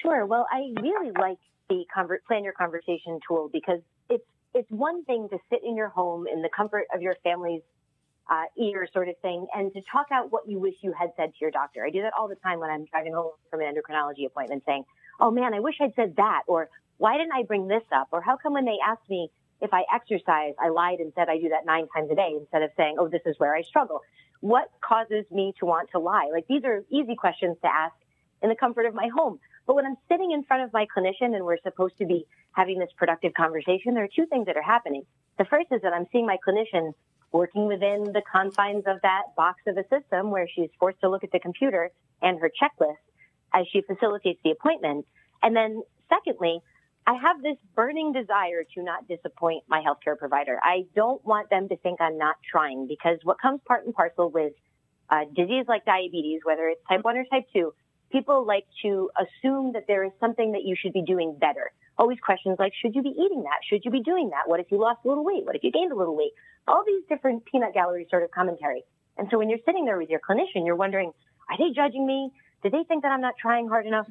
Sure. 0.01 0.25
Well, 0.25 0.45
I 0.51 0.71
really 0.81 1.11
like 1.19 1.39
the 1.69 1.85
convert, 1.93 2.25
plan 2.25 2.43
your 2.43 2.53
conversation 2.53 3.19
tool 3.27 3.49
because 3.51 3.79
it's 4.09 4.25
it's 4.53 4.69
one 4.69 5.03
thing 5.05 5.27
to 5.31 5.37
sit 5.49 5.61
in 5.63 5.75
your 5.75 5.89
home 5.89 6.27
in 6.31 6.43
the 6.43 6.49
comfort 6.55 6.83
of 6.93 7.01
your 7.01 7.15
family's 7.23 7.61
uh, 8.29 8.43
ear 8.57 8.87
sort 8.93 9.09
of 9.09 9.15
thing, 9.21 9.45
and 9.53 9.73
to 9.73 9.81
talk 9.91 10.07
out 10.11 10.31
what 10.31 10.47
you 10.47 10.59
wish 10.59 10.75
you 10.81 10.93
had 10.97 11.09
said 11.17 11.31
to 11.31 11.37
your 11.41 11.51
doctor. 11.51 11.85
I 11.85 11.89
do 11.89 12.01
that 12.01 12.13
all 12.17 12.27
the 12.27 12.35
time 12.35 12.59
when 12.59 12.69
I'm 12.69 12.85
driving 12.85 13.13
home 13.13 13.31
from 13.49 13.61
an 13.61 13.73
endocrinology 13.73 14.25
appointment, 14.25 14.63
saying, 14.65 14.85
"Oh 15.19 15.31
man, 15.31 15.53
I 15.53 15.59
wish 15.59 15.75
I'd 15.81 15.93
said 15.95 16.15
that," 16.15 16.43
or 16.47 16.69
"Why 16.97 17.17
didn't 17.17 17.33
I 17.33 17.43
bring 17.43 17.67
this 17.67 17.83
up?" 17.91 18.07
or 18.11 18.21
"How 18.21 18.37
come 18.37 18.53
when 18.53 18.65
they 18.65 18.77
asked 18.85 19.09
me 19.09 19.29
if 19.61 19.73
I 19.73 19.83
exercise, 19.93 20.53
I 20.59 20.69
lied 20.69 20.99
and 20.99 21.11
said 21.15 21.29
I 21.29 21.37
do 21.37 21.49
that 21.49 21.65
nine 21.65 21.87
times 21.95 22.11
a 22.11 22.15
day 22.15 22.33
instead 22.37 22.63
of 22.63 22.71
saying, 22.77 22.95
"Oh, 22.99 23.07
this 23.07 23.21
is 23.25 23.37
where 23.39 23.55
I 23.55 23.61
struggle." 23.61 24.01
What 24.39 24.69
causes 24.81 25.25
me 25.31 25.53
to 25.59 25.65
want 25.65 25.89
to 25.91 25.99
lie? 25.99 26.29
Like 26.31 26.47
these 26.47 26.63
are 26.65 26.83
easy 26.89 27.15
questions 27.15 27.57
to 27.61 27.67
ask 27.67 27.95
in 28.41 28.49
the 28.49 28.55
comfort 28.55 28.85
of 28.85 28.93
my 28.93 29.07
home. 29.07 29.39
But 29.65 29.75
when 29.75 29.85
I'm 29.85 29.97
sitting 30.09 30.31
in 30.31 30.43
front 30.43 30.63
of 30.63 30.73
my 30.73 30.85
clinician 30.85 31.35
and 31.35 31.45
we're 31.45 31.61
supposed 31.63 31.97
to 31.99 32.05
be 32.05 32.25
having 32.51 32.79
this 32.79 32.91
productive 32.97 33.33
conversation, 33.33 33.93
there 33.93 34.03
are 34.03 34.15
two 34.15 34.25
things 34.25 34.45
that 34.47 34.57
are 34.57 34.61
happening. 34.61 35.03
The 35.37 35.45
first 35.45 35.67
is 35.71 35.81
that 35.81 35.93
I'm 35.93 36.07
seeing 36.11 36.25
my 36.25 36.37
clinician 36.45 36.93
working 37.33 37.67
within 37.67 38.03
the 38.13 38.21
confines 38.31 38.83
of 38.87 39.01
that 39.01 39.23
box 39.35 39.59
of 39.67 39.75
a 39.77 39.83
system 39.89 40.31
where 40.31 40.47
she's 40.47 40.69
forced 40.79 41.01
to 41.01 41.09
look 41.09 41.23
at 41.23 41.31
the 41.31 41.39
computer 41.39 41.89
and 42.21 42.39
her 42.39 42.49
checklist 42.49 42.95
as 43.53 43.65
she 43.71 43.81
facilitates 43.81 44.39
the 44.43 44.51
appointment. 44.51 45.05
And 45.41 45.55
then 45.55 45.81
secondly, 46.09 46.59
I 47.05 47.15
have 47.15 47.41
this 47.41 47.57
burning 47.75 48.13
desire 48.13 48.63
to 48.75 48.83
not 48.83 49.07
disappoint 49.07 49.63
my 49.67 49.83
healthcare 49.83 50.17
provider. 50.17 50.59
I 50.63 50.85
don't 50.95 51.23
want 51.25 51.49
them 51.49 51.67
to 51.69 51.75
think 51.77 51.99
I'm 51.99 52.17
not 52.17 52.35
trying 52.49 52.87
because 52.87 53.19
what 53.23 53.41
comes 53.41 53.59
part 53.67 53.85
and 53.85 53.93
parcel 53.93 54.29
with 54.29 54.53
uh, 55.09 55.25
disease 55.35 55.65
like 55.67 55.85
diabetes, 55.85 56.41
whether 56.43 56.67
it's 56.69 56.81
type 56.87 57.03
1 57.03 57.17
or 57.17 57.25
type 57.25 57.45
2, 57.53 57.73
people 58.11 58.45
like 58.45 58.65
to 58.83 59.09
assume 59.19 59.73
that 59.73 59.83
there 59.87 60.05
is 60.05 60.11
something 60.19 60.53
that 60.53 60.63
you 60.63 60.75
should 60.79 60.93
be 60.93 61.01
doing 61.01 61.35
better. 61.37 61.71
Always 61.97 62.19
questions 62.19 62.57
like, 62.59 62.73
should 62.81 62.95
you 62.95 63.03
be 63.03 63.09
eating 63.09 63.43
that? 63.43 63.59
Should 63.69 63.85
you 63.85 63.91
be 63.91 64.01
doing 64.01 64.29
that? 64.29 64.47
What 64.47 64.59
if 64.59 64.67
you 64.71 64.79
lost 64.79 64.99
a 65.05 65.07
little 65.07 65.23
weight? 65.23 65.45
What 65.45 65.55
if 65.55 65.63
you 65.63 65.71
gained 65.71 65.91
a 65.91 65.95
little 65.95 66.15
weight? 66.15 66.31
All 66.67 66.83
these 66.85 67.03
different 67.07 67.45
peanut 67.45 67.73
gallery 67.73 68.07
sort 68.09 68.23
of 68.23 68.31
commentary. 68.31 68.83
And 69.17 69.27
so 69.29 69.37
when 69.37 69.49
you're 69.49 69.59
sitting 69.65 69.85
there 69.85 69.97
with 69.97 70.09
your 70.09 70.19
clinician, 70.19 70.65
you're 70.65 70.75
wondering, 70.75 71.11
are 71.49 71.57
they 71.57 71.73
judging 71.75 72.05
me? 72.07 72.31
Do 72.63 72.69
they 72.69 72.83
think 72.87 73.03
that 73.03 73.11
I'm 73.11 73.21
not 73.21 73.35
trying 73.39 73.67
hard 73.67 73.85
enough? 73.85 74.07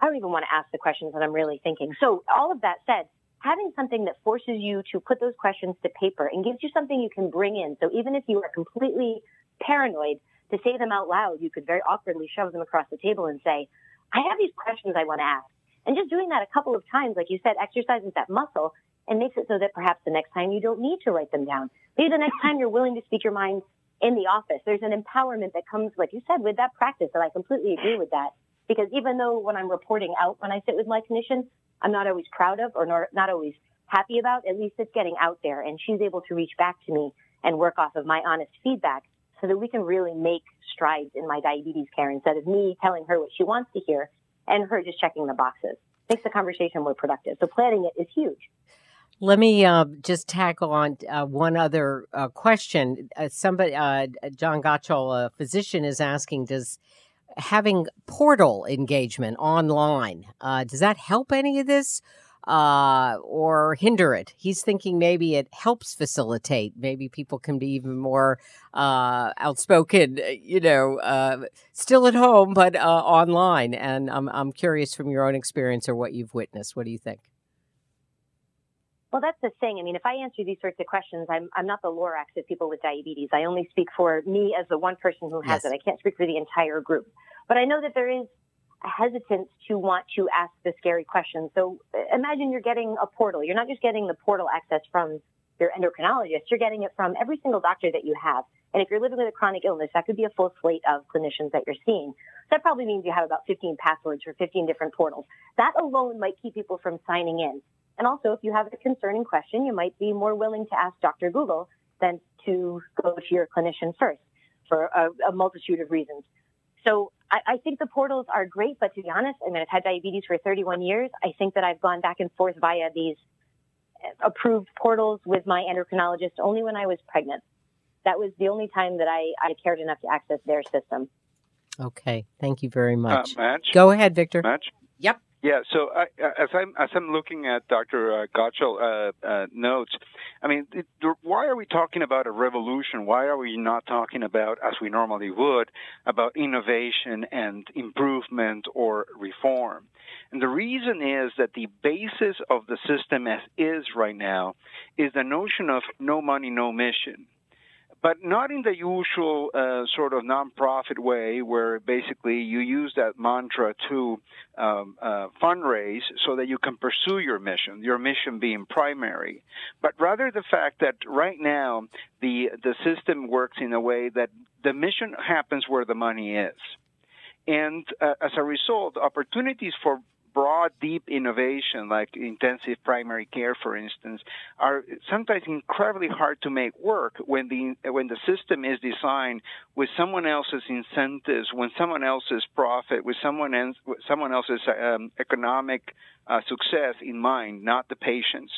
I 0.00 0.06
don't 0.06 0.16
even 0.16 0.30
want 0.30 0.44
to 0.48 0.54
ask 0.54 0.70
the 0.70 0.78
questions 0.78 1.12
that 1.14 1.22
I'm 1.22 1.32
really 1.32 1.60
thinking. 1.64 1.92
So 1.98 2.22
all 2.32 2.52
of 2.52 2.60
that 2.60 2.76
said, 2.86 3.06
having 3.38 3.72
something 3.74 4.04
that 4.04 4.16
forces 4.22 4.56
you 4.58 4.82
to 4.92 5.00
put 5.00 5.20
those 5.20 5.34
questions 5.38 5.74
to 5.82 5.88
paper 6.00 6.28
and 6.32 6.44
gives 6.44 6.58
you 6.62 6.70
something 6.72 7.00
you 7.00 7.10
can 7.12 7.30
bring 7.30 7.56
in. 7.56 7.76
So 7.80 7.90
even 7.92 8.14
if 8.14 8.24
you 8.26 8.42
are 8.42 8.50
completely 8.54 9.22
paranoid 9.60 10.18
to 10.50 10.58
say 10.62 10.76
them 10.78 10.92
out 10.92 11.08
loud, 11.08 11.40
you 11.40 11.50
could 11.50 11.66
very 11.66 11.80
awkwardly 11.88 12.28
shove 12.34 12.52
them 12.52 12.60
across 12.60 12.86
the 12.90 12.96
table 12.98 13.26
and 13.26 13.40
say, 13.44 13.68
I 14.12 14.20
have 14.28 14.38
these 14.38 14.52
questions 14.56 14.94
I 14.96 15.04
want 15.04 15.20
to 15.20 15.24
ask. 15.24 15.46
And 15.86 15.96
just 15.96 16.10
doing 16.10 16.30
that 16.30 16.42
a 16.42 16.52
couple 16.52 16.74
of 16.74 16.82
times, 16.90 17.14
like 17.16 17.28
you 17.28 17.38
said, 17.42 17.54
exercises 17.60 18.12
that 18.16 18.30
muscle 18.30 18.72
and 19.06 19.18
makes 19.18 19.36
it 19.36 19.44
so 19.48 19.58
that 19.58 19.74
perhaps 19.74 20.00
the 20.04 20.12
next 20.12 20.32
time 20.32 20.50
you 20.50 20.60
don't 20.60 20.80
need 20.80 20.98
to 21.04 21.10
write 21.10 21.30
them 21.30 21.44
down. 21.44 21.70
Maybe 21.98 22.10
the 22.10 22.18
next 22.18 22.36
time 22.42 22.58
you're 22.58 22.70
willing 22.70 22.94
to 22.94 23.02
speak 23.06 23.24
your 23.24 23.32
mind 23.32 23.62
in 24.00 24.14
the 24.14 24.26
office. 24.28 24.60
There's 24.64 24.82
an 24.82 24.92
empowerment 24.92 25.52
that 25.52 25.64
comes, 25.70 25.92
like 25.96 26.12
you 26.12 26.22
said, 26.26 26.42
with 26.42 26.56
that 26.56 26.74
practice. 26.74 27.08
And 27.14 27.22
I 27.22 27.28
completely 27.30 27.74
agree 27.74 27.98
with 27.98 28.10
that. 28.10 28.30
Because 28.66 28.88
even 28.92 29.18
though 29.18 29.38
when 29.38 29.56
I'm 29.56 29.70
reporting 29.70 30.14
out, 30.20 30.36
when 30.40 30.50
I 30.50 30.62
sit 30.64 30.74
with 30.74 30.86
my 30.86 31.00
clinician, 31.00 31.46
I'm 31.82 31.92
not 31.92 32.06
always 32.06 32.24
proud 32.32 32.60
of 32.60 32.72
or 32.74 32.86
not, 32.86 33.08
not 33.12 33.28
always 33.28 33.52
happy 33.86 34.18
about, 34.18 34.48
at 34.48 34.58
least 34.58 34.74
it's 34.78 34.90
getting 34.94 35.14
out 35.20 35.38
there 35.42 35.60
and 35.60 35.78
she's 35.84 36.00
able 36.00 36.22
to 36.28 36.34
reach 36.34 36.52
back 36.56 36.76
to 36.86 36.92
me 36.92 37.12
and 37.42 37.58
work 37.58 37.74
off 37.78 37.94
of 37.94 38.06
my 38.06 38.22
honest 38.26 38.50
feedback 38.62 39.02
so 39.40 39.46
that 39.46 39.58
we 39.58 39.68
can 39.68 39.82
really 39.82 40.14
make 40.14 40.42
strides 40.72 41.10
in 41.14 41.28
my 41.28 41.40
diabetes 41.40 41.86
care 41.94 42.10
instead 42.10 42.38
of 42.38 42.46
me 42.46 42.76
telling 42.80 43.04
her 43.06 43.20
what 43.20 43.28
she 43.36 43.44
wants 43.44 43.70
to 43.74 43.80
hear 43.86 44.08
and 44.48 44.68
her 44.68 44.82
just 44.82 44.98
checking 45.00 45.26
the 45.26 45.34
boxes. 45.34 45.76
Makes 46.10 46.24
the 46.24 46.30
conversation 46.30 46.82
more 46.82 46.94
productive. 46.94 47.38
So 47.40 47.46
planning 47.46 47.88
it 47.94 48.00
is 48.00 48.08
huge. 48.14 48.50
Let 49.20 49.38
me 49.38 49.64
uh, 49.64 49.86
just 50.02 50.28
tackle 50.28 50.72
on 50.72 50.98
uh, 51.08 51.24
one 51.24 51.56
other 51.56 52.06
uh, 52.12 52.28
question. 52.28 53.08
Uh, 53.16 53.28
somebody, 53.30 53.74
uh, 53.74 54.08
John 54.34 54.60
Gottschall, 54.60 55.26
a 55.26 55.30
physician, 55.30 55.84
is 55.84 56.00
asking: 56.00 56.46
Does 56.46 56.78
having 57.36 57.86
portal 58.06 58.66
engagement 58.66 59.36
online 59.38 60.26
uh, 60.40 60.64
does 60.64 60.80
that 60.80 60.96
help 60.96 61.32
any 61.32 61.58
of 61.58 61.66
this, 61.66 62.00
uh, 62.46 63.16
or 63.22 63.74
hinder 63.74 64.14
it. 64.14 64.34
He's 64.36 64.62
thinking 64.62 64.98
maybe 64.98 65.34
it 65.34 65.48
helps 65.52 65.94
facilitate. 65.94 66.74
Maybe 66.76 67.08
people 67.08 67.38
can 67.38 67.58
be 67.58 67.68
even 67.68 67.96
more 67.96 68.38
uh, 68.72 69.32
outspoken, 69.38 70.20
you 70.42 70.60
know, 70.60 70.98
uh, 70.98 71.46
still 71.72 72.06
at 72.06 72.14
home, 72.14 72.54
but 72.54 72.76
uh, 72.76 72.80
online. 72.80 73.74
And 73.74 74.10
I'm, 74.10 74.28
I'm 74.28 74.52
curious 74.52 74.94
from 74.94 75.08
your 75.08 75.26
own 75.26 75.34
experience 75.34 75.88
or 75.88 75.94
what 75.94 76.12
you've 76.12 76.34
witnessed. 76.34 76.76
What 76.76 76.84
do 76.84 76.92
you 76.92 76.98
think? 76.98 77.20
Well, 79.10 79.20
that's 79.20 79.38
the 79.42 79.50
thing. 79.60 79.78
I 79.78 79.84
mean, 79.84 79.94
if 79.94 80.04
I 80.04 80.14
answer 80.14 80.42
these 80.44 80.58
sorts 80.60 80.80
of 80.80 80.86
questions, 80.86 81.28
I'm, 81.30 81.48
I'm 81.54 81.66
not 81.66 81.80
the 81.82 81.88
Lorax 81.88 82.36
of 82.36 82.48
people 82.48 82.68
with 82.68 82.82
diabetes. 82.82 83.28
I 83.32 83.44
only 83.44 83.68
speak 83.70 83.86
for 83.96 84.22
me 84.26 84.56
as 84.58 84.66
the 84.68 84.76
one 84.76 84.96
person 84.96 85.30
who 85.30 85.40
has 85.42 85.62
yes. 85.62 85.66
it. 85.66 85.72
I 85.72 85.78
can't 85.78 86.00
speak 86.00 86.16
for 86.16 86.26
the 86.26 86.36
entire 86.36 86.80
group. 86.80 87.06
But 87.46 87.56
I 87.56 87.64
know 87.64 87.80
that 87.80 87.92
there 87.94 88.10
is 88.10 88.26
hesitance 88.88 89.48
to 89.68 89.78
want 89.78 90.04
to 90.16 90.28
ask 90.34 90.52
the 90.64 90.72
scary 90.78 91.04
questions. 91.04 91.50
So 91.54 91.78
imagine 92.12 92.50
you're 92.50 92.60
getting 92.60 92.96
a 93.00 93.06
portal. 93.06 93.42
You're 93.42 93.56
not 93.56 93.68
just 93.68 93.82
getting 93.82 94.06
the 94.06 94.14
portal 94.14 94.46
access 94.54 94.80
from 94.90 95.20
your 95.60 95.70
endocrinologist. 95.70 96.50
You're 96.50 96.58
getting 96.58 96.82
it 96.82 96.92
from 96.96 97.14
every 97.20 97.38
single 97.42 97.60
doctor 97.60 97.90
that 97.92 98.04
you 98.04 98.14
have. 98.20 98.44
And 98.72 98.82
if 98.82 98.90
you're 98.90 99.00
living 99.00 99.18
with 99.18 99.28
a 99.28 99.32
chronic 99.32 99.64
illness, 99.64 99.88
that 99.94 100.04
could 100.06 100.16
be 100.16 100.24
a 100.24 100.30
full 100.30 100.52
slate 100.60 100.82
of 100.88 101.02
clinicians 101.14 101.52
that 101.52 101.62
you're 101.66 101.76
seeing. 101.86 102.12
So 102.12 102.48
That 102.52 102.62
probably 102.62 102.86
means 102.86 103.04
you 103.04 103.12
have 103.14 103.24
about 103.24 103.40
15 103.46 103.76
passwords 103.78 104.22
for 104.24 104.34
15 104.34 104.66
different 104.66 104.94
portals. 104.94 105.24
That 105.56 105.72
alone 105.80 106.18
might 106.18 106.34
keep 106.42 106.54
people 106.54 106.80
from 106.82 106.98
signing 107.06 107.40
in. 107.40 107.62
And 107.98 108.08
also, 108.08 108.32
if 108.32 108.40
you 108.42 108.52
have 108.52 108.66
a 108.66 108.76
concerning 108.76 109.24
question, 109.24 109.64
you 109.64 109.72
might 109.72 109.96
be 109.98 110.12
more 110.12 110.34
willing 110.34 110.66
to 110.66 110.76
ask 110.76 110.98
Dr. 111.00 111.30
Google 111.30 111.68
than 112.00 112.20
to 112.46 112.82
go 113.00 113.14
to 113.14 113.34
your 113.34 113.46
clinician 113.56 113.94
first 113.98 114.20
for 114.68 114.86
a, 114.86 115.08
a 115.28 115.32
multitude 115.32 115.80
of 115.80 115.90
reasons. 115.90 116.24
So 116.84 117.12
I, 117.30 117.40
I 117.46 117.56
think 117.58 117.78
the 117.78 117.86
portals 117.86 118.26
are 118.34 118.46
great, 118.46 118.78
but 118.80 118.94
to 118.94 119.02
be 119.02 119.10
honest, 119.10 119.38
I 119.46 119.50
mean, 119.50 119.62
I've 119.62 119.68
had 119.68 119.84
diabetes 119.84 120.24
for 120.26 120.38
31 120.38 120.82
years. 120.82 121.10
I 121.22 121.32
think 121.38 121.54
that 121.54 121.64
I've 121.64 121.80
gone 121.80 122.00
back 122.00 122.16
and 122.20 122.30
forth 122.36 122.56
via 122.60 122.90
these 122.94 123.16
approved 124.22 124.68
portals 124.78 125.20
with 125.24 125.46
my 125.46 125.62
endocrinologist 125.62 126.32
only 126.38 126.62
when 126.62 126.76
I 126.76 126.86
was 126.86 126.98
pregnant. 127.08 127.42
That 128.04 128.18
was 128.18 128.32
the 128.38 128.48
only 128.48 128.68
time 128.74 128.98
that 128.98 129.08
I, 129.08 129.32
I 129.42 129.54
cared 129.62 129.80
enough 129.80 130.00
to 130.02 130.08
access 130.12 130.38
their 130.44 130.62
system. 130.62 131.08
Okay. 131.80 132.26
Thank 132.40 132.62
you 132.62 132.68
very 132.68 132.96
much. 132.96 133.36
Uh, 133.36 133.56
Go 133.72 133.90
ahead, 133.90 134.14
Victor. 134.14 134.42
Match? 134.42 134.66
Yep. 134.98 135.20
Yeah, 135.44 135.60
so 135.74 135.90
I, 135.94 136.04
as 136.42 136.48
I'm 136.54 136.72
as 136.78 136.88
I'm 136.94 137.12
looking 137.12 137.44
at 137.44 137.68
Dr. 137.68 138.22
Uh, 138.22 138.26
Gottschall 138.34 138.80
uh, 138.80 139.26
uh, 139.26 139.46
notes, 139.52 139.92
I 140.42 140.48
mean, 140.48 140.66
it, 140.72 140.86
why 141.22 141.44
are 141.48 141.54
we 141.54 141.66
talking 141.66 142.00
about 142.00 142.26
a 142.26 142.30
revolution? 142.30 143.04
Why 143.04 143.26
are 143.26 143.36
we 143.36 143.58
not 143.58 143.84
talking 143.84 144.22
about, 144.22 144.56
as 144.66 144.72
we 144.80 144.88
normally 144.88 145.30
would, 145.30 145.70
about 146.06 146.34
innovation 146.34 147.26
and 147.30 147.68
improvement 147.74 148.64
or 148.74 149.04
reform? 149.20 149.84
And 150.32 150.40
the 150.40 150.48
reason 150.48 151.02
is 151.02 151.32
that 151.36 151.50
the 151.54 151.68
basis 151.82 152.36
of 152.48 152.66
the 152.66 152.78
system 152.88 153.26
as 153.26 153.40
is 153.58 153.84
right 153.94 154.16
now 154.16 154.54
is 154.96 155.12
the 155.12 155.24
notion 155.24 155.68
of 155.68 155.82
no 156.00 156.22
money, 156.22 156.48
no 156.48 156.72
mission 156.72 157.26
but 158.04 158.18
not 158.22 158.50
in 158.50 158.60
the 158.60 158.76
usual 158.76 159.48
uh, 159.54 159.84
sort 159.96 160.12
of 160.12 160.22
nonprofit 160.24 160.98
way 160.98 161.40
where 161.40 161.80
basically 161.80 162.42
you 162.42 162.58
use 162.58 162.92
that 162.96 163.12
mantra 163.18 163.74
to 163.88 164.20
um, 164.58 164.96
uh, 165.00 165.28
fundraise 165.42 166.02
so 166.26 166.36
that 166.36 166.46
you 166.46 166.58
can 166.58 166.76
pursue 166.76 167.18
your 167.18 167.38
mission, 167.38 167.82
your 167.82 167.96
mission 167.96 168.38
being 168.38 168.66
primary, 168.68 169.42
but 169.80 169.92
rather 169.98 170.30
the 170.30 170.44
fact 170.50 170.80
that 170.80 170.96
right 171.06 171.38
now 171.40 171.84
the 172.20 172.50
the 172.62 172.74
system 172.84 173.26
works 173.26 173.56
in 173.58 173.72
a 173.72 173.80
way 173.80 174.10
that 174.10 174.28
the 174.62 174.74
mission 174.74 175.14
happens 175.26 175.64
where 175.66 175.86
the 175.86 175.94
money 175.94 176.36
is. 176.36 176.60
And 177.46 177.86
uh, 178.02 178.14
as 178.20 178.32
a 178.36 178.42
result, 178.42 178.98
opportunities 178.98 179.72
for 179.82 180.00
broad, 180.34 180.72
deep 180.80 181.04
innovation, 181.08 181.88
like 181.88 182.10
intensive 182.14 182.76
primary 182.84 183.26
care, 183.26 183.54
for 183.54 183.76
instance, 183.76 184.20
are 184.58 184.84
sometimes 185.10 185.44
incredibly 185.46 186.08
hard 186.08 186.42
to 186.42 186.50
make 186.50 186.78
work 186.78 187.14
when 187.24 187.48
the 187.48 187.90
when 187.90 188.08
the 188.08 188.18
system 188.26 188.64
is 188.64 188.78
designed 188.80 189.40
with 189.76 189.88
someone 189.96 190.26
else's 190.26 190.62
incentives, 190.68 191.48
when 191.54 191.70
someone 191.78 192.02
else's 192.04 192.44
profit, 192.54 193.04
with 193.04 193.16
someone 193.22 193.54
else, 193.54 193.76
someone 194.08 194.32
else's 194.32 194.60
um, 194.68 195.10
economic 195.18 195.94
uh, 196.26 196.40
success 196.48 196.96
in 197.00 197.18
mind, 197.18 197.62
not 197.62 197.88
the 197.88 197.96
patient's. 197.96 198.52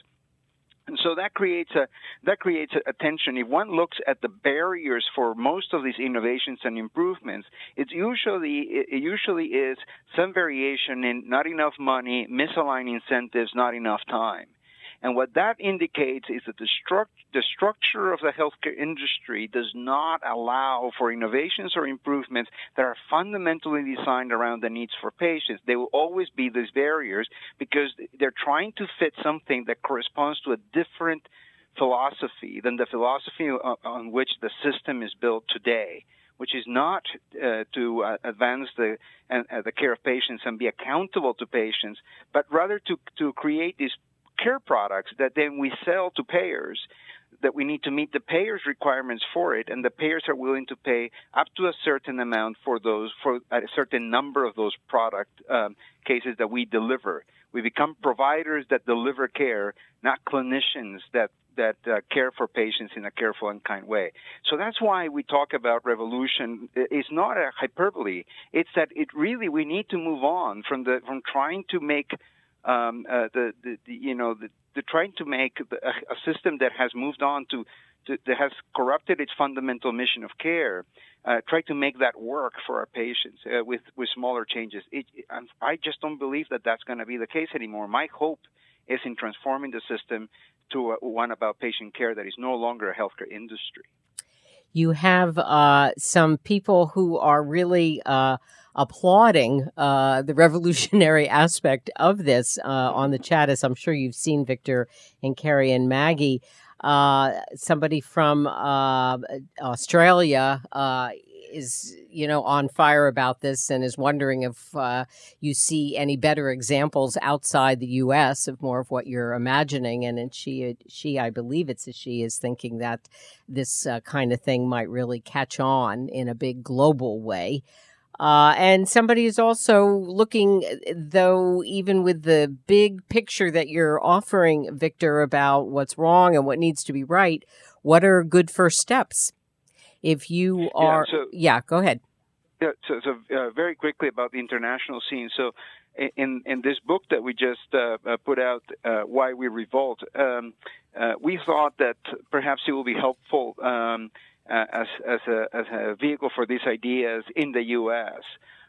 And 0.86 0.98
so 1.02 1.16
that 1.16 1.34
creates 1.34 1.70
a 1.74 1.88
that 2.24 2.38
creates 2.38 2.72
a 2.86 2.92
tension. 2.92 3.36
If 3.36 3.48
one 3.48 3.70
looks 3.74 3.98
at 4.06 4.20
the 4.22 4.28
barriers 4.28 5.04
for 5.14 5.34
most 5.34 5.74
of 5.74 5.82
these 5.82 5.98
innovations 5.98 6.60
and 6.62 6.78
improvements, 6.78 7.48
it's 7.76 7.90
usually 7.90 8.60
it 8.70 9.02
usually 9.02 9.46
is 9.46 9.78
some 10.14 10.32
variation 10.32 11.02
in 11.04 11.24
not 11.26 11.46
enough 11.46 11.74
money, 11.78 12.28
misaligned 12.30 12.94
incentives, 12.94 13.50
not 13.54 13.74
enough 13.74 14.00
time. 14.08 14.46
And 15.02 15.14
what 15.14 15.34
that 15.34 15.60
indicates 15.60 16.26
is 16.28 16.42
that 16.46 16.56
the, 16.58 16.66
stru- 16.66 17.06
the 17.32 17.42
structure 17.54 18.12
of 18.12 18.20
the 18.20 18.32
healthcare 18.32 18.76
industry 18.76 19.46
does 19.46 19.70
not 19.74 20.20
allow 20.26 20.90
for 20.98 21.12
innovations 21.12 21.74
or 21.76 21.86
improvements 21.86 22.50
that 22.76 22.82
are 22.82 22.96
fundamentally 23.10 23.94
designed 23.94 24.32
around 24.32 24.62
the 24.62 24.70
needs 24.70 24.92
for 25.00 25.10
patients. 25.10 25.62
There 25.66 25.78
will 25.78 25.90
always 25.92 26.28
be 26.30 26.48
these 26.48 26.70
barriers 26.70 27.28
because 27.58 27.90
they're 28.18 28.32
trying 28.44 28.72
to 28.78 28.86
fit 28.98 29.12
something 29.22 29.64
that 29.66 29.82
corresponds 29.82 30.40
to 30.40 30.52
a 30.52 30.56
different 30.72 31.22
philosophy 31.76 32.60
than 32.62 32.76
the 32.76 32.86
philosophy 32.86 33.50
on, 33.50 34.12
which 34.12 34.30
the 34.40 34.50
system 34.64 35.02
is 35.02 35.12
built 35.20 35.44
today, 35.48 36.04
which 36.38 36.54
is 36.54 36.64
not 36.66 37.02
uh, 37.42 37.64
to 37.74 38.02
uh, 38.02 38.16
advance 38.24 38.68
the 38.76 38.96
uh, 39.30 39.62
the 39.62 39.72
care 39.72 39.92
of 39.92 40.02
patients 40.02 40.42
and 40.46 40.58
be 40.58 40.68
accountable 40.68 41.34
to 41.34 41.46
patients, 41.46 42.00
but 42.32 42.46
rather 42.50 42.78
to 42.78 42.98
to 43.18 43.32
create 43.34 43.76
these 43.78 43.96
care 44.38 44.60
products 44.60 45.12
that 45.18 45.32
then 45.34 45.58
we 45.58 45.72
sell 45.84 46.10
to 46.16 46.24
payers 46.24 46.80
that 47.42 47.54
we 47.54 47.64
need 47.64 47.82
to 47.82 47.90
meet 47.90 48.12
the 48.12 48.20
payers 48.20 48.62
requirements 48.66 49.24
for 49.34 49.54
it 49.54 49.68
and 49.68 49.84
the 49.84 49.90
payers 49.90 50.24
are 50.28 50.34
willing 50.34 50.66
to 50.66 50.76
pay 50.76 51.10
up 51.34 51.46
to 51.56 51.66
a 51.66 51.72
certain 51.84 52.18
amount 52.20 52.56
for 52.64 52.78
those 52.78 53.12
for 53.22 53.40
a 53.50 53.60
certain 53.74 54.10
number 54.10 54.44
of 54.44 54.54
those 54.54 54.74
product 54.88 55.30
um, 55.50 55.76
cases 56.06 56.34
that 56.38 56.50
we 56.50 56.64
deliver 56.64 57.24
we 57.56 57.62
become 57.62 57.96
providers 58.02 58.66
that 58.68 58.84
deliver 58.84 59.28
care, 59.28 59.72
not 60.02 60.18
clinicians 60.26 60.98
that 61.14 61.30
that 61.56 61.76
uh, 61.86 62.00
care 62.12 62.30
for 62.32 62.46
patients 62.46 62.92
in 62.96 63.06
a 63.06 63.10
careful 63.10 63.48
and 63.48 63.64
kind 63.64 63.86
way. 63.86 64.12
So 64.50 64.58
that's 64.58 64.78
why 64.78 65.08
we 65.08 65.22
talk 65.22 65.54
about 65.54 65.86
revolution. 65.86 66.68
It's 66.74 67.08
not 67.10 67.38
a 67.38 67.50
hyperbole. 67.58 68.24
It's 68.52 68.68
that 68.76 68.88
it 68.94 69.08
really 69.14 69.48
we 69.48 69.64
need 69.64 69.88
to 69.88 69.96
move 69.96 70.22
on 70.22 70.64
from 70.68 70.84
the 70.84 71.00
from 71.06 71.22
trying 71.32 71.64
to 71.70 71.80
make 71.80 72.10
um, 72.66 73.06
uh, 73.08 73.28
the, 73.32 73.52
the, 73.62 73.76
the, 73.86 73.94
you 73.94 74.14
know 74.14 74.34
the, 74.34 74.48
the 74.74 74.82
trying 74.82 75.12
to 75.18 75.24
make 75.24 75.56
the, 75.70 75.76
a, 75.76 75.90
a, 75.90 76.32
system 76.32 76.58
that 76.58 76.72
has 76.76 76.90
moved 76.94 77.22
on 77.22 77.46
to, 77.50 77.64
to, 78.06 78.18
that 78.26 78.36
has 78.36 78.50
corrupted 78.74 79.20
its 79.20 79.30
fundamental 79.38 79.92
mission 79.92 80.24
of 80.24 80.30
care. 80.38 80.84
Uh, 81.24 81.40
try 81.48 81.60
to 81.60 81.74
make 81.74 81.98
that 81.98 82.20
work 82.20 82.54
for 82.66 82.78
our 82.80 82.86
patients 82.86 83.38
uh, 83.46 83.64
with 83.64 83.80
with 83.96 84.08
smaller 84.14 84.44
changes. 84.44 84.82
It, 84.92 85.06
I 85.62 85.76
just 85.82 86.00
don't 86.00 86.18
believe 86.18 86.46
that 86.50 86.62
that's 86.64 86.82
going 86.84 86.98
to 86.98 87.06
be 87.06 87.16
the 87.16 87.26
case 87.26 87.48
anymore. 87.54 87.88
My 87.88 88.08
hope 88.12 88.40
is 88.88 89.00
in 89.04 89.16
transforming 89.16 89.70
the 89.70 89.80
system 89.88 90.28
to 90.72 90.92
a, 90.92 90.96
one 91.00 91.30
about 91.30 91.58
patient 91.58 91.94
care 91.96 92.14
that 92.14 92.26
is 92.26 92.34
no 92.38 92.54
longer 92.54 92.90
a 92.90 92.94
healthcare 92.94 93.30
industry. 93.30 93.84
You 94.72 94.90
have 94.90 95.38
uh, 95.38 95.92
some 95.96 96.36
people 96.38 96.88
who 96.88 97.16
are 97.18 97.42
really 97.42 98.02
uh, 98.04 98.36
applauding 98.76 99.66
uh, 99.76 100.22
the 100.22 100.34
revolutionary 100.44 101.28
aspect 101.28 101.90
of 101.96 102.24
this 102.24 102.58
uh, 102.64 102.68
on 102.68 103.10
the 103.10 103.18
chat, 103.18 103.48
as 103.48 103.64
I'm 103.64 103.74
sure 103.74 103.94
you've 103.94 104.14
seen, 104.14 104.44
Victor 104.44 104.86
and 105.22 105.36
Kerri 105.36 105.74
and 105.74 105.88
Maggie. 105.88 106.42
Uh, 106.84 107.32
somebody 107.54 108.00
from 108.00 108.46
uh, 108.46 109.16
Australia 109.62 110.62
uh, 110.72 111.08
is, 111.50 111.96
you 112.10 112.28
know, 112.28 112.42
on 112.42 112.68
fire 112.68 113.06
about 113.06 113.40
this 113.40 113.70
and 113.70 113.82
is 113.82 113.96
wondering 113.96 114.42
if 114.42 114.76
uh, 114.76 115.06
you 115.40 115.54
see 115.54 115.96
any 115.96 116.18
better 116.18 116.50
examples 116.50 117.16
outside 117.22 117.80
the 117.80 117.86
U.S. 117.86 118.46
of 118.46 118.60
more 118.60 118.80
of 118.80 118.90
what 118.90 119.06
you're 119.06 119.32
imagining. 119.32 120.04
And, 120.04 120.18
and 120.18 120.34
she, 120.34 120.76
she, 120.86 121.18
I 121.18 121.30
believe 121.30 121.70
it's 121.70 121.88
a 121.88 121.92
she, 121.94 122.22
is 122.22 122.36
thinking 122.36 122.76
that 122.78 123.08
this 123.48 123.86
kind 124.04 124.32
of 124.32 124.42
thing 124.42 124.68
might 124.68 124.90
really 124.90 125.20
catch 125.20 125.58
on 125.58 126.10
in 126.10 126.28
a 126.28 126.34
big 126.34 126.62
global 126.62 127.22
way. 127.22 127.62
Uh, 128.18 128.54
and 128.56 128.88
somebody 128.88 129.26
is 129.26 129.38
also 129.38 129.86
looking, 129.86 130.64
though, 130.94 131.62
even 131.64 132.02
with 132.02 132.22
the 132.22 132.54
big 132.66 133.06
picture 133.08 133.50
that 133.50 133.68
you're 133.68 134.02
offering, 134.04 134.76
Victor, 134.76 135.20
about 135.20 135.68
what's 135.68 135.98
wrong 135.98 136.34
and 136.34 136.46
what 136.46 136.58
needs 136.58 136.82
to 136.84 136.92
be 136.92 137.04
right, 137.04 137.44
what 137.82 138.04
are 138.04 138.24
good 138.24 138.50
first 138.50 138.78
steps? 138.78 139.32
If 140.02 140.30
you 140.30 140.70
are, 140.74 141.04
yeah, 141.08 141.12
so, 141.12 141.26
yeah 141.32 141.60
go 141.66 141.78
ahead. 141.78 142.00
Yeah, 142.60 142.70
so, 142.88 143.00
so 143.04 143.36
uh, 143.36 143.50
very 143.50 143.74
quickly 143.74 144.08
about 144.08 144.32
the 144.32 144.38
international 144.38 145.02
scene. 145.10 145.30
So, 145.36 145.52
in 146.16 146.42
in 146.46 146.60
this 146.62 146.78
book 146.86 147.02
that 147.10 147.22
we 147.22 147.34
just 147.34 147.74
uh, 147.74 147.96
uh 148.06 148.16
put 148.24 148.38
out, 148.38 148.62
uh, 148.84 149.02
"Why 149.02 149.32
We 149.32 149.48
Revolt," 149.48 150.02
um, 150.14 150.54
uh, 150.98 151.14
we 151.20 151.38
thought 151.44 151.76
that 151.78 151.96
perhaps 152.30 152.62
it 152.66 152.72
will 152.72 152.84
be 152.84 152.94
helpful. 152.94 153.56
Um, 153.62 154.10
as, 154.48 154.86
as, 155.06 155.20
a, 155.28 155.46
as 155.52 155.66
a 155.72 155.94
vehicle 155.94 156.30
for 156.34 156.46
these 156.46 156.60
ideas 156.66 157.24
in 157.34 157.52
the 157.52 157.62
U.S. 157.62 158.22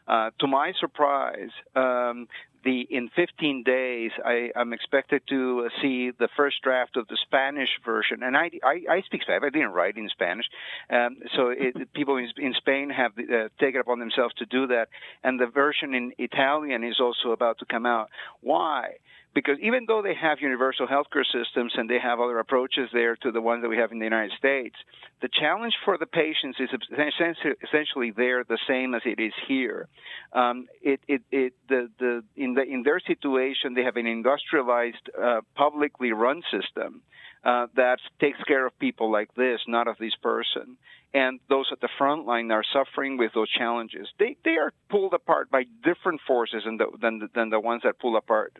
Uh, 0.06 0.30
to 0.40 0.46
my 0.46 0.72
surprise, 0.80 1.50
um, 1.76 2.28
the 2.64 2.86
in 2.90 3.08
15 3.14 3.62
days, 3.62 4.10
I, 4.24 4.50
am 4.56 4.72
expected 4.72 5.22
to 5.28 5.68
see 5.80 6.10
the 6.10 6.28
first 6.36 6.62
draft 6.62 6.96
of 6.96 7.06
the 7.08 7.16
Spanish 7.22 7.68
version, 7.84 8.22
and 8.22 8.36
I, 8.36 8.50
I, 8.64 8.82
I 8.90 9.00
speak 9.02 9.22
Spanish. 9.22 9.42
I 9.44 9.50
didn't 9.50 9.72
write 9.72 9.96
in 9.96 10.08
Spanish, 10.08 10.46
um, 10.90 11.18
so 11.36 11.48
it, 11.56 11.92
people 11.92 12.16
in, 12.16 12.30
in, 12.36 12.54
Spain 12.54 12.90
have 12.90 13.12
uh, 13.18 13.48
taken 13.60 13.80
upon 13.80 14.00
themselves 14.00 14.34
to 14.38 14.46
do 14.46 14.66
that, 14.68 14.88
and 15.22 15.38
the 15.38 15.46
version 15.46 15.94
in 15.94 16.12
Italian 16.18 16.84
is 16.84 17.00
also 17.00 17.30
about 17.30 17.58
to 17.58 17.64
come 17.64 17.86
out. 17.86 18.10
Why? 18.40 18.96
Because 19.38 19.56
even 19.62 19.84
though 19.86 20.02
they 20.02 20.14
have 20.20 20.40
universal 20.40 20.88
healthcare 20.88 21.24
systems 21.24 21.72
and 21.76 21.88
they 21.88 22.00
have 22.00 22.18
other 22.18 22.40
approaches 22.40 22.88
there 22.92 23.14
to 23.14 23.30
the 23.30 23.40
ones 23.40 23.62
that 23.62 23.68
we 23.68 23.76
have 23.76 23.92
in 23.92 24.00
the 24.00 24.04
United 24.04 24.32
States, 24.36 24.74
the 25.22 25.28
challenge 25.28 25.74
for 25.84 25.96
the 25.96 26.06
patients 26.06 26.58
is 26.58 26.68
essentially 27.62 28.10
there 28.10 28.42
the 28.42 28.58
same 28.66 28.94
as 28.94 29.02
it 29.04 29.20
is 29.20 29.32
here. 29.46 29.86
Um, 30.32 30.66
it, 30.82 30.98
it, 31.06 31.22
it, 31.30 31.52
the, 31.68 31.88
the, 32.00 32.24
in, 32.34 32.54
the, 32.54 32.62
in 32.62 32.82
their 32.82 32.98
situation, 32.98 33.74
they 33.74 33.84
have 33.84 33.94
an 33.94 34.08
industrialized, 34.08 35.08
uh, 35.16 35.42
publicly 35.54 36.10
run 36.10 36.42
system 36.50 37.02
uh, 37.44 37.68
that 37.76 37.98
takes 38.20 38.42
care 38.42 38.66
of 38.66 38.76
people 38.80 39.08
like 39.08 39.32
this, 39.36 39.60
not 39.68 39.86
of 39.86 39.98
this 39.98 40.16
person 40.20 40.76
and 41.14 41.40
those 41.48 41.66
at 41.72 41.80
the 41.80 41.88
front 41.96 42.26
line 42.26 42.50
are 42.50 42.64
suffering 42.72 43.16
with 43.16 43.32
those 43.34 43.50
challenges. 43.50 44.08
They 44.18 44.36
they 44.44 44.56
are 44.56 44.72
pulled 44.90 45.14
apart 45.14 45.50
by 45.50 45.64
different 45.82 46.20
forces 46.26 46.62
than 46.66 46.76
the, 46.76 46.86
than, 47.00 47.28
than 47.34 47.50
the 47.50 47.60
ones 47.60 47.82
that 47.84 47.98
pull 47.98 48.16
apart 48.16 48.52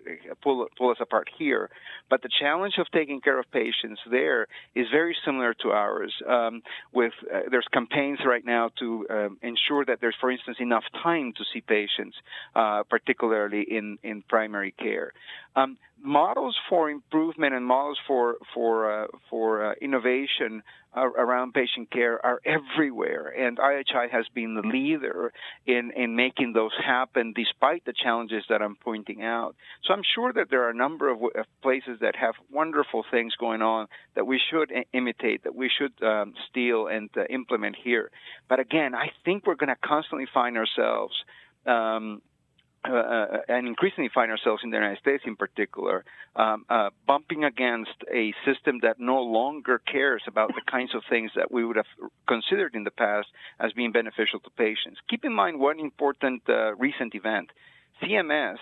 pull 0.43 0.67
pull 0.77 0.91
us 0.91 0.97
apart 1.01 1.29
here. 1.39 1.69
But 2.09 2.23
the 2.23 2.31
challenge 2.41 2.75
of 2.79 2.87
taking 2.93 3.21
care 3.21 3.39
of 3.39 3.51
patients 3.51 4.01
there 4.11 4.47
is 4.75 4.87
very 4.91 5.15
similar 5.25 5.55
to 5.63 5.69
ours. 5.71 6.15
Um, 6.27 6.63
with 6.93 7.13
uh, 7.33 7.41
there's 7.51 7.67
campaigns 7.73 8.21
right 8.25 8.45
now 8.45 8.71
to 8.79 9.07
um, 9.11 9.39
ensure 9.43 9.85
that 9.85 9.99
there's, 10.01 10.17
for 10.21 10.31
instance, 10.31 10.57
enough 10.61 10.85
time 11.03 11.35
to 11.37 11.45
see 11.53 11.61
patients, 11.61 12.17
uh, 12.55 12.83
particularly 12.89 13.67
in 13.69 13.99
in 14.03 14.23
primary 14.23 14.73
care. 14.73 15.13
Um, 15.55 15.77
models 16.03 16.57
for 16.69 16.89
improvement 16.89 17.55
and 17.55 17.65
models 17.65 17.99
for 18.07 18.37
for 18.55 19.05
uh, 19.05 19.07
for 19.29 19.73
uh, 19.73 19.75
innovation 19.81 20.63
around 20.95 21.53
patient 21.53 21.91
care 21.91 22.25
are 22.25 22.41
everywhere, 22.45 23.29
and 23.29 23.59
IHI 23.59 24.11
has 24.11 24.27
been 24.35 24.55
the 24.55 24.67
leader 24.67 25.33
in 25.67 25.93
in 25.95 26.17
making 26.17 26.53
those 26.53 26.73
happen, 26.85 27.33
despite 27.35 27.85
the 27.85 27.93
challenges 27.93 28.45
that 28.49 28.63
I'm 28.63 28.77
pointing 28.77 29.23
out. 29.23 29.55
So 29.85 29.95
I'm 29.95 30.03
sure 30.15 30.33
that 30.33 30.51
there 30.51 30.65
are 30.65 30.71
a 30.71 30.75
number 30.75 31.11
of, 31.11 31.23
of 31.23 31.47
places 31.63 31.99
that 32.01 32.17
have 32.17 32.35
wonderful 32.51 33.05
things 33.11 33.35
going 33.37 33.63
on 33.63 33.87
that 34.15 34.27
we 34.27 34.41
should 34.51 34.73
imitate, 34.93 35.45
that 35.45 35.55
we 35.55 35.71
should 35.77 35.93
um, 36.03 36.35
steal 36.49 36.87
and 36.87 37.11
uh, 37.17 37.25
implement 37.31 37.77
here. 37.83 38.11
But 38.49 38.61
again, 38.61 38.95
I 38.95 39.11
think 39.25 39.47
we're 39.47 39.57
going 39.57 39.69
to 39.69 39.89
constantly 39.89 40.27
find 40.33 40.57
ourselves. 40.57 41.15
Um, 41.67 42.23
uh, 42.89 42.93
uh, 42.93 43.39
and 43.49 43.67
increasingly 43.67 44.09
find 44.13 44.31
ourselves 44.31 44.63
in 44.65 44.71
the 44.71 44.77
United 44.77 44.99
States 44.99 45.23
in 45.27 45.37
particular, 45.37 46.05
um, 46.37 46.65
uh, 46.71 46.89
bumping 47.07 47.45
against 47.45 48.03
a 48.13 48.33
system 48.47 48.79
that 48.81 48.99
no 48.99 49.21
longer 49.21 49.79
cares 49.79 50.23
about 50.27 50.49
the 50.55 50.63
kinds 50.71 50.95
of 50.95 51.03
things 51.11 51.31
that 51.37 51.53
we 51.53 51.65
would 51.65 51.77
have 51.77 51.87
considered 52.27 52.75
in 52.75 52.85
the 52.85 52.91
past 52.91 53.29
as 53.61 53.73
being 53.73 53.93
beneficial 53.93 54.41
to 54.41 54.51
patients. 54.51 54.99
Keep 55.11 55.25
in 55.25 55.35
mind 55.35 55.61
one 55.61 55.79
important 55.79 56.43
uh, 56.49 56.75
recent 56.77 57.15
event. 57.15 57.51
CMS 58.03 58.59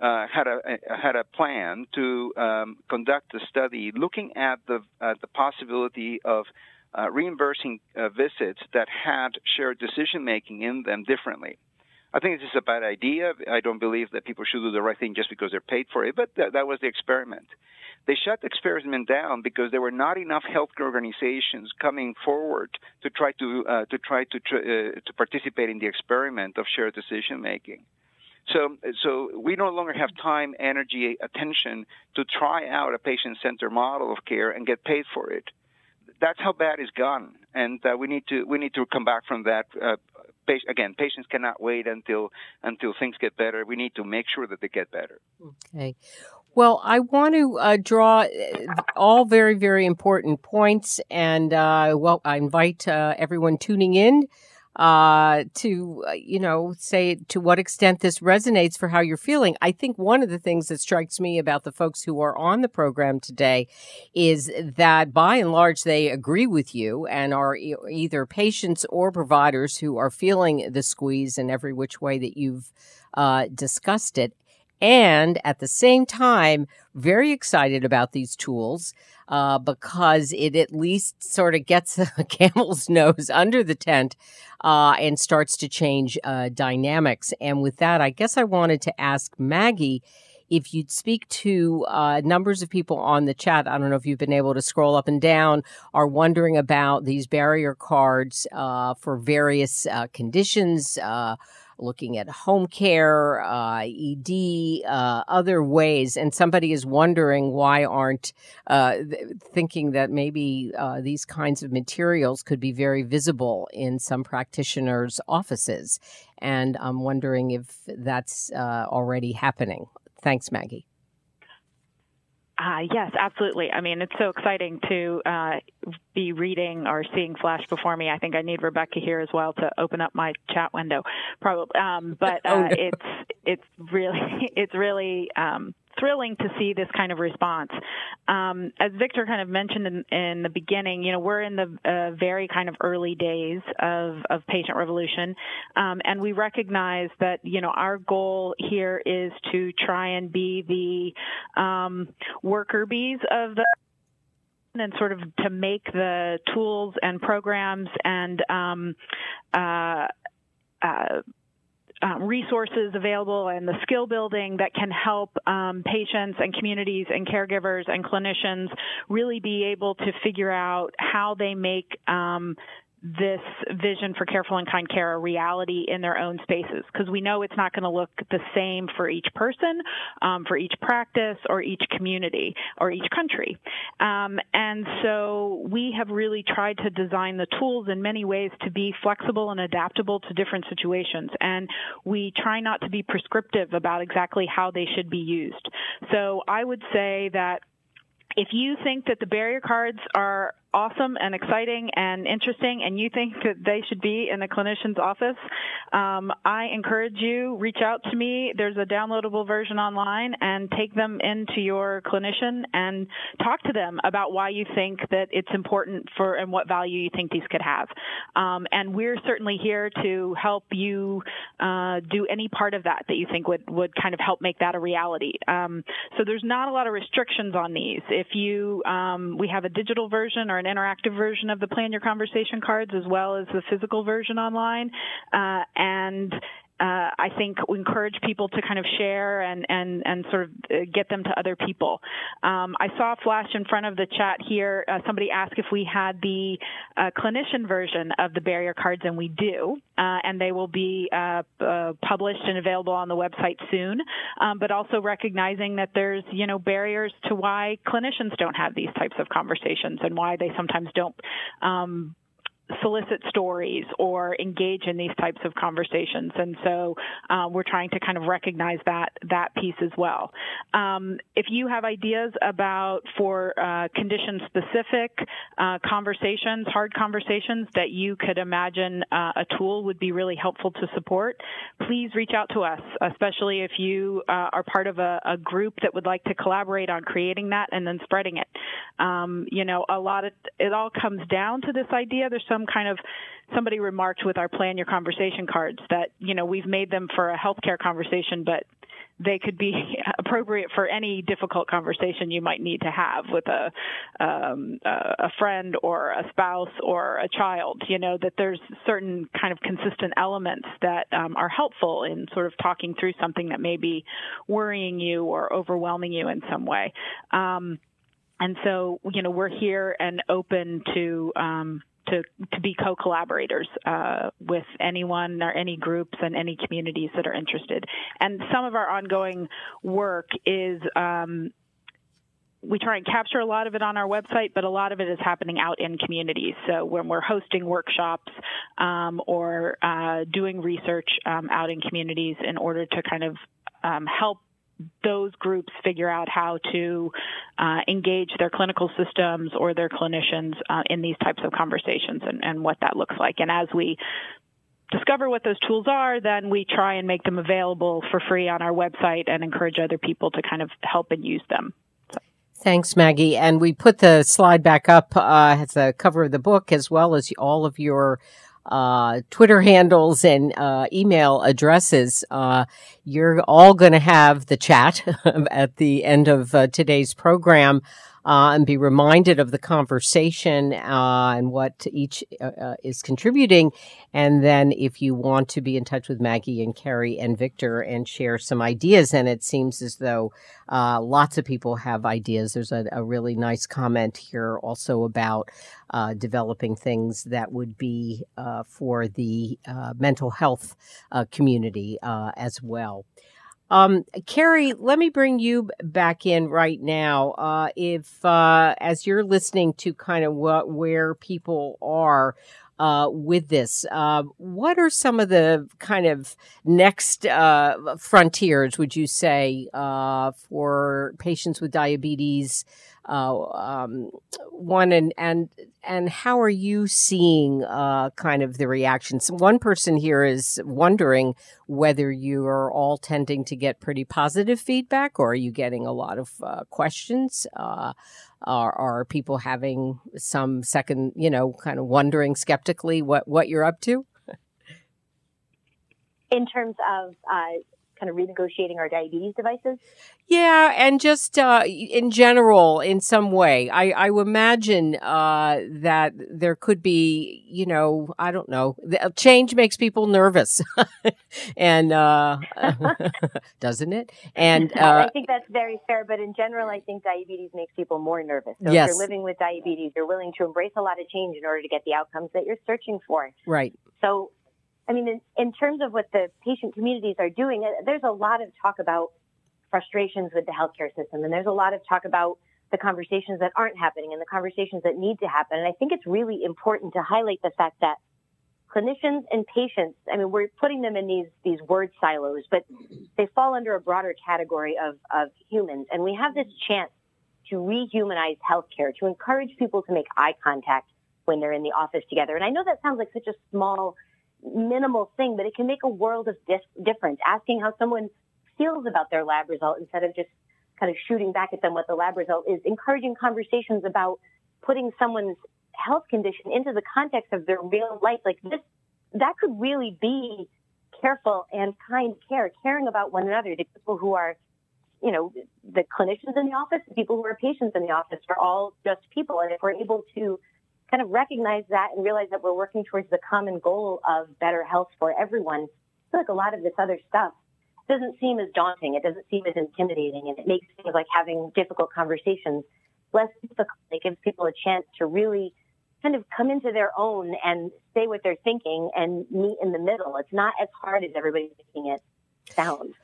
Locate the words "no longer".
29.56-29.92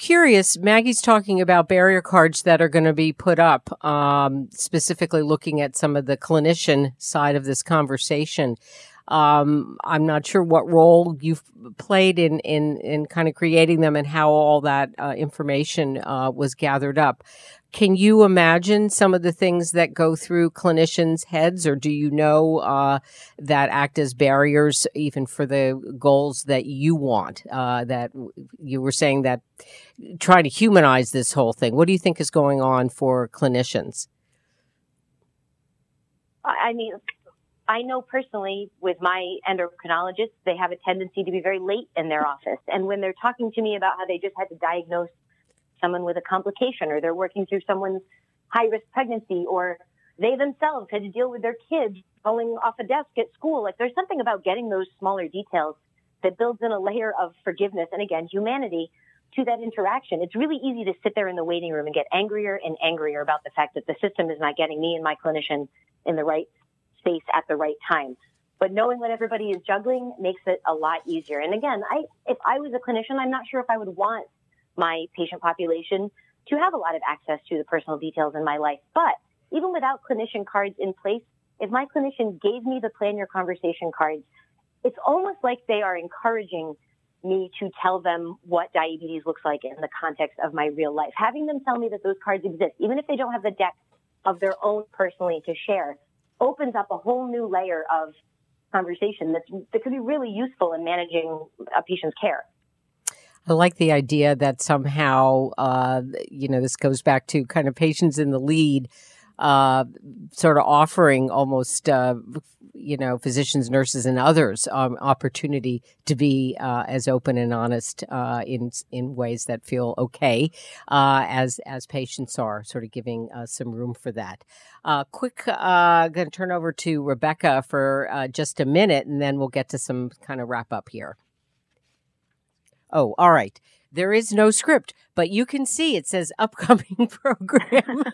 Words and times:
curious. 0.00 0.58
Maggie's 0.58 1.00
talking 1.00 1.40
about 1.40 1.68
barrier 1.68 2.00
cards 2.02 2.42
that 2.42 2.60
are 2.60 2.68
going 2.68 2.86
to 2.86 2.92
be 2.92 3.12
put 3.12 3.38
up, 3.38 3.84
um, 3.84 4.48
specifically 4.50 5.22
looking 5.22 5.60
at 5.60 5.76
some 5.76 5.94
of 5.94 6.06
the 6.06 6.16
clinician 6.16 6.92
side 6.98 7.36
of 7.36 7.44
this 7.44 7.62
conversation. 7.62 8.56
Um, 9.08 9.76
I'm 9.84 10.06
not 10.06 10.26
sure 10.26 10.42
what 10.42 10.68
role 10.68 11.16
you've 11.20 11.42
played 11.78 12.18
in, 12.18 12.38
in, 12.40 12.78
in 12.78 13.06
kind 13.06 13.28
of 13.28 13.34
creating 13.34 13.80
them 13.80 13.96
and 13.96 14.06
how 14.06 14.30
all 14.30 14.60
that 14.62 14.90
uh, 14.98 15.14
information 15.16 15.98
uh, 15.98 16.30
was 16.30 16.54
gathered 16.54 16.98
up. 16.98 17.22
Can 17.72 17.94
you 17.94 18.24
imagine 18.24 18.90
some 18.90 19.14
of 19.14 19.22
the 19.22 19.32
things 19.32 19.72
that 19.72 19.94
go 19.94 20.16
through 20.16 20.50
clinicians' 20.50 21.26
heads, 21.26 21.66
or 21.66 21.76
do 21.76 21.90
you 21.90 22.10
know 22.10 22.58
uh, 22.58 22.98
that 23.38 23.68
act 23.70 23.98
as 23.98 24.12
barriers 24.12 24.86
even 24.94 25.24
for 25.24 25.46
the 25.46 25.80
goals 25.98 26.44
that 26.44 26.66
you 26.66 26.96
want? 26.96 27.44
Uh, 27.50 27.84
that 27.84 28.10
you 28.62 28.80
were 28.80 28.92
saying 28.92 29.22
that 29.22 29.40
trying 30.18 30.44
to 30.44 30.48
humanize 30.48 31.12
this 31.12 31.32
whole 31.32 31.52
thing. 31.52 31.76
What 31.76 31.86
do 31.86 31.92
you 31.92 31.98
think 31.98 32.20
is 32.20 32.30
going 32.30 32.60
on 32.60 32.88
for 32.88 33.28
clinicians? 33.28 34.08
I 36.44 36.72
mean, 36.72 36.94
I 37.68 37.82
know 37.82 38.02
personally 38.02 38.70
with 38.80 38.96
my 39.00 39.36
endocrinologists, 39.48 40.34
they 40.44 40.56
have 40.56 40.72
a 40.72 40.76
tendency 40.84 41.22
to 41.22 41.30
be 41.30 41.40
very 41.40 41.60
late 41.60 41.88
in 41.96 42.08
their 42.08 42.26
office. 42.26 42.58
And 42.66 42.86
when 42.86 43.00
they're 43.00 43.14
talking 43.22 43.52
to 43.52 43.62
me 43.62 43.76
about 43.76 43.92
how 43.96 44.06
they 44.06 44.18
just 44.18 44.34
had 44.36 44.46
to 44.46 44.56
diagnose 44.56 45.08
someone 45.80 46.04
with 46.04 46.16
a 46.16 46.22
complication 46.22 46.90
or 46.90 47.00
they're 47.00 47.14
working 47.14 47.46
through 47.46 47.60
someone's 47.66 48.02
high 48.48 48.66
risk 48.66 48.84
pregnancy 48.92 49.44
or 49.48 49.78
they 50.18 50.36
themselves 50.36 50.88
had 50.90 51.02
to 51.02 51.08
deal 51.08 51.30
with 51.30 51.42
their 51.42 51.56
kids 51.68 51.96
falling 52.22 52.48
off 52.62 52.74
a 52.78 52.84
desk 52.84 53.08
at 53.18 53.26
school. 53.34 53.62
Like 53.62 53.78
there's 53.78 53.94
something 53.94 54.20
about 54.20 54.44
getting 54.44 54.68
those 54.68 54.86
smaller 54.98 55.28
details 55.28 55.76
that 56.22 56.36
builds 56.36 56.60
in 56.62 56.72
a 56.72 56.78
layer 56.78 57.12
of 57.18 57.32
forgiveness 57.44 57.88
and 57.92 58.02
again, 58.02 58.28
humanity 58.30 58.90
to 59.36 59.44
that 59.44 59.60
interaction. 59.62 60.22
It's 60.22 60.34
really 60.34 60.56
easy 60.56 60.84
to 60.84 60.92
sit 61.02 61.14
there 61.14 61.28
in 61.28 61.36
the 61.36 61.44
waiting 61.44 61.72
room 61.72 61.86
and 61.86 61.94
get 61.94 62.06
angrier 62.12 62.60
and 62.62 62.76
angrier 62.82 63.20
about 63.20 63.44
the 63.44 63.50
fact 63.50 63.74
that 63.74 63.86
the 63.86 63.94
system 64.00 64.30
is 64.30 64.38
not 64.40 64.56
getting 64.56 64.80
me 64.80 64.94
and 64.94 65.04
my 65.04 65.14
clinician 65.24 65.68
in 66.04 66.16
the 66.16 66.24
right 66.24 66.48
space 66.98 67.22
at 67.32 67.44
the 67.48 67.56
right 67.56 67.76
time. 67.88 68.16
But 68.58 68.72
knowing 68.72 68.98
what 68.98 69.10
everybody 69.10 69.50
is 69.50 69.62
juggling 69.66 70.12
makes 70.20 70.42
it 70.46 70.60
a 70.66 70.74
lot 70.74 71.00
easier. 71.06 71.38
And 71.38 71.54
again, 71.54 71.82
I, 71.90 72.02
if 72.26 72.36
I 72.44 72.58
was 72.58 72.72
a 72.74 72.78
clinician, 72.78 73.18
I'm 73.18 73.30
not 73.30 73.46
sure 73.50 73.60
if 73.60 73.66
I 73.70 73.78
would 73.78 73.96
want 73.96 74.26
my 74.76 75.06
patient 75.16 75.42
population 75.42 76.10
to 76.48 76.56
have 76.56 76.74
a 76.74 76.76
lot 76.76 76.94
of 76.94 77.02
access 77.08 77.38
to 77.48 77.58
the 77.58 77.64
personal 77.64 77.98
details 77.98 78.34
in 78.34 78.44
my 78.44 78.58
life. 78.58 78.78
But 78.94 79.14
even 79.52 79.72
without 79.72 80.00
clinician 80.08 80.46
cards 80.46 80.74
in 80.78 80.94
place, 81.00 81.22
if 81.58 81.70
my 81.70 81.86
clinician 81.94 82.40
gave 82.40 82.64
me 82.64 82.80
the 82.82 82.90
plan 82.96 83.16
your 83.16 83.26
conversation 83.26 83.90
cards, 83.96 84.22
it's 84.84 84.96
almost 85.06 85.38
like 85.42 85.58
they 85.68 85.82
are 85.82 85.96
encouraging 85.96 86.74
me 87.22 87.50
to 87.60 87.68
tell 87.82 88.00
them 88.00 88.36
what 88.42 88.72
diabetes 88.72 89.22
looks 89.26 89.42
like 89.44 89.60
in 89.64 89.76
the 89.80 89.88
context 90.00 90.38
of 90.42 90.54
my 90.54 90.66
real 90.66 90.94
life. 90.94 91.12
Having 91.14 91.46
them 91.46 91.60
tell 91.64 91.76
me 91.76 91.88
that 91.90 92.02
those 92.02 92.16
cards 92.24 92.44
exist, 92.44 92.72
even 92.78 92.98
if 92.98 93.06
they 93.06 93.16
don't 93.16 93.32
have 93.32 93.42
the 93.42 93.50
deck 93.50 93.74
of 94.24 94.40
their 94.40 94.54
own 94.62 94.84
personally 94.92 95.42
to 95.44 95.54
share, 95.66 95.96
opens 96.40 96.74
up 96.74 96.86
a 96.90 96.96
whole 96.96 97.30
new 97.30 97.46
layer 97.46 97.84
of 97.92 98.14
conversation 98.72 99.32
that 99.32 99.82
could 99.82 99.92
be 99.92 99.98
really 99.98 100.30
useful 100.30 100.72
in 100.72 100.84
managing 100.84 101.44
a 101.76 101.82
patient's 101.82 102.16
care. 102.20 102.44
I 103.48 103.54
like 103.54 103.76
the 103.76 103.92
idea 103.92 104.36
that 104.36 104.60
somehow, 104.60 105.50
uh, 105.56 106.02
you 106.30 106.48
know, 106.48 106.60
this 106.60 106.76
goes 106.76 107.02
back 107.02 107.26
to 107.28 107.44
kind 107.46 107.68
of 107.68 107.74
patients 107.74 108.18
in 108.18 108.30
the 108.30 108.38
lead, 108.38 108.88
uh, 109.38 109.84
sort 110.32 110.58
of 110.58 110.64
offering 110.66 111.30
almost, 111.30 111.88
uh, 111.88 112.14
you 112.74 112.98
know, 112.98 113.18
physicians, 113.18 113.70
nurses, 113.70 114.04
and 114.04 114.18
others 114.18 114.68
um, 114.70 114.96
opportunity 115.00 115.82
to 116.04 116.14
be 116.14 116.56
uh, 116.60 116.84
as 116.86 117.08
open 117.08 117.38
and 117.38 117.52
honest 117.52 118.04
uh, 118.10 118.42
in 118.46 118.70
in 118.92 119.16
ways 119.16 119.46
that 119.46 119.64
feel 119.64 119.94
okay, 119.96 120.50
uh, 120.88 121.24
as 121.26 121.58
as 121.66 121.86
patients 121.86 122.38
are, 122.38 122.62
sort 122.62 122.84
of 122.84 122.90
giving 122.90 123.28
some 123.46 123.72
room 123.72 123.94
for 123.94 124.12
that. 124.12 124.44
quick, 125.10 125.42
going 125.46 126.12
to 126.12 126.30
turn 126.30 126.52
over 126.52 126.72
to 126.72 127.02
Rebecca 127.02 127.62
for 127.66 128.28
just 128.32 128.60
a 128.60 128.66
minute, 128.66 129.06
and 129.06 129.20
then 129.20 129.38
we'll 129.38 129.48
get 129.48 129.70
to 129.70 129.78
some 129.78 130.10
kind 130.22 130.40
of 130.40 130.48
wrap 130.48 130.72
up 130.72 130.90
here. 130.90 131.16
Oh, 132.92 133.14
all 133.18 133.32
right. 133.32 133.60
There 133.92 134.12
is 134.12 134.32
no 134.32 134.52
script, 134.52 134.94
but 135.16 135.30
you 135.30 135.44
can 135.44 135.66
see 135.66 135.96
it 135.96 136.06
says 136.06 136.32
upcoming 136.38 137.08
program. 137.10 138.04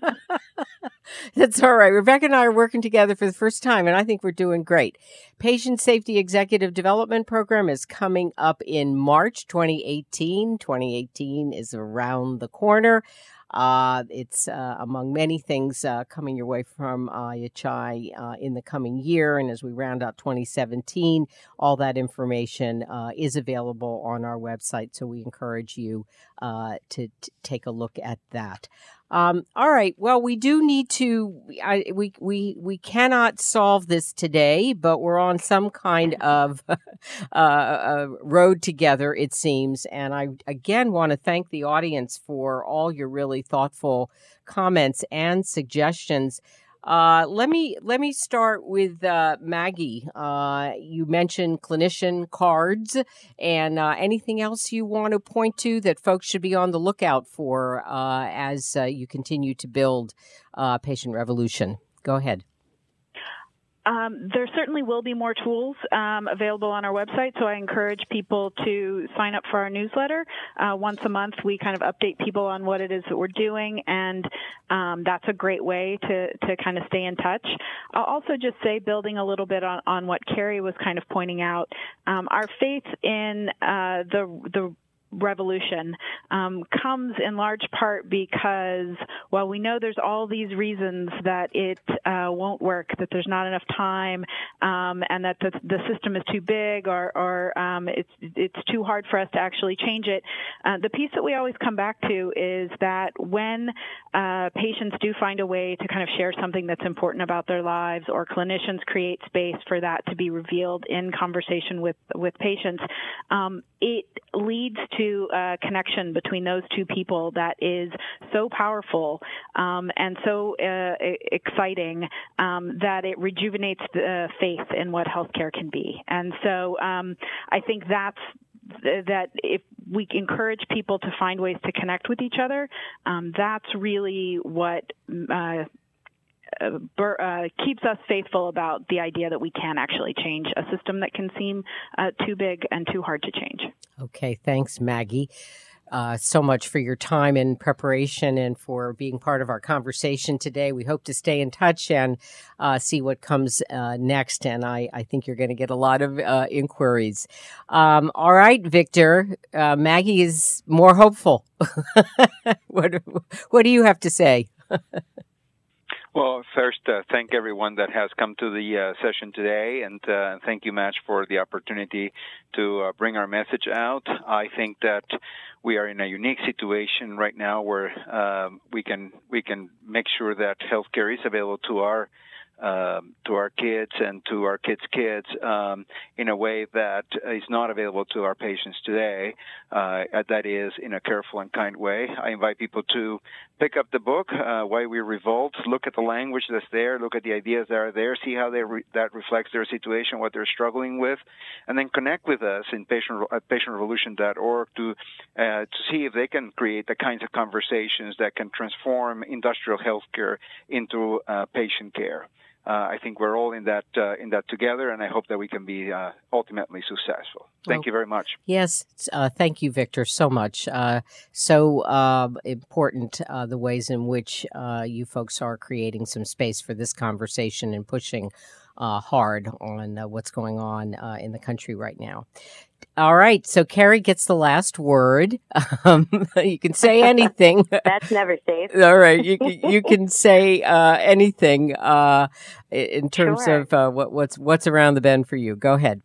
That's 1.35 1.63
all 1.63 1.75
right. 1.77 1.89
Rebecca 1.89 2.25
and 2.25 2.35
I 2.35 2.47
are 2.47 2.53
working 2.53 2.81
together 2.81 3.15
for 3.15 3.27
the 3.27 3.33
first 3.33 3.63
time, 3.63 3.87
and 3.87 3.95
I 3.95 4.03
think 4.03 4.23
we're 4.23 4.33
doing 4.33 4.65
great. 4.65 4.97
Patient 5.39 5.81
Safety 5.81 6.17
Executive 6.17 6.73
Development 6.73 7.27
Program 7.27 7.69
is 7.69 7.85
coming 7.85 8.33
up 8.39 8.63
in 8.67 8.97
March 8.97 9.47
2018. 9.49 10.57
2018 10.59 11.53
is 11.53 11.75
around 11.75 12.41
the 12.41 12.49
corner. 12.49 13.03
Uh, 13.51 14.05
it's 14.11 14.49
uh, 14.49 14.77
among 14.81 15.13
many 15.13 15.39
things 15.39 15.85
uh, 15.85 16.05
coming 16.05 16.37
your 16.37 16.47
way 16.47 16.63
from 16.63 17.09
IHI 17.09 18.11
uh, 18.19 18.35
in 18.41 18.55
the 18.55 18.63
coming 18.63 18.99
year. 18.99 19.39
And 19.39 19.51
as 19.51 19.63
we 19.63 19.71
round 19.73 20.03
out 20.03 20.19
2017, 20.19 21.27
all 21.59 21.77
that 21.77 21.97
information 21.97 22.83
uh, 22.83 23.11
is 23.17 23.37
available 23.37 24.03
on 24.05 24.25
our 24.25 24.37
website. 24.37 24.91
So 24.93 25.07
we 25.07 25.23
encourage 25.23 25.77
you 25.77 26.07
uh, 26.43 26.77
to, 26.91 27.09
take 27.43 27.67
a 27.67 27.71
look 27.71 27.99
at 28.03 28.19
that. 28.31 28.69
Um, 29.11 29.45
all 29.55 29.71
right. 29.71 29.95
Well, 29.97 30.21
we 30.21 30.35
do 30.35 30.67
need 30.67 30.89
to. 30.91 31.41
I, 31.63 31.85
we 31.95 32.13
we 32.19 32.57
we 32.59 32.77
cannot 32.77 33.39
solve 33.41 33.87
this 33.87 34.13
today, 34.13 34.73
but 34.73 34.99
we're 34.99 35.21
on 35.21 35.39
some 35.39 35.71
kind 35.71 36.15
of 36.15 36.65
uh, 37.33 38.07
road 38.21 38.63
together, 38.63 39.15
it 39.15 39.33
seems. 39.33 39.87
And 39.93 40.13
I 40.13 40.29
again 40.49 40.91
want 40.91 41.11
to 41.11 41.17
thank 41.17 41.51
the 41.51 41.63
audience 41.63 42.19
for 42.27 42.65
all 42.65 42.91
your 42.91 43.09
really 43.09 43.43
thoughtful 43.43 44.11
comments 44.45 45.05
and 45.13 45.47
suggestions. 45.47 46.41
Uh, 46.87 47.27
let 47.29 47.49
me 47.49 47.77
let 47.83 48.01
me 48.01 48.13
start 48.13 48.65
with 48.65 49.03
uh, 49.03 49.37
Maggie. 49.41 50.07
Uh, 50.15 50.71
you 50.81 51.05
mentioned 51.05 51.61
clinician 51.61 52.31
cards, 52.31 52.97
and 53.41 53.79
uh, 53.79 53.97
anything 53.99 54.41
else 54.41 54.71
you 54.71 54.87
want 54.87 55.13
to 55.13 55.19
point 55.19 55.57
to 55.57 55.81
that 55.81 55.99
folks 55.99 56.27
should 56.27 56.43
be 56.43 56.55
on 56.55 56.71
the 56.71 56.79
lookout 56.79 57.27
for 57.27 57.83
uh, 57.87 58.29
as 58.31 58.77
you 58.77 59.07
continue 59.07 59.55
to 59.55 59.67
build 59.67 60.15
Patient 60.83 61.13
Revolution. 61.13 61.79
Go 62.05 62.15
ahead. 62.15 62.45
Um, 63.87 64.29
there 64.35 64.49
certainly 64.57 64.83
will 64.83 65.03
be 65.03 65.15
more 65.15 65.33
tools 65.33 65.77
um, 65.93 66.29
available 66.29 66.71
on 66.71 66.85
our 66.85 66.93
website, 66.93 67.33
so 67.39 67.47
I 67.47 67.55
encourage 67.55 68.01
people 68.11 68.51
to 68.65 69.07
sign 69.17 69.35
up 69.35 69.45
for 69.51 69.61
our 69.61 69.71
newsletter. 69.71 70.27
Uh, 70.59 70.75
once 70.77 70.99
a 71.05 71.09
month, 71.09 71.35
we 71.45 71.57
kind 71.57 71.81
of 71.81 71.83
update 71.83 72.19
people 72.19 72.47
on 72.47 72.65
what 72.65 72.81
it 72.81 72.91
is 72.91 73.05
that 73.09 73.17
we're 73.17 73.29
doing, 73.29 73.83
and 73.87 74.25
um, 74.71 75.03
that's 75.05 75.25
a 75.29 75.33
great 75.33 75.65
way 75.65 75.99
to, 76.03 76.37
to 76.47 76.57
kind 76.63 76.77
of 76.79 76.85
stay 76.89 77.05
in 77.05 77.15
touch. 77.17 77.47
I'll 77.95 78.05
also 78.05 78.33
just 78.33 78.57
say, 78.63 78.81
building 78.81 79.19
a 79.19 79.25
little 79.25 79.47
bit 79.47 79.63
on, 79.63 79.81
on 79.87 80.07
what 80.07 80.21
Kerri 80.27 80.61
was 80.61 80.75
kind 80.83 80.99
of 80.99 81.05
pointing 81.09 81.41
out, 81.41 81.71
um, 82.07 82.27
our 82.31 82.49
faith 82.59 82.85
in 83.03 83.49
uh, 83.63 84.03
the 84.11 84.41
the 84.53 84.75
revolution 85.17 85.97
um, 86.31 86.63
comes 86.83 87.15
in 87.25 87.37
large 87.37 87.65
part 87.79 88.09
because 88.09 88.97
while 89.31 89.49
we 89.49 89.59
know 89.59 89.79
there's 89.81 89.99
all 90.03 90.27
these 90.27 90.55
reasons 90.55 91.11
that 91.25 91.51
it 91.55 91.79
uh, 92.05 92.29
won't 92.31 92.61
work, 92.61 92.91
that 92.99 93.09
there's 93.11 93.27
not 93.27 93.47
enough 93.47 93.63
time, 93.77 94.25
um, 94.63 95.03
and 95.09 95.25
that 95.25 95.37
the, 95.41 95.51
the, 95.65 95.77
system 95.87 96.17
is 96.17 96.23
too 96.33 96.41
big 96.41 96.89
or, 96.89 97.13
or 97.15 97.57
um, 97.57 97.89
it's 97.89 98.11
it's 98.21 98.65
too 98.71 98.83
hard 98.83 99.07
for 99.09 99.19
us 99.21 99.29
to 99.33 99.39
actually 99.39 99.77
change 99.77 100.07
it. 100.07 100.23
Uh, 100.65 100.79
the 100.83 100.91
piece 100.91 101.11
that 101.15 101.23
we 101.23 101.35
always 101.35 101.55
come 101.63 101.77
back 101.77 102.01
to 102.03 102.33
is 102.35 102.71
that 102.81 103.13
when 103.19 103.69
uh, 104.15 104.51
patients 104.55 104.97
do 105.01 105.15
find 105.21 105.39
a 105.41 105.47
way 105.47 105.77
to 105.81 105.87
kind 105.89 106.03
of 106.03 106.09
share 106.17 106.33
something 106.41 106.67
that's 106.67 106.85
important 106.85 107.23
about 107.23 107.47
their 107.47 107.63
lives, 107.63 108.07
or 108.09 108.27
clinicians 108.27 108.81
create 108.87 109.21
space 109.27 109.57
for 109.69 109.81
that 109.81 110.05
to 110.07 110.17
be 110.17 110.31
revealed 110.31 110.85
in 110.89 111.13
conversation 111.13 111.81
with 111.81 111.97
with 112.15 112.35
patients, 112.39 112.83
um, 113.31 113.63
it 113.81 114.07
leads 114.35 114.79
to 114.97 115.06
a 115.33 115.57
connection 115.63 116.13
between 116.13 116.45
those 116.45 116.63
two 116.75 116.87
people 116.87 117.31
that 117.33 117.57
is 117.61 117.91
so 118.33 118.49
powerful 118.51 119.21
um, 119.55 119.91
and 119.97 120.17
so 120.25 120.57
uh, 120.57 120.95
exciting 121.33 122.09
um, 122.39 122.79
that 122.81 123.05
it 123.05 123.19
rejuvenates 123.19 123.83
the 123.93 124.29
faith 124.41 124.67
in 124.79 124.93
what 124.93 125.07
healthcare 125.07 125.53
can 125.53 125.71
be. 125.71 126.03
And 126.09 126.33
so 126.43 126.79
um, 126.81 127.17
I 127.51 127.61
think 127.61 127.85
that's 127.89 128.19
that 128.83 129.31
if 129.37 129.63
we 129.91 130.07
encourage 130.11 130.61
people 130.71 130.99
to 130.99 131.09
find 131.19 131.41
ways 131.41 131.57
to 131.65 131.73
connect 131.73 132.09
with 132.09 132.21
each 132.21 132.37
other, 132.43 132.69
um, 133.05 133.33
that's 133.37 133.67
really 133.77 134.39
what 134.43 134.85
uh, 135.31 135.33
uh, 135.33 135.65
keeps 137.65 137.83
us 137.85 137.99
faithful 138.09 138.49
about 138.49 138.87
the 138.89 139.01
idea 139.01 139.31
that 139.31 139.41
we 139.41 139.51
can 139.51 139.79
actually 139.79 140.15
change 140.15 140.47
a 140.57 140.63
system 140.75 141.01
that 141.01 141.13
can 141.13 141.31
seem 141.39 141.65
uh, 141.99 142.11
too 142.27 142.37
big 142.37 142.67
and 142.71 142.87
too 142.93 143.03
hard 143.03 143.23
to 143.23 143.31
change. 143.33 143.63
Okay, 144.01 144.39
thanks, 144.45 144.81
Maggie. 144.81 145.29
Uh, 145.91 146.17
so 146.17 146.43
much 146.43 146.69
for 146.69 146.79
your 146.81 146.97
time 146.97 147.37
and 147.37 147.61
preparation 147.61 148.39
and 148.39 148.59
for 148.59 148.93
being 148.95 149.19
part 149.19 149.41
of 149.41 149.49
our 149.49 149.61
conversation 149.61 150.37
today. 150.37 150.73
We 150.73 150.85
hope 150.85 151.05
to 151.05 151.15
stay 151.15 151.41
in 151.41 151.51
touch 151.51 151.91
and 151.91 152.17
uh, 152.59 152.79
see 152.79 153.01
what 153.01 153.21
comes 153.21 153.63
uh, 153.71 153.97
next. 153.97 154.45
And 154.47 154.65
I, 154.65 154.89
I 154.93 155.05
think 155.05 155.27
you're 155.27 155.37
going 155.37 155.51
to 155.51 155.55
get 155.55 155.71
a 155.71 155.77
lot 155.77 156.03
of 156.03 156.19
uh, 156.19 156.47
inquiries. 156.51 157.29
Um, 157.69 158.11
all 158.15 158.33
right, 158.33 158.67
Victor. 158.67 159.37
Uh, 159.55 159.77
Maggie 159.77 160.23
is 160.23 160.63
more 160.67 160.95
hopeful. 160.95 161.45
what, 162.67 163.03
what 163.51 163.63
do 163.63 163.71
you 163.71 163.85
have 163.85 164.01
to 164.01 164.11
say? 164.11 164.49
Well, 166.17 166.45
first, 166.55 166.79
uh, 166.89 167.03
thank 167.11 167.35
everyone 167.35 167.75
that 167.75 167.91
has 167.93 168.09
come 168.19 168.37
to 168.39 168.49
the 168.49 168.79
uh, 168.79 168.95
session 169.05 169.33
today, 169.33 169.83
and 169.83 170.01
uh, 170.09 170.39
thank 170.47 170.65
you, 170.65 170.73
Madge, 170.73 170.95
for 171.07 171.27
the 171.27 171.41
opportunity 171.41 172.11
to 172.55 172.85
uh, 172.85 172.93
bring 172.97 173.19
our 173.19 173.27
message 173.27 173.69
out. 173.71 174.05
I 174.07 174.47
think 174.57 174.79
that 174.81 175.05
we 175.63 175.77
are 175.77 175.87
in 175.87 176.01
a 176.01 176.07
unique 176.07 176.39
situation 176.47 177.19
right 177.19 177.37
now 177.37 177.61
where 177.61 177.91
um, 178.11 178.63
we 178.73 178.83
can 178.83 179.13
we 179.29 179.43
can 179.43 179.69
make 179.87 180.07
sure 180.17 180.35
that 180.35 180.57
healthcare 180.73 181.13
is 181.13 181.21
available 181.23 181.59
to 181.69 181.81
our 181.81 182.09
um, 182.59 183.15
to 183.27 183.35
our 183.35 183.51
kids 183.51 183.93
and 183.99 184.23
to 184.31 184.45
our 184.45 184.59
kids' 184.59 184.81
kids 184.93 185.27
um, 185.43 185.85
in 186.17 186.29
a 186.29 186.37
way 186.37 186.67
that 186.73 187.05
is 187.33 187.43
not 187.51 187.71
available 187.71 188.05
to 188.07 188.23
our 188.25 188.35
patients 188.35 188.79
today. 188.85 189.35
Uh, 189.71 190.05
that 190.29 190.47
is 190.47 190.73
in 190.83 190.95
a 190.95 191.01
careful 191.01 191.41
and 191.41 191.53
kind 191.53 191.77
way. 191.77 192.09
I 192.23 192.31
invite 192.31 192.59
people 192.59 192.83
to 192.95 193.21
pick 193.59 193.77
up 193.77 193.91
the 193.91 193.99
book, 193.99 194.29
uh, 194.33 194.63
Why 194.63 194.87
We 194.87 195.01
Revolt, 195.01 195.55
look 195.67 195.87
at 195.87 195.95
the 195.95 196.03
language 196.03 196.45
that's 196.51 196.65
there, 196.73 196.99
look 196.99 197.15
at 197.15 197.23
the 197.23 197.33
ideas 197.33 197.67
that 197.69 197.75
are 197.75 197.93
there, 197.93 198.17
see 198.25 198.35
how 198.35 198.49
re- 198.49 198.85
that 198.95 199.15
reflects 199.15 199.51
their 199.53 199.65
situation, 199.67 200.19
what 200.19 200.33
they're 200.33 200.47
struggling 200.47 200.99
with, 200.99 201.19
and 201.67 201.77
then 201.77 201.89
connect 201.89 202.27
with 202.27 202.43
us 202.43 202.65
in 202.73 202.85
patient, 202.85 203.27
at 203.33 203.49
patientrevolution.org 203.49 204.69
to 204.77 204.91
uh, 204.91 205.43
to 205.43 205.67
see 205.91 206.05
if 206.05 206.13
they 206.13 206.27
can 206.27 206.53
create 206.57 206.87
the 206.87 206.95
kinds 206.95 207.23
of 207.23 207.33
conversations 207.33 208.15
that 208.19 208.35
can 208.35 208.51
transform 208.55 209.23
industrial 209.23 209.79
healthcare 209.79 210.37
into 210.69 211.21
uh, 211.27 211.47
patient 211.47 211.95
care 211.95 212.27
uh, 212.67 212.71
I 212.71 212.99
think 213.01 213.21
we're 213.21 213.37
all 213.37 213.53
in 213.53 213.65
that 213.65 213.85
uh, 213.97 214.17
in 214.17 214.31
that 214.31 214.49
together, 214.49 214.91
and 214.91 215.01
I 215.01 215.07
hope 215.07 215.29
that 215.29 215.39
we 215.39 215.47
can 215.47 215.65
be 215.65 215.93
uh, 215.93 216.11
ultimately 216.33 216.83
successful. 216.89 217.49
Thank 217.65 217.81
well, 217.81 217.83
you 217.87 217.93
very 217.93 218.07
much. 218.07 218.27
Yes, 218.45 218.85
uh, 219.13 219.29
thank 219.29 219.63
you, 219.63 219.71
Victor, 219.71 220.05
so 220.05 220.29
much. 220.29 220.67
Uh, 220.67 221.03
so 221.31 221.85
um, 221.87 222.39
important 222.45 223.21
uh, 223.29 223.47
the 223.47 223.59
ways 223.59 223.89
in 223.89 224.07
which 224.07 224.45
you 224.85 225.05
folks 225.05 225.41
are 225.41 225.57
creating 225.57 226.07
some 226.07 226.25
space 226.25 226.61
for 226.61 226.75
this 226.75 226.93
conversation 226.93 227.73
and 227.73 227.87
pushing 227.87 228.31
hard 228.77 229.49
on 229.61 229.97
what's 230.11 230.31
going 230.31 230.59
on 230.59 230.95
in 231.21 231.33
the 231.33 231.39
country 231.39 231.75
right 231.75 231.99
now. 232.01 232.27
All 232.97 233.15
right. 233.15 233.47
So 233.47 233.63
Kerri 233.63 234.03
gets 234.03 234.25
the 234.25 234.37
last 234.37 234.79
word. 234.79 235.39
Um, 235.85 236.09
you 236.37 236.59
can 236.59 236.75
say 236.75 237.03
anything. 237.03 237.65
That's 237.85 238.11
never 238.11 238.37
safe. 238.45 238.71
All 238.83 238.97
right. 238.97 239.25
You, 239.25 239.39
you 239.41 239.83
can 239.83 240.09
say 240.09 240.63
uh, 240.63 240.97
anything 240.97 241.77
uh, 241.77 242.27
in 242.71 243.09
terms 243.09 243.45
sure. 243.45 243.61
of 243.61 243.73
uh, 243.73 243.91
what, 243.91 244.11
what's 244.11 244.37
what's 244.37 244.67
around 244.67 244.95
the 244.95 245.01
bend 245.01 245.29
for 245.29 245.37
you. 245.37 245.55
Go 245.55 245.75
ahead. 245.75 246.03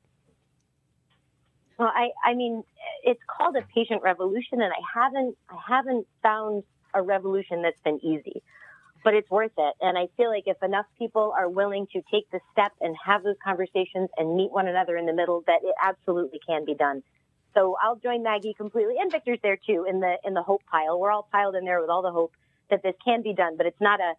Well, 1.79 1.91
I, 1.95 2.09
I 2.23 2.35
mean, 2.35 2.63
it's 3.03 3.21
called 3.25 3.55
a 3.55 3.63
patient 3.73 4.03
revolution, 4.03 4.61
and 4.61 4.71
I 4.71 5.01
haven't 5.01 5.35
I 5.49 5.57
haven't 5.67 6.05
found 6.21 6.63
a 6.93 7.01
revolution 7.01 7.63
that's 7.63 7.81
been 7.83 7.99
easy. 8.05 8.43
But 9.03 9.13
it's 9.13 9.29
worth 9.29 9.51
it. 9.57 9.75
And 9.81 9.97
I 9.97 10.07
feel 10.17 10.29
like 10.29 10.43
if 10.45 10.61
enough 10.61 10.85
people 10.97 11.33
are 11.37 11.49
willing 11.49 11.87
to 11.93 12.01
take 12.11 12.29
the 12.31 12.39
step 12.51 12.71
and 12.81 12.95
have 13.03 13.23
those 13.23 13.35
conversations 13.43 14.09
and 14.17 14.35
meet 14.35 14.51
one 14.51 14.67
another 14.67 14.97
in 14.97 15.05
the 15.05 15.13
middle, 15.13 15.43
that 15.47 15.59
it 15.63 15.75
absolutely 15.81 16.39
can 16.45 16.65
be 16.65 16.75
done. 16.75 17.03
So 17.53 17.75
I'll 17.81 17.97
join 17.97 18.23
Maggie 18.23 18.53
completely, 18.53 18.95
and 18.99 19.11
Victor's 19.11 19.39
there 19.43 19.57
too 19.57 19.85
in 19.89 19.99
the 19.99 20.15
in 20.23 20.33
the 20.33 20.41
hope 20.41 20.61
pile. 20.71 20.99
We're 20.99 21.11
all 21.11 21.27
piled 21.31 21.55
in 21.55 21.65
there 21.65 21.81
with 21.81 21.89
all 21.89 22.01
the 22.01 22.11
hope 22.11 22.33
that 22.69 22.81
this 22.81 22.95
can 23.03 23.21
be 23.21 23.33
done, 23.33 23.57
but 23.57 23.65
it's 23.65 23.81
not 23.81 23.99
a 23.99 24.13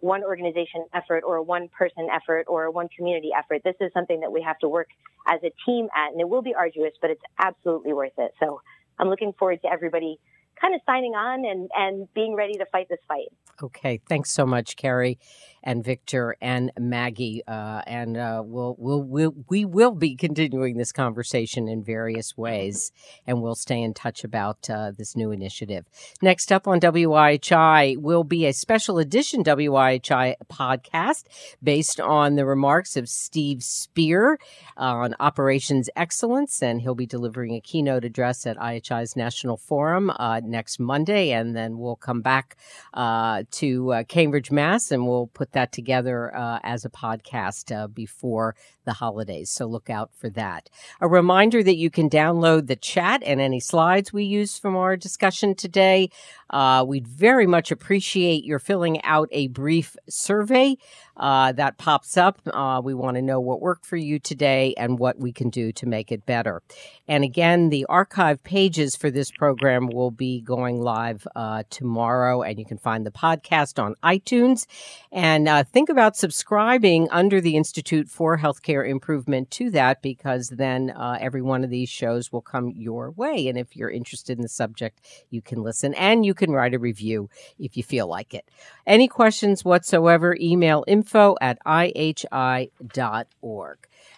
one 0.00 0.22
organization 0.22 0.84
effort 0.94 1.24
or 1.26 1.36
a 1.36 1.42
one 1.42 1.68
person 1.68 2.08
effort 2.12 2.44
or 2.46 2.64
a 2.64 2.70
one 2.70 2.88
community 2.96 3.30
effort. 3.36 3.62
This 3.64 3.74
is 3.80 3.92
something 3.92 4.20
that 4.20 4.30
we 4.30 4.42
have 4.42 4.58
to 4.60 4.68
work 4.68 4.88
as 5.26 5.40
a 5.42 5.50
team 5.64 5.88
at, 5.96 6.12
and 6.12 6.20
it 6.20 6.28
will 6.28 6.42
be 6.42 6.54
arduous, 6.54 6.92
but 7.00 7.10
it's 7.10 7.22
absolutely 7.38 7.92
worth 7.92 8.12
it. 8.18 8.32
So 8.38 8.60
I'm 8.98 9.08
looking 9.08 9.32
forward 9.32 9.62
to 9.62 9.68
everybody 9.68 10.20
kind 10.60 10.74
of 10.74 10.80
signing 10.86 11.14
on 11.14 11.44
and, 11.44 11.70
and 11.76 12.12
being 12.14 12.34
ready 12.34 12.54
to 12.54 12.66
fight 12.66 12.88
this 12.88 13.00
fight. 13.08 13.28
Okay, 13.62 14.00
thanks 14.08 14.30
so 14.30 14.44
much, 14.44 14.76
Kerri 14.76 15.18
and 15.66 15.84
Victor 15.84 16.36
and 16.40 16.70
Maggie, 16.78 17.42
uh, 17.48 17.82
and 17.88 18.16
uh, 18.16 18.40
we'll, 18.46 18.76
we'll, 18.78 19.02
we'll, 19.02 19.34
we 19.48 19.64
will 19.64 19.90
be 19.90 20.14
continuing 20.14 20.76
this 20.76 20.92
conversation 20.92 21.66
in 21.66 21.82
various 21.82 22.38
ways, 22.38 22.92
and 23.26 23.42
we'll 23.42 23.56
stay 23.56 23.82
in 23.82 23.92
touch 23.92 24.22
about 24.22 24.70
uh, 24.70 24.92
this 24.96 25.16
new 25.16 25.32
initiative. 25.32 25.84
Next 26.22 26.52
up 26.52 26.68
on 26.68 26.78
WIHI 26.78 27.98
will 27.98 28.22
be 28.22 28.46
a 28.46 28.52
special 28.52 28.98
edition 28.98 29.42
WIHI 29.42 30.36
podcast 30.48 31.24
based 31.60 31.98
on 31.98 32.36
the 32.36 32.46
remarks 32.46 32.96
of 32.96 33.08
Steve 33.08 33.64
Spear 33.64 34.38
on 34.76 35.16
operations 35.18 35.90
excellence, 35.96 36.62
and 36.62 36.80
he'll 36.80 36.94
be 36.94 37.06
delivering 37.06 37.54
a 37.54 37.60
keynote 37.60 38.04
address 38.04 38.46
at 38.46 38.56
IHI's 38.58 39.16
National 39.16 39.56
Forum 39.56 40.10
uh, 40.10 40.40
next 40.44 40.78
Monday, 40.78 41.32
and 41.32 41.56
then 41.56 41.78
we'll 41.78 41.96
come 41.96 42.22
back 42.22 42.56
uh, 42.94 43.42
to 43.50 43.92
uh, 43.92 44.04
Cambridge, 44.04 44.52
Mass, 44.52 44.92
and 44.92 45.08
we'll 45.08 45.26
put 45.26 45.55
that 45.56 45.72
together 45.72 46.34
uh, 46.36 46.60
as 46.62 46.84
a 46.84 46.90
podcast 46.90 47.74
uh, 47.74 47.88
before 47.88 48.54
the 48.84 48.92
holidays. 48.92 49.50
So 49.50 49.66
look 49.66 49.90
out 49.90 50.10
for 50.14 50.30
that. 50.30 50.70
A 51.00 51.08
reminder 51.08 51.62
that 51.62 51.76
you 51.76 51.90
can 51.90 52.08
download 52.08 52.66
the 52.66 52.76
chat 52.76 53.22
and 53.24 53.40
any 53.40 53.60
slides 53.60 54.12
we 54.12 54.24
use 54.24 54.58
from 54.58 54.76
our 54.76 54.96
discussion 54.96 55.54
today. 55.54 56.10
Uh, 56.50 56.84
we'd 56.86 57.06
very 57.06 57.46
much 57.46 57.70
appreciate 57.70 58.44
your 58.44 58.58
filling 58.58 59.02
out 59.02 59.28
a 59.32 59.48
brief 59.48 59.96
survey 60.08 60.76
uh, 61.16 61.52
that 61.52 61.78
pops 61.78 62.16
up. 62.16 62.40
Uh, 62.46 62.80
we 62.82 62.94
want 62.94 63.16
to 63.16 63.22
know 63.22 63.40
what 63.40 63.60
worked 63.60 63.86
for 63.86 63.96
you 63.96 64.18
today 64.18 64.74
and 64.76 64.98
what 64.98 65.18
we 65.18 65.32
can 65.32 65.50
do 65.50 65.72
to 65.72 65.86
make 65.86 66.12
it 66.12 66.26
better. 66.26 66.62
And 67.08 67.24
again, 67.24 67.70
the 67.70 67.86
archive 67.86 68.42
pages 68.42 68.96
for 68.96 69.10
this 69.10 69.30
program 69.30 69.88
will 69.88 70.10
be 70.10 70.40
going 70.40 70.80
live 70.80 71.26
uh, 71.34 71.62
tomorrow, 71.70 72.42
and 72.42 72.58
you 72.58 72.64
can 72.64 72.78
find 72.78 73.06
the 73.06 73.10
podcast 73.10 73.82
on 73.82 73.94
iTunes. 74.02 74.66
And 75.10 75.48
uh, 75.48 75.64
think 75.64 75.88
about 75.88 76.16
subscribing 76.16 77.08
under 77.10 77.40
the 77.40 77.56
Institute 77.56 78.08
for 78.08 78.38
Healthcare 78.38 78.88
Improvement 78.88 79.50
to 79.52 79.70
that 79.70 80.02
because 80.02 80.48
then 80.48 80.90
uh, 80.90 81.16
every 81.20 81.42
one 81.42 81.64
of 81.64 81.70
these 81.70 81.88
shows 81.88 82.30
will 82.30 82.42
come 82.42 82.72
your 82.76 83.10
way. 83.12 83.48
And 83.48 83.56
if 83.56 83.76
you're 83.76 83.90
interested 83.90 84.36
in 84.36 84.42
the 84.42 84.48
subject, 84.48 85.00
you 85.30 85.40
can 85.40 85.62
listen 85.62 85.94
and 85.94 86.26
you 86.26 86.34
can 86.36 86.52
write 86.52 86.74
a 86.74 86.78
review 86.78 87.28
if 87.58 87.76
you 87.76 87.82
feel 87.82 88.06
like 88.06 88.34
it. 88.34 88.48
Any 88.86 89.08
questions 89.08 89.64
whatsoever, 89.64 90.36
email 90.40 90.84
info 90.86 91.34
at 91.40 91.58
ihi.org. 91.66 92.68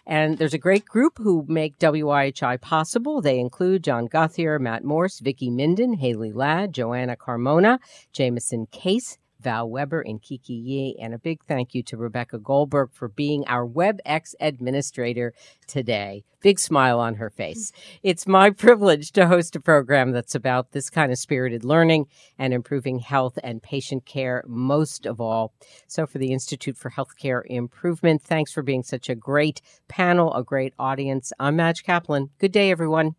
And 0.07 0.39
there's 0.39 0.55
a 0.55 0.59
great 0.59 0.87
group 0.87 1.19
who 1.19 1.45
make 1.49 1.79
WIHI 1.79 2.61
possible. 2.61 3.21
They 3.21 3.39
include 3.39 3.85
John 3.85 4.09
Guthier, 4.09 4.59
Matt 4.59 4.83
Morse, 4.83 5.21
Vicki 5.21 5.51
Minden, 5.51 5.95
Haley 5.95 6.33
Ladd, 6.33 6.73
Joanna 6.73 7.17
Carmona, 7.17 7.79
Jameson 8.13 8.67
Case, 8.73 9.19
Val 9.41 9.69
Weber, 9.69 10.01
and 10.01 10.23
Kiki 10.23 10.55
Yee. 10.55 10.97
And 11.01 11.15
a 11.15 11.19
big 11.19 11.45
thank 11.45 11.75
you 11.75 11.83
to 11.85 11.97
Rebecca 11.97 12.39
Goldberg 12.39 12.91
for 12.93 13.09
being 13.09 13.45
our 13.47 13.67
WebEx 13.67 14.35
administrator 14.41 15.33
today. 15.67 16.25
Big 16.41 16.59
smile 16.59 17.01
on 17.01 17.17
her 17.17 17.31
face. 17.39 17.73
It's 18.03 18.27
my 18.27 18.51
privilege 18.51 19.13
to 19.13 19.27
host 19.27 19.57
a 19.57 19.61
program 19.61 20.13
that's 20.13 20.35
about 20.35 20.73
this 20.73 20.91
kind 20.91 21.13
of 21.13 21.19
spirited 21.19 21.65
learning 21.65 22.07
and 22.39 22.53
improving 22.53 22.99
health 22.99 23.39
and 23.43 23.63
patient 23.63 24.07
care 24.07 24.43
most 24.47 25.07
of 25.07 25.21
all. 25.21 25.53
So 25.87 26.07
for 26.07 26.19
the 26.19 26.33
Institute 26.33 26.77
for 26.77 26.91
Healthcare 26.91 27.43
Improvement, 27.47 28.23
thanks 28.23 28.53
for 28.53 28.63
being 28.63 28.83
such 28.83 29.09
a 29.09 29.15
great 29.15 29.61
panel, 29.89 30.35
a 30.35 30.43
great 30.43 30.75
audience. 30.79 31.33
I'm 31.39 31.57
Madge 31.57 31.83
Kaplan. 31.85 32.31
Good 32.39 32.53
day, 32.53 32.71
everyone. 32.71 33.15